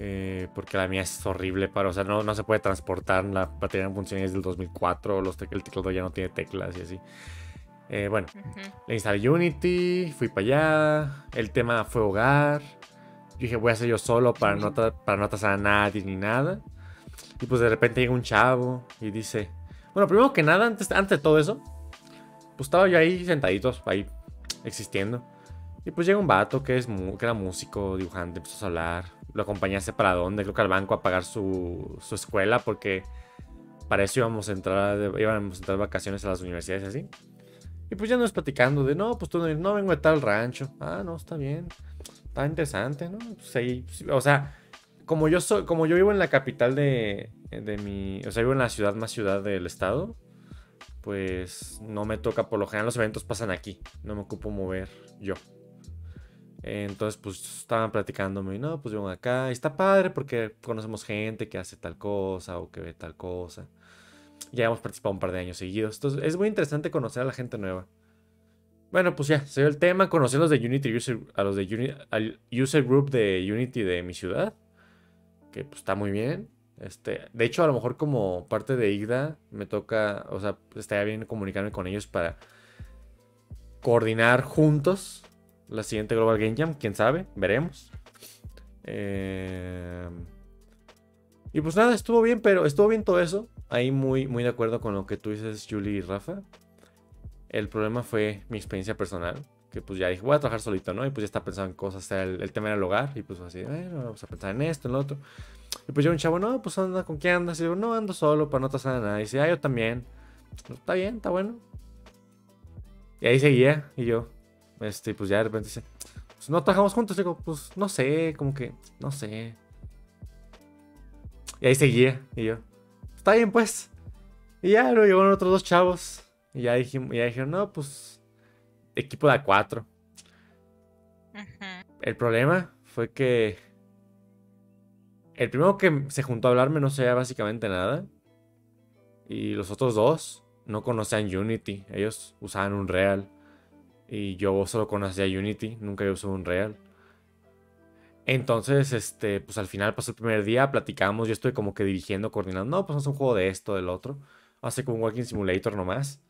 [0.00, 3.46] Eh, porque la mía es horrible para, o sea, no, no se puede transportar, la
[3.46, 7.00] batería en funciones del 2004, los el teclado ya no tiene teclas y así.
[7.88, 8.28] Eh, bueno,
[8.86, 12.62] le instalé Unity, fui para allá, el tema fue hogar,
[13.40, 16.60] dije, voy a hacer yo solo para no, para no atrasar a nadie ni nada.
[17.40, 19.50] Y pues de repente llega un chavo y dice,
[19.94, 21.60] bueno, primero que nada, antes, antes de todo eso,
[22.56, 24.06] pues estaba yo ahí sentaditos, ahí
[24.62, 25.24] existiendo.
[25.84, 29.17] Y pues llega un vato que, es que era músico, dibujante, empezó a hablar.
[29.34, 33.02] Lo acompañaste para dónde, creo que al banco a pagar su, su escuela porque
[33.88, 37.08] para eso íbamos a entrar, íbamos a entrar vacaciones a las universidades y así.
[37.90, 40.68] Y pues ya nos platicando de, no, pues tú no vengo de tal rancho.
[40.80, 41.68] Ah, no, está bien
[42.38, 43.18] está interesante, ¿no?
[43.18, 44.56] Pues o sea,
[45.06, 48.52] como yo soy, como yo vivo en la capital de, de mi, o sea, vivo
[48.52, 50.16] en la ciudad más ciudad del estado,
[51.00, 54.88] pues no me toca, por lo general los eventos pasan aquí, no me ocupo mover
[55.20, 55.34] yo.
[56.68, 61.48] Entonces, pues estaban platicándome, y no, pues vengo acá, y está padre porque conocemos gente
[61.48, 63.66] que hace tal cosa o que ve tal cosa.
[64.52, 65.96] Ya hemos participado un par de años seguidos.
[65.96, 67.86] Entonces, es muy interesante conocer a la gente nueva.
[68.90, 70.08] Bueno, pues ya, se dio el tema.
[70.08, 73.82] Conocí a los de Unity User, a los de Unity, al User Group de Unity
[73.82, 74.54] de mi ciudad.
[75.52, 76.48] Que pues está muy bien.
[76.80, 81.04] Este, de hecho, a lo mejor como parte de IGDA me toca, o sea, estaría
[81.04, 82.38] bien comunicarme con ellos para
[83.82, 85.24] coordinar juntos
[85.68, 86.74] la siguiente Global Game Jam.
[86.74, 87.90] Quién sabe, veremos.
[88.84, 90.08] Eh,
[91.52, 93.48] y pues nada, estuvo bien, pero estuvo bien todo eso.
[93.68, 96.42] Ahí muy, muy de acuerdo con lo que tú dices, Julie y Rafa.
[97.48, 99.36] El problema fue mi experiencia personal,
[99.70, 101.06] que pues ya dije, voy a trabajar solito, ¿no?
[101.06, 103.62] Y pues ya estaba pensando en cosas, el, tema era el hogar, y pues así,
[103.64, 105.16] bueno, vamos a pensar en esto, en lo otro.
[105.88, 107.58] Y pues yo un chavo, no, pues anda, ¿con quién andas?
[107.60, 109.18] Y digo, no, ando solo para no atrasar a nada.
[109.18, 110.04] Y dice, ah, yo también.
[110.70, 111.56] Está bien, está bueno.
[113.20, 114.28] Y ahí seguía, y yo,
[114.80, 115.82] este, pues ya de repente dice,
[116.36, 117.16] pues no trabajamos juntos.
[117.16, 119.54] Digo, pues no sé, como que, no sé.
[121.60, 122.58] Y ahí seguía, y yo,
[123.16, 123.90] está bien, pues.
[124.62, 126.24] Y ya luego llegaron otros dos chavos.
[126.54, 128.20] Y ya, dijimos, ya dijeron, no, pues
[128.94, 129.84] equipo de A4.
[132.00, 133.58] El problema fue que
[135.34, 138.04] el primero que se juntó a hablarme no sabía básicamente nada.
[139.28, 141.84] Y los otros dos no conocían Unity.
[141.90, 143.28] Ellos usaban un Real.
[144.08, 145.76] Y yo solo conocía Unity.
[145.80, 146.76] Nunca había usado un Real.
[148.26, 151.28] Entonces, este, pues al final pasó el primer día, platicamos.
[151.28, 152.76] Yo estoy como que dirigiendo, coordinando.
[152.76, 154.18] No, pues es un juego de esto, del otro.
[154.60, 156.20] Hace como un Walking Simulator nomás.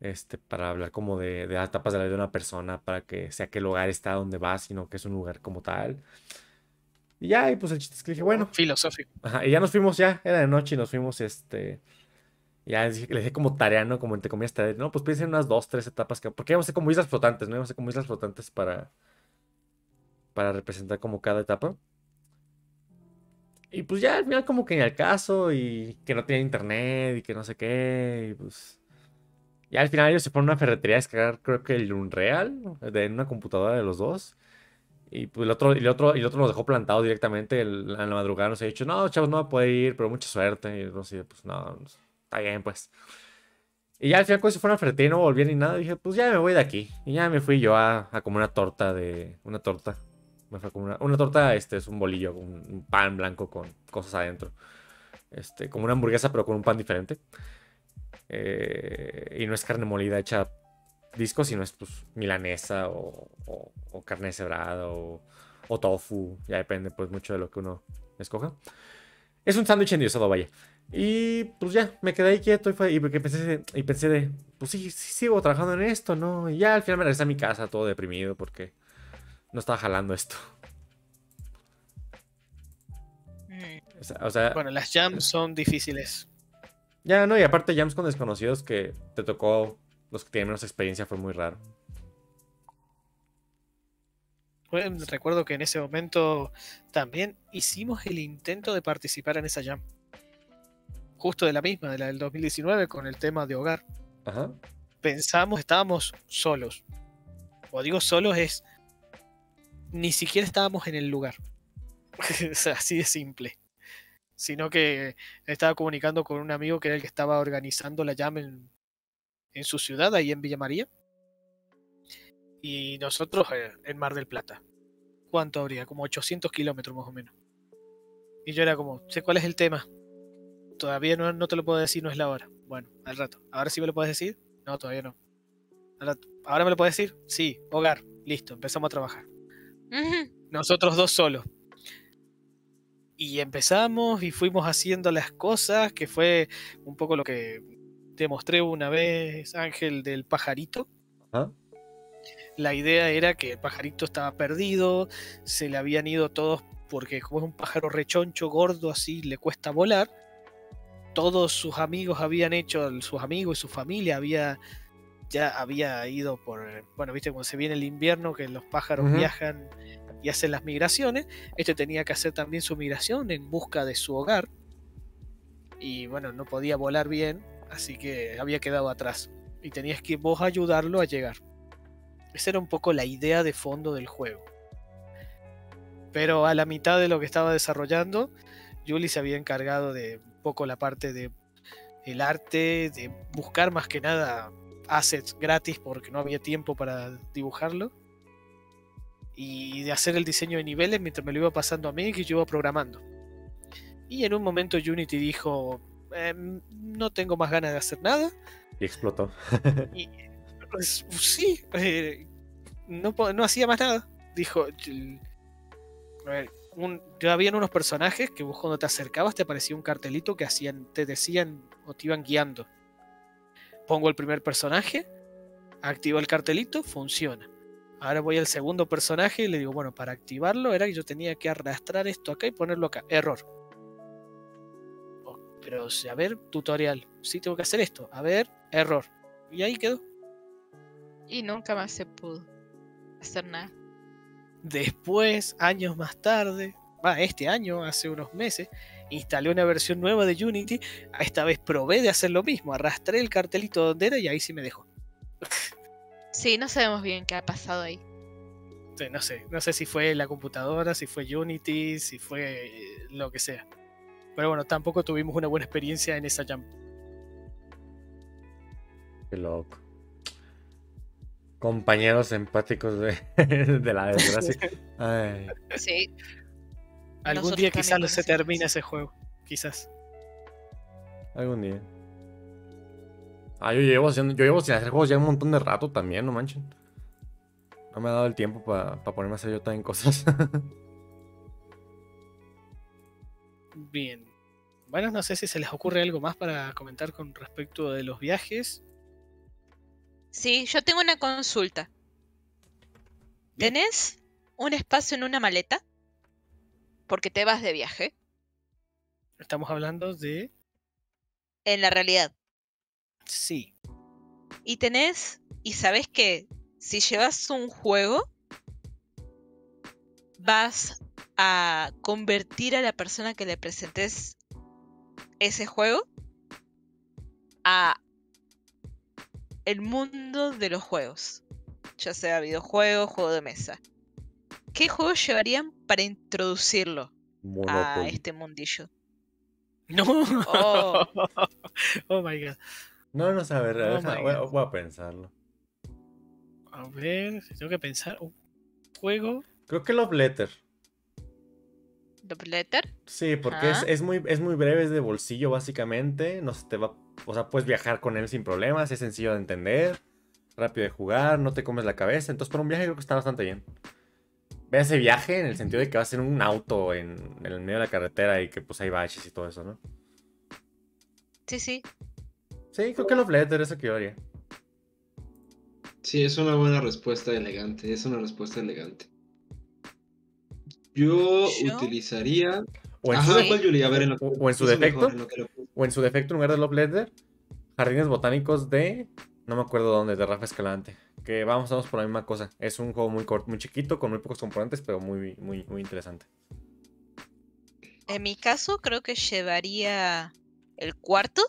[0.00, 2.80] Este, para hablar como de, de etapas de la vida de una persona.
[2.80, 5.60] Para que sea que el lugar está donde va, sino que es un lugar como
[5.62, 6.02] tal.
[7.20, 8.48] Y ya, y pues el chiste es que dije, bueno.
[8.50, 9.10] Filosófico.
[9.22, 11.80] Ajá, y ya nos fuimos ya, era de noche y nos fuimos, este.
[12.66, 13.98] Ya les dije, como tarea, ¿no?
[13.98, 14.74] Como entre comillas, tarea.
[14.74, 16.20] No, pues piensen unas dos, tres etapas.
[16.20, 17.56] Que, porque íbamos a ser como islas flotantes, ¿no?
[17.56, 18.90] Íbamos a ser como islas flotantes para.
[20.34, 21.76] Para representar como cada etapa.
[23.72, 25.52] Y pues ya al final, como que ni al caso.
[25.52, 28.28] Y que no tenía internet y que no sé qué.
[28.32, 28.80] Y pues.
[29.70, 32.76] Ya al final ellos se ponen a una ferretería a descargar, creo que el Unreal.
[32.80, 34.36] De una computadora de los dos.
[35.10, 38.50] Y pues el otro, el otro, el otro nos dejó plantado directamente en la madrugada.
[38.50, 40.82] Nos ha dicho, no, chavos, no va a ir, pero mucha suerte.
[40.82, 41.78] Y no sé, pues no,
[42.30, 42.90] está bien, pues.
[43.98, 45.96] Y ya al final, cuando se fueron a ferretería y no volví ni nada, dije,
[45.96, 46.90] pues ya me voy de aquí.
[47.04, 49.38] Y ya me fui yo a, a comer una torta de.
[49.42, 49.96] Una torta.
[50.50, 53.68] Me fue a comer una, una torta, este es un bolillo, un, pan blanco con
[53.90, 54.52] cosas adentro.
[55.30, 57.18] Este, como una hamburguesa, pero con un pan diferente.
[58.28, 60.48] Eh, y no es carne molida hecha
[61.16, 65.20] disco, si no es pues milanesa o, o, carne cebrada o,
[65.68, 67.82] o, tofu, ya depende pues mucho de lo que uno
[68.18, 68.54] escoja.
[69.44, 70.48] Es un sándwich endiosado, vaya.
[70.92, 74.72] Y pues ya, me quedé ahí quieto y, fue, y, pensé, y pensé de, pues
[74.72, 76.50] sí, sí, sigo trabajando en esto, ¿no?
[76.50, 78.72] Y ya al final me regresé a mi casa todo deprimido porque
[79.52, 80.36] no estaba jalando esto.
[83.48, 84.22] Mm.
[84.22, 86.28] O sea, bueno, las jams son difíciles.
[87.04, 89.78] Ya, no, y aparte jams con desconocidos que te tocó
[90.10, 91.56] los que tienen menos experiencia fue muy raro.
[95.08, 96.52] recuerdo que en ese momento
[96.90, 99.80] también hicimos el intento de participar en esa jam.
[101.20, 103.84] Justo de la misma, de la del 2019, con el tema de hogar.
[104.24, 104.54] Ajá.
[105.02, 106.82] Pensamos, estábamos solos.
[107.70, 108.64] O digo solos es.
[109.92, 111.34] Ni siquiera estábamos en el lugar.
[112.74, 113.58] así de simple.
[114.34, 115.14] Sino que
[115.44, 118.70] estaba comunicando con un amigo que era el que estaba organizando la jam en,
[119.52, 120.88] en su ciudad, ahí en Villa María.
[122.62, 124.62] Y nosotros eh, en Mar del Plata.
[125.30, 125.84] ¿Cuánto habría?
[125.84, 127.34] Como 800 kilómetros más o menos.
[128.46, 129.86] Y yo era como, sé cuál es el tema.
[130.80, 132.48] Todavía no, no te lo puedo decir, no es la hora.
[132.66, 133.38] Bueno, al rato.
[133.52, 134.38] ¿Ahora sí me lo puedes decir?
[134.66, 135.14] No, todavía no.
[136.46, 137.14] ¿Ahora me lo puedes decir?
[137.28, 138.02] Sí, hogar.
[138.24, 139.26] Listo, empezamos a trabajar.
[140.50, 141.44] Nosotros dos solos.
[143.18, 146.48] Y empezamos y fuimos haciendo las cosas, que fue
[146.84, 147.62] un poco lo que
[148.16, 150.88] te mostré una vez, Ángel, del pajarito.
[152.56, 155.08] La idea era que el pajarito estaba perdido,
[155.44, 159.70] se le habían ido todos porque como es un pájaro rechoncho, gordo, así, le cuesta
[159.70, 160.10] volar.
[161.14, 164.58] Todos sus amigos habían hecho, sus amigos y su familia había
[165.30, 169.70] ya había ido por, bueno, viste, cuando se viene el invierno, que los pájaros viajan
[170.22, 171.26] y hacen las migraciones,
[171.56, 174.48] este tenía que hacer también su migración en busca de su hogar.
[175.78, 179.30] Y bueno, no podía volar bien, así que había quedado atrás
[179.62, 181.36] y tenías que vos ayudarlo a llegar.
[182.34, 184.44] Esa era un poco la idea de fondo del juego.
[186.12, 188.30] Pero a la mitad de lo que estaba desarrollando,
[188.86, 191.30] Julie se había encargado de poco la parte de
[192.04, 194.50] el arte, de buscar más que nada
[194.88, 197.92] assets gratis porque no había tiempo para dibujarlo.
[199.36, 202.24] Y de hacer el diseño de niveles mientras me lo iba pasando a mí que
[202.24, 203.00] yo iba programando.
[204.08, 205.80] Y en un momento Unity dijo,
[206.12, 208.30] Em, no tengo más ganas de hacer nada.
[208.78, 209.30] Y explotó.
[210.70, 212.26] pues, sí, eh,
[212.88, 214.08] no, no hacía más nada.
[214.34, 214.66] Dijo,
[216.76, 220.86] un, habían unos personajes que vos cuando te acercabas te aparecía un cartelito que hacían,
[220.92, 222.66] te decían o te iban guiando.
[223.86, 225.08] Pongo el primer personaje,
[225.82, 227.50] activo el cartelito, funciona.
[228.00, 231.34] Ahora voy al segundo personaje y le digo, bueno, para activarlo era que yo tenía
[231.34, 233.04] que arrastrar esto acá y ponerlo acá.
[233.08, 233.44] Error
[235.60, 239.04] pero a ver, tutorial, sí tengo que hacer esto, a ver, error.
[239.50, 240.00] Y ahí quedó.
[241.28, 242.44] Y nunca más se pudo
[243.20, 243.70] hacer nada.
[244.62, 246.74] Después, años más tarde,
[247.04, 248.68] va, este año, hace unos meses,
[249.10, 250.80] instalé una versión nueva de Unity.
[251.18, 254.52] Esta vez probé de hacer lo mismo, arrastré el cartelito donde era y ahí sí
[254.52, 254.86] me dejó.
[256.32, 257.98] Sí, no sabemos bien qué ha pasado ahí.
[259.10, 262.70] no sé, no sé si fue la computadora, si fue Unity, si fue
[263.10, 263.66] lo que sea.
[264.36, 266.64] Pero bueno, tampoco tuvimos una buena experiencia en esa jam.
[269.28, 269.78] Qué loco.
[271.60, 273.14] Compañeros empáticos de,
[273.94, 274.56] la desgracia.
[275.76, 276.12] Sí.
[277.22, 279.12] Algún día quizás se termina ese juego.
[279.44, 279.90] Quizás.
[281.34, 281.80] Algún día.
[283.60, 286.24] Ah, yo llevo, haciendo, yo llevo sin hacer juegos ya un montón de rato también,
[286.24, 286.64] no manchen.
[287.94, 290.24] No me ha dado el tiempo para ponerme a hacer yo también cosas.
[293.74, 294.24] Bien.
[294.88, 298.18] Bueno, no sé si se les ocurre algo más para comentar con respecto de los
[298.18, 298.82] viajes.
[300.30, 301.90] Sí, yo tengo una consulta.
[303.58, 304.22] ¿Tenés
[304.56, 305.84] un espacio en una maleta?
[307.06, 308.14] Porque te vas de viaje.
[309.38, 310.50] Estamos hablando de...
[311.64, 312.34] En la realidad.
[313.24, 313.74] Sí.
[314.64, 316.48] Y tenés, y sabes que
[316.78, 318.30] si llevas un juego,
[320.38, 321.02] vas
[321.36, 324.38] a convertir a la persona que le presentes
[325.38, 326.06] ese juego
[327.64, 327.99] a
[329.64, 331.42] el mundo de los juegos,
[331.98, 333.80] ya sea videojuego, juego de mesa.
[334.72, 337.12] ¿Qué juegos llevarían para introducirlo
[337.66, 338.88] a este mundillo?
[339.88, 340.04] No.
[340.46, 341.06] Oh.
[342.08, 342.56] oh my god.
[343.12, 345.32] No, no sé, a ver, oh voy, a pensarlo.
[346.70, 348.16] A ver, tengo que pensar.
[348.20, 348.32] ¿Un
[349.00, 349.42] juego?
[349.66, 350.48] Creo que Love Letter.
[352.28, 352.94] ¿Love Letter?
[353.06, 356.40] Sí, porque es, muy, es muy breve, es de bolsillo básicamente.
[356.40, 356.94] No se te va.
[357.26, 360.00] O sea, puedes viajar con él sin problemas, es sencillo de entender,
[360.56, 362.32] rápido de jugar, no te comes la cabeza.
[362.32, 363.62] Entonces, para un viaje creo que está bastante bien.
[364.70, 367.60] Ve ese viaje en el sentido de que vas en un auto en, en el
[367.60, 369.78] medio de la carretera y que pues hay baches y todo eso, ¿no?
[371.46, 371.82] Sí, sí.
[372.70, 374.14] Sí, creo que Love Letter, eso que yo haría.
[376.02, 379.06] Sí, es una buena respuesta elegante, es una respuesta elegante.
[380.94, 382.64] Yo, utilizaría...
[383.02, 385.08] O en, su, o, en su defecto,
[385.80, 387.12] o en su defecto en lugar de Love Letter,
[387.78, 389.08] Jardines Botánicos de...
[389.46, 390.98] No me acuerdo dónde, de Rafa Escalante.
[391.24, 392.50] Que vamos, vamos por la misma cosa.
[392.58, 395.80] Es un juego muy corto, muy chiquito, con muy pocos componentes, pero muy, muy, muy
[395.80, 396.26] interesante.
[398.08, 400.34] En mi caso, creo que llevaría
[400.76, 401.42] el cuarto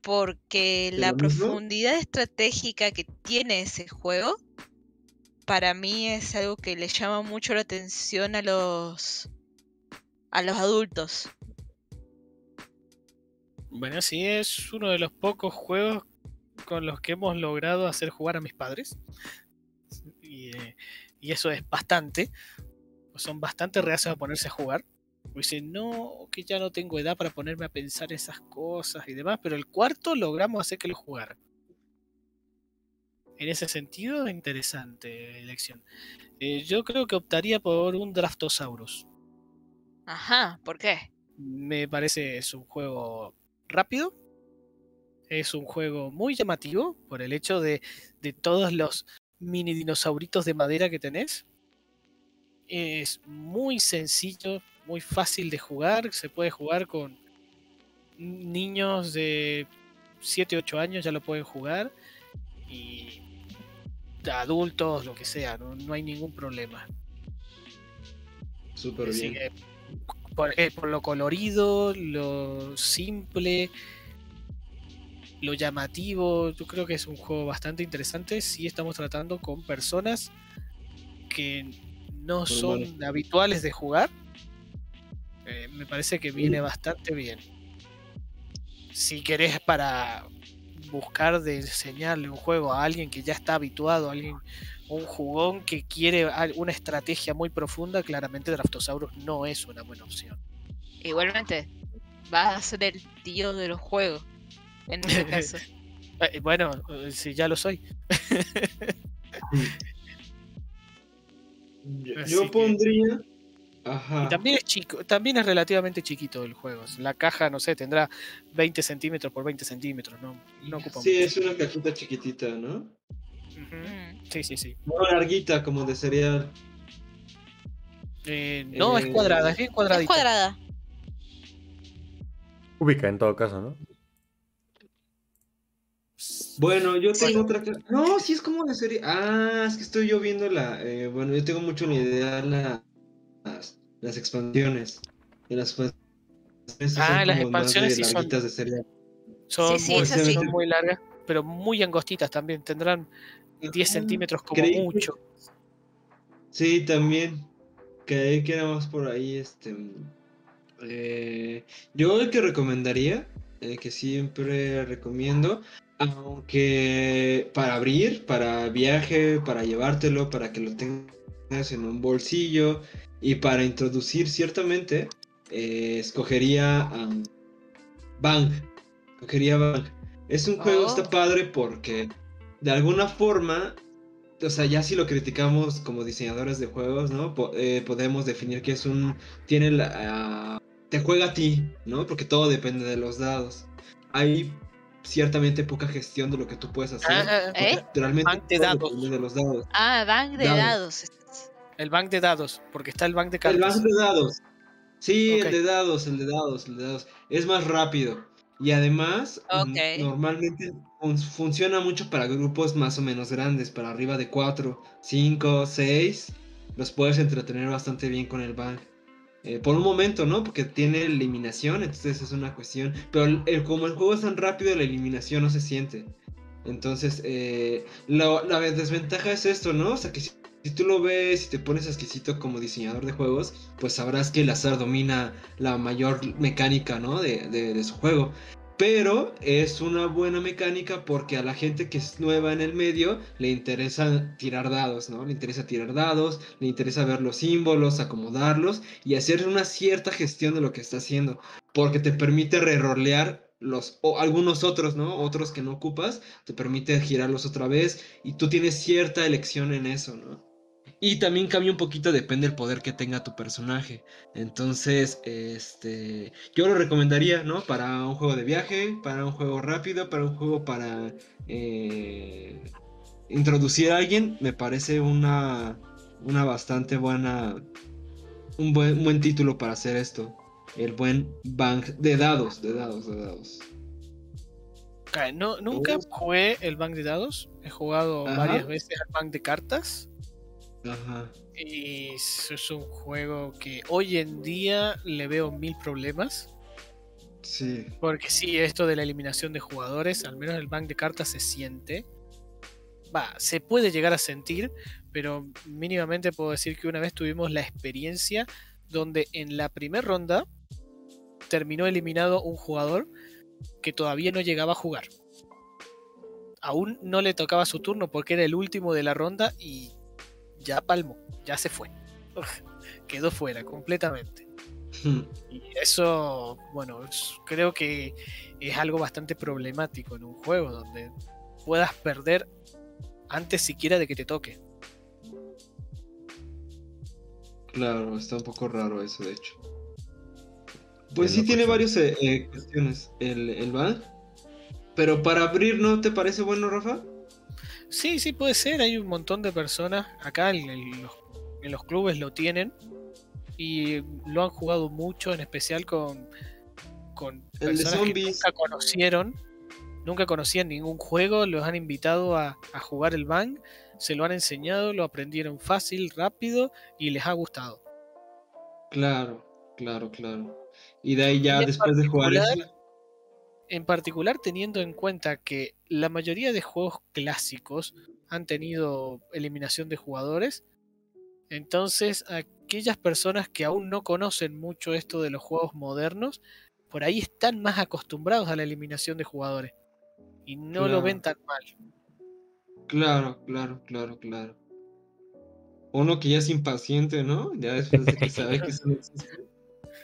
[0.00, 4.36] porque la profundidad estratégica que tiene ese juego
[5.44, 9.28] para mí es algo que le llama mucho la atención a los
[10.30, 11.28] a los adultos.
[13.76, 16.04] Bueno, sí, es uno de los pocos juegos
[16.64, 18.96] con los que hemos logrado hacer jugar a mis padres.
[20.22, 20.76] Y, eh,
[21.20, 22.30] y eso es bastante.
[23.16, 24.84] Son bastante reacios a ponerse a jugar.
[25.34, 29.40] Dice, no, que ya no tengo edad para ponerme a pensar esas cosas y demás,
[29.42, 31.36] pero el cuarto logramos hacer que lo jugara.
[33.38, 35.82] En ese sentido, interesante elección.
[36.38, 39.08] Eh, yo creo que optaría por un Draftosaurus.
[40.06, 41.10] Ajá, ¿por qué?
[41.36, 43.34] Me parece es un juego
[43.74, 44.14] rápido.
[45.28, 47.82] Es un juego muy llamativo por el hecho de,
[48.20, 49.06] de todos los
[49.38, 51.46] mini dinosauritos de madera que tenés.
[52.68, 57.18] Es muy sencillo, muy fácil de jugar, se puede jugar con
[58.16, 59.66] niños de
[60.20, 61.92] 7, 8 años ya lo pueden jugar
[62.68, 63.20] y
[64.30, 66.86] adultos, lo que sea, no, hay ningún problema.
[68.74, 69.52] Súper bien.
[70.56, 73.70] Eh, por, lo colorido, lo simple,
[75.40, 78.40] lo llamativo, yo creo que es un juego bastante interesante.
[78.40, 80.32] Si estamos tratando con personas
[81.28, 81.70] que
[82.24, 84.10] no son habituales de jugar.
[85.46, 87.38] Eh, me parece que viene bastante bien.
[88.92, 90.26] Si querés para
[90.90, 94.36] buscar de enseñarle un juego a alguien que ya está habituado, a alguien,
[94.88, 100.38] un jugón que quiere una estrategia muy profunda, claramente Draftosaurus no es una buena opción.
[101.02, 101.68] Igualmente,
[102.32, 104.24] va a ser el tío de los juegos,
[104.88, 105.58] en este caso.
[106.20, 106.70] Eh, bueno,
[107.10, 107.82] si ya lo soy.
[112.26, 113.20] yo, pondría
[114.30, 116.84] también es chico, también es relativamente chiquito el juego.
[116.98, 118.08] La caja, no sé, tendrá
[118.54, 122.88] 20 centímetros por 20 centímetros, no, no ocupa Sí, es una cajita chiquitita, ¿no?
[124.30, 124.76] Sí, sí, sí.
[124.86, 126.50] No larguita como de cereal.
[128.26, 130.02] Eh, no, es cuadrada, es bien cuadradita.
[130.02, 130.58] Es cuadrada.
[132.78, 133.76] Ubica en todo caso, ¿no?
[136.58, 137.62] Bueno, yo tengo otra.
[137.88, 139.00] No, sí es como de serie.
[139.02, 140.82] Ah, es que estoy yo viendo la.
[140.82, 142.82] Eh, bueno, yo tengo mucho la idea la
[144.00, 145.00] las, expansiones.
[145.48, 145.78] las
[146.98, 152.62] ah, las expansiones sí son, son, muy, largas, pero muy angostitas también.
[152.62, 153.06] Tendrán
[153.70, 155.18] 10 ah, centímetros como mucho.
[156.50, 157.44] Sí, también.
[158.06, 159.36] Que quedamos por ahí.
[159.36, 159.74] Este,
[160.82, 161.64] eh,
[161.94, 163.26] yo el que recomendaría,
[163.80, 165.62] que siempre recomiendo,
[165.98, 172.82] aunque para abrir, para viaje, para llevártelo, para que lo tengas en un bolsillo
[173.20, 175.08] Y para introducir ciertamente,
[175.50, 176.90] eh, escogería
[178.20, 178.52] Bang.
[179.14, 179.84] Escogería Bang.
[180.28, 181.10] Es un juego, está oh.
[181.10, 182.08] padre porque
[182.64, 183.74] de alguna forma,
[184.40, 187.34] o sea, ya si lo criticamos como diseñadores de juegos, ¿no?
[187.52, 189.16] Eh, podemos definir que es un...
[189.44, 189.92] Tiene la...
[189.94, 190.58] Ah,
[190.88, 192.06] te juega a ti, ¿no?
[192.06, 193.66] Porque todo depende de los dados.
[194.12, 194.50] Hay
[195.02, 197.10] ciertamente poca gestión de lo que tú puedes hacer.
[197.10, 197.84] Ah, ¿eh?
[197.94, 199.10] Realmente bank de dados.
[199.10, 199.66] de los dados.
[199.74, 201.04] Ah, bank de dados.
[201.76, 203.76] El bank de dados, porque está el bank de cartas.
[203.76, 204.38] El bank de dados.
[205.00, 207.08] Sí, el de dados, el de dados, el de dados.
[207.28, 208.24] Es más rápido.
[208.58, 209.42] Y además,
[209.98, 210.72] normalmente
[211.16, 216.32] funciona mucho para grupos más o menos grandes, para arriba de 4, 5, 6.
[216.76, 218.80] Los puedes entretener bastante bien con el bank.
[219.42, 220.42] Eh, por un momento, ¿no?
[220.42, 222.94] Porque tiene eliminación, entonces es una cuestión.
[223.10, 226.06] Pero el, como el juego es tan rápido, la eliminación no se siente.
[226.64, 229.92] Entonces, eh, la desventaja es esto, ¿no?
[229.92, 230.30] O sea, que si
[230.64, 234.40] si tú lo ves y te pones exquisito como diseñador de juegos, pues sabrás que
[234.40, 237.20] el azar domina la mayor mecánica, ¿no?
[237.20, 238.32] De, su juego.
[238.76, 243.20] Pero es una buena mecánica porque a la gente que es nueva en el medio
[243.38, 245.24] le interesa tirar dados, ¿no?
[245.24, 250.54] Le interesa tirar dados, le interesa ver los símbolos, acomodarlos y hacer una cierta gestión
[250.54, 251.38] de lo que está haciendo.
[251.72, 255.16] Porque te permite rerolear los o algunos otros, ¿no?
[255.18, 259.86] Otros que no ocupas, te permite girarlos otra vez y tú tienes cierta elección en
[259.86, 260.43] eso, ¿no?
[261.06, 264.02] Y también cambia un poquito, depende del poder que tenga tu personaje.
[264.34, 267.60] Entonces, este, yo lo recomendaría, ¿no?
[267.60, 271.12] Para un juego de viaje, para un juego rápido, para un juego para
[271.46, 272.58] eh,
[273.28, 275.78] introducir a alguien, me parece una,
[276.22, 277.62] una bastante buena,
[278.56, 280.34] un buen, buen título para hacer esto.
[280.74, 283.58] El buen bank de dados, de dados, de dados.
[285.34, 287.50] No, nunca jugué el bank de dados.
[287.62, 290.08] He jugado varias veces al bank de cartas.
[291.56, 296.54] Y es un juego que hoy en día le veo mil problemas.
[297.42, 297.86] Sí.
[298.00, 301.40] Porque sí, esto de la eliminación de jugadores, al menos el bank de cartas se
[301.40, 302.06] siente.
[303.14, 304.72] Va, se puede llegar a sentir,
[305.12, 308.46] pero mínimamente puedo decir que una vez tuvimos la experiencia
[308.88, 310.44] donde en la primera ronda
[311.48, 313.08] terminó eliminado un jugador
[313.82, 315.04] que todavía no llegaba a jugar.
[316.60, 319.92] Aún no le tocaba su turno porque era el último de la ronda y
[320.64, 321.90] ya palmó, ya se fue.
[323.08, 324.46] quedó fuera completamente.
[325.04, 325.22] Hmm.
[325.50, 327.00] Y eso, bueno,
[327.46, 328.14] creo que
[328.60, 331.10] es algo bastante problemático en un juego donde
[331.64, 332.48] puedas perder
[333.28, 334.60] antes siquiera de que te toque.
[337.72, 339.54] Claro, está un poco raro eso, de hecho.
[341.14, 344.02] Pues sí tiene varias eh, eh, cuestiones el, el ban.
[344.94, 347.02] Pero para abrir, ¿no te parece bueno, Rafa?
[347.88, 348.80] Sí, sí, puede ser.
[348.80, 351.02] Hay un montón de personas acá en,
[351.70, 352.72] los, clubes lo tienen
[353.56, 356.28] y lo han jugado mucho, en especial con,
[357.14, 359.34] con personas que nunca conocieron,
[360.04, 363.58] nunca conocían ningún juego, los han invitado a, jugar el Bang,
[363.98, 367.82] se lo han enseñado, lo aprendieron fácil, rápido y les ha gustado.
[368.90, 369.44] Claro,
[369.76, 370.70] claro, claro.
[371.02, 372.73] Y de ahí ya después de jugar eso
[373.68, 377.94] en particular teniendo en cuenta que la mayoría de juegos clásicos
[378.28, 380.64] han tenido eliminación de jugadores,
[381.50, 386.40] entonces aquellas personas que aún no conocen mucho esto de los juegos modernos,
[386.90, 389.72] por ahí están más acostumbrados a la eliminación de jugadores
[390.44, 391.62] y no lo ven tan mal.
[392.86, 394.56] Claro, claro, claro, claro.
[395.92, 397.54] Uno que ya es impaciente, ¿no?
[397.54, 399.53] Ya después de que sabe que eso no existe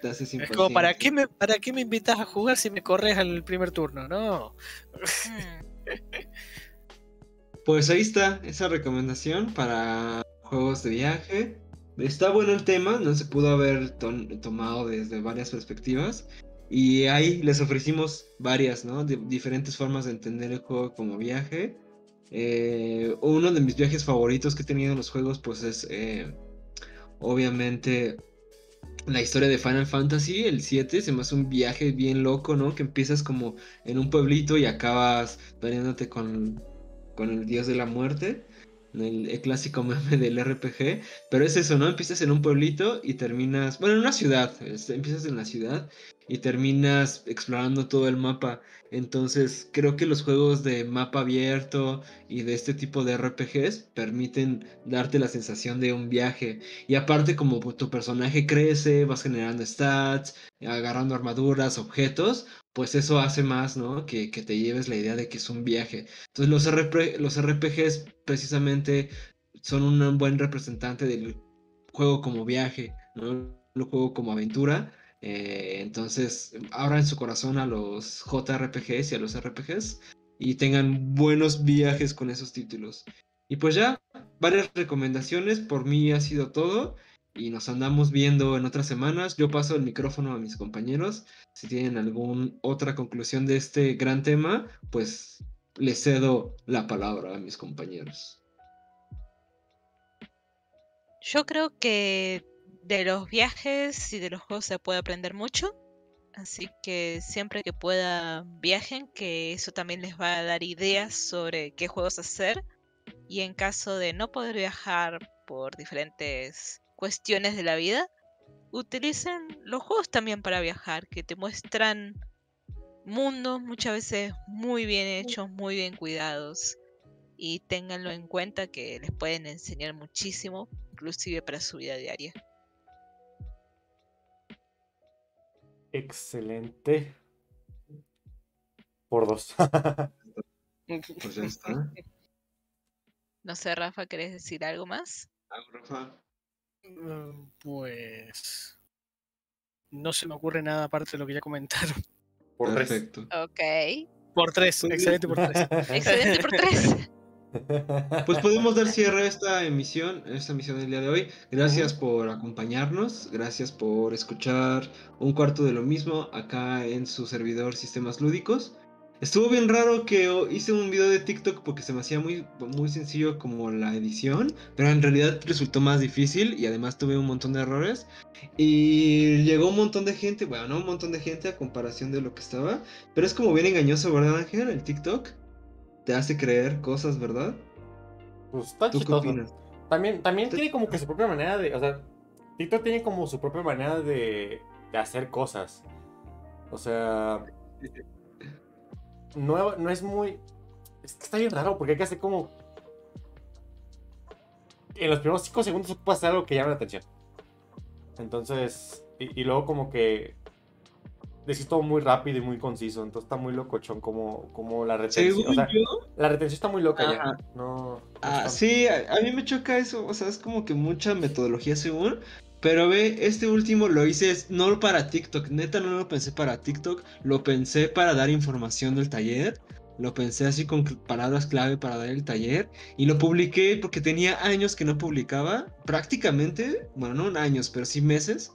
[0.03, 3.45] es como, ¿para qué, me, ¿para qué me invitas a jugar si me corres al
[3.45, 4.09] primer turno?
[4.09, 4.55] No.
[7.65, 11.59] pues ahí está esa recomendación para juegos de viaje.
[11.99, 16.29] Está bueno el tema, no se pudo haber tomado desde varias perspectivas.
[16.71, 19.05] Y ahí les ofrecimos varias, ¿no?
[19.05, 21.77] De diferentes formas de entender el juego como viaje.
[22.31, 26.33] Eh, uno de mis viajes favoritos que he tenido en los juegos, pues es eh,
[27.19, 28.17] obviamente
[29.07, 32.75] la historia de Final Fantasy, el 7, se me hace un viaje bien loco, ¿no?
[32.75, 36.63] Que empiezas como en un pueblito y acabas peleándote con,
[37.17, 38.47] con el dios de la muerte.
[38.95, 41.03] El, clásico meme del RPG.
[41.31, 41.89] Pero es eso, ¿no?
[41.89, 43.79] Empiezas en un pueblito y terminas.
[43.79, 44.55] Bueno, en una ciudad.
[44.61, 45.89] empiezas en la ciudad
[46.31, 48.61] y terminas explorando todo el mapa.
[48.93, 54.65] Entonces creo que los juegos de mapa abierto y de este tipo de RPGs permiten
[54.87, 56.61] darte la sensación de un viaje.
[56.87, 63.43] Y aparte como tu personaje crece, vas generando stats, agarrando armaduras, objetos, pues eso hace
[63.43, 64.07] más, ¿no?
[64.07, 66.07] Que, te lleves la idea de que es un viaje.
[66.29, 69.11] Entonces los, los RPGs precisamente
[69.63, 71.37] son un buen representante del
[71.93, 72.95] juego como viaje
[73.75, 74.93] lo juego como aventura.
[75.23, 80.01] Eh, entonces, abran su corazón a los JRPGs y a los RPGs
[80.39, 83.05] y tengan buenos viajes con esos títulos.
[83.49, 84.01] Y pues ya,
[84.41, 86.97] varias recomendaciones, por mí ha sido todo
[87.35, 89.37] y nos andamos viendo en otras semanas.
[89.37, 91.27] Yo paso el micrófono a mis compañeros.
[91.53, 95.45] Si tienen alguna otra conclusión de este gran tema, pues
[95.77, 98.41] les cedo la palabra a mis compañeros.
[101.23, 102.50] Yo creo que
[102.83, 105.75] de los viajes y de los juegos se puede aprender mucho.
[106.35, 111.73] Así que siempre que pueda viajen, que eso también les va a dar ideas sobre
[111.75, 112.65] qué juegos hacer.
[113.29, 118.07] Y en caso de no poder viajar por diferentes cuestiones de la vida,
[118.71, 122.15] utilicen los juegos también para viajar, que te muestran
[123.05, 126.77] mundos muchas veces muy bien hechos, muy bien cuidados.
[127.37, 132.33] Y ténganlo en cuenta que les pueden enseñar muchísimo, inclusive para su vida diaria.
[135.93, 137.15] Excelente.
[139.09, 139.55] Por dos.
[140.87, 141.93] pues ya está.
[143.43, 145.31] No sé, Rafa, ¿querés decir algo más?
[145.49, 146.15] ¿Algo, Rafa?
[146.85, 148.79] Mm, pues.
[149.91, 151.95] No se me ocurre nada aparte de lo que ya comentaron.
[152.59, 153.23] Por Perfecto.
[153.43, 153.61] Ok.
[154.35, 155.67] Por tres, excelente por tres.
[155.91, 157.11] excelente por tres.
[158.27, 161.29] Pues podemos dar cierre a esta emisión, esta emisión del día de hoy.
[161.51, 167.75] Gracias por acompañarnos, gracias por escuchar un cuarto de lo mismo acá en su servidor
[167.75, 168.77] Sistemas Lúdicos.
[169.21, 172.89] Estuvo bien raro que hice un video de TikTok porque se me hacía muy, muy
[172.89, 177.53] sencillo como la edición, pero en realidad resultó más difícil y además tuve un montón
[177.53, 178.07] de errores.
[178.57, 182.23] Y llegó un montón de gente, bueno, no un montón de gente a comparación de
[182.23, 182.83] lo que estaba,
[183.15, 184.71] pero es como bien engañoso, ¿verdad Ángel?
[184.71, 185.29] El TikTok
[186.05, 187.55] te hace creer cosas, ¿verdad?
[188.53, 189.01] Pues está ¿Tú
[189.89, 192.01] También, también tiene como que su propia manera de, o sea,
[192.59, 194.61] TikTok tiene como su propia manera de,
[194.93, 195.85] de hacer cosas.
[196.71, 197.45] O sea
[199.37, 200.39] no, no es muy.
[201.03, 202.49] Es que está bien raro porque hay que hacer como.
[204.95, 207.03] En los primeros 5 segundos puede hacer algo que llame la atención.
[208.19, 209.05] Entonces.
[209.19, 210.35] Y, luego como que.
[211.51, 213.03] Decís todo muy rápido y muy conciso.
[213.03, 215.57] Entonces está muy locochón como, como la retención.
[216.17, 217.37] la retención está muy loca ya.
[217.57, 220.07] No, ah, sí, a, a, mí me choca eso.
[220.07, 222.21] O sea, es como que mucha metodología según.
[222.61, 227.03] Pero ve, este último lo hice no para TikTok, neta no lo pensé para TikTok,
[227.25, 229.59] lo pensé para dar información del taller,
[229.99, 234.41] lo pensé así con palabras clave para dar el taller y lo publiqué porque tenía
[234.45, 238.53] años que no publicaba, prácticamente, bueno, no años, pero sí meses.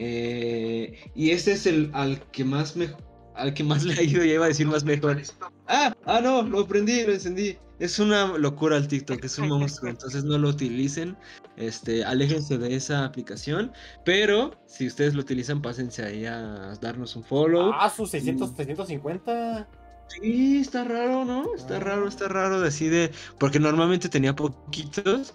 [0.00, 2.88] Eh, y este es el al que más me
[3.34, 5.20] al que más le ha ido, ya iba a decir más mejor.
[5.66, 7.56] Ah, ah no, lo prendí, lo encendí.
[7.80, 11.16] Es una locura el TikTok, es un monstruo, entonces no lo utilicen,
[11.56, 13.72] este, aléjense de esa aplicación,
[14.04, 17.70] pero si ustedes lo utilizan, pásense ahí a darnos un follow.
[17.72, 19.68] Ah, sus 600, 350.
[20.08, 21.54] Sí, está raro, ¿no?
[21.54, 21.80] Está ah.
[21.80, 25.32] raro, está raro, decide, porque normalmente tenía poquitos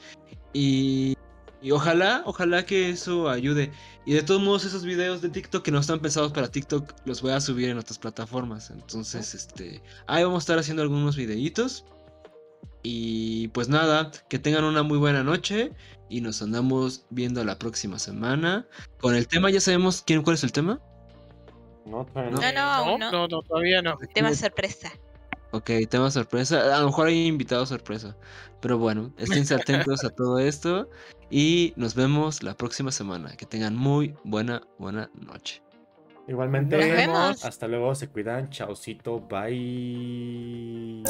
[0.51, 1.15] y,
[1.63, 3.71] y ojalá, ojalá que eso ayude.
[4.05, 7.21] Y de todos modos, esos videos de TikTok que no están pensados para TikTok, los
[7.21, 8.69] voy a subir en otras plataformas.
[8.69, 11.85] Entonces, este, ahí vamos a estar haciendo algunos videitos.
[12.83, 15.71] Y pues nada, que tengan una muy buena noche
[16.09, 18.67] y nos andamos viendo la próxima semana.
[18.99, 20.81] Con el tema, ¿ya sabemos quién, cuál es el tema?
[21.85, 23.97] No, no, no, no, todavía no.
[24.13, 24.91] Tema sorpresa.
[25.53, 26.75] Ok, tema sorpresa.
[26.75, 28.17] A lo mejor hay invitado sorpresa.
[28.59, 30.89] Pero bueno, estén atentos a todo esto.
[31.29, 33.35] Y nos vemos la próxima semana.
[33.37, 35.61] Que tengan muy buena, buena noche.
[36.27, 36.75] Igualmente.
[36.75, 37.45] Nos vemos.
[37.45, 38.49] Hasta luego, se cuidan.
[38.49, 41.03] Chaucito, bye.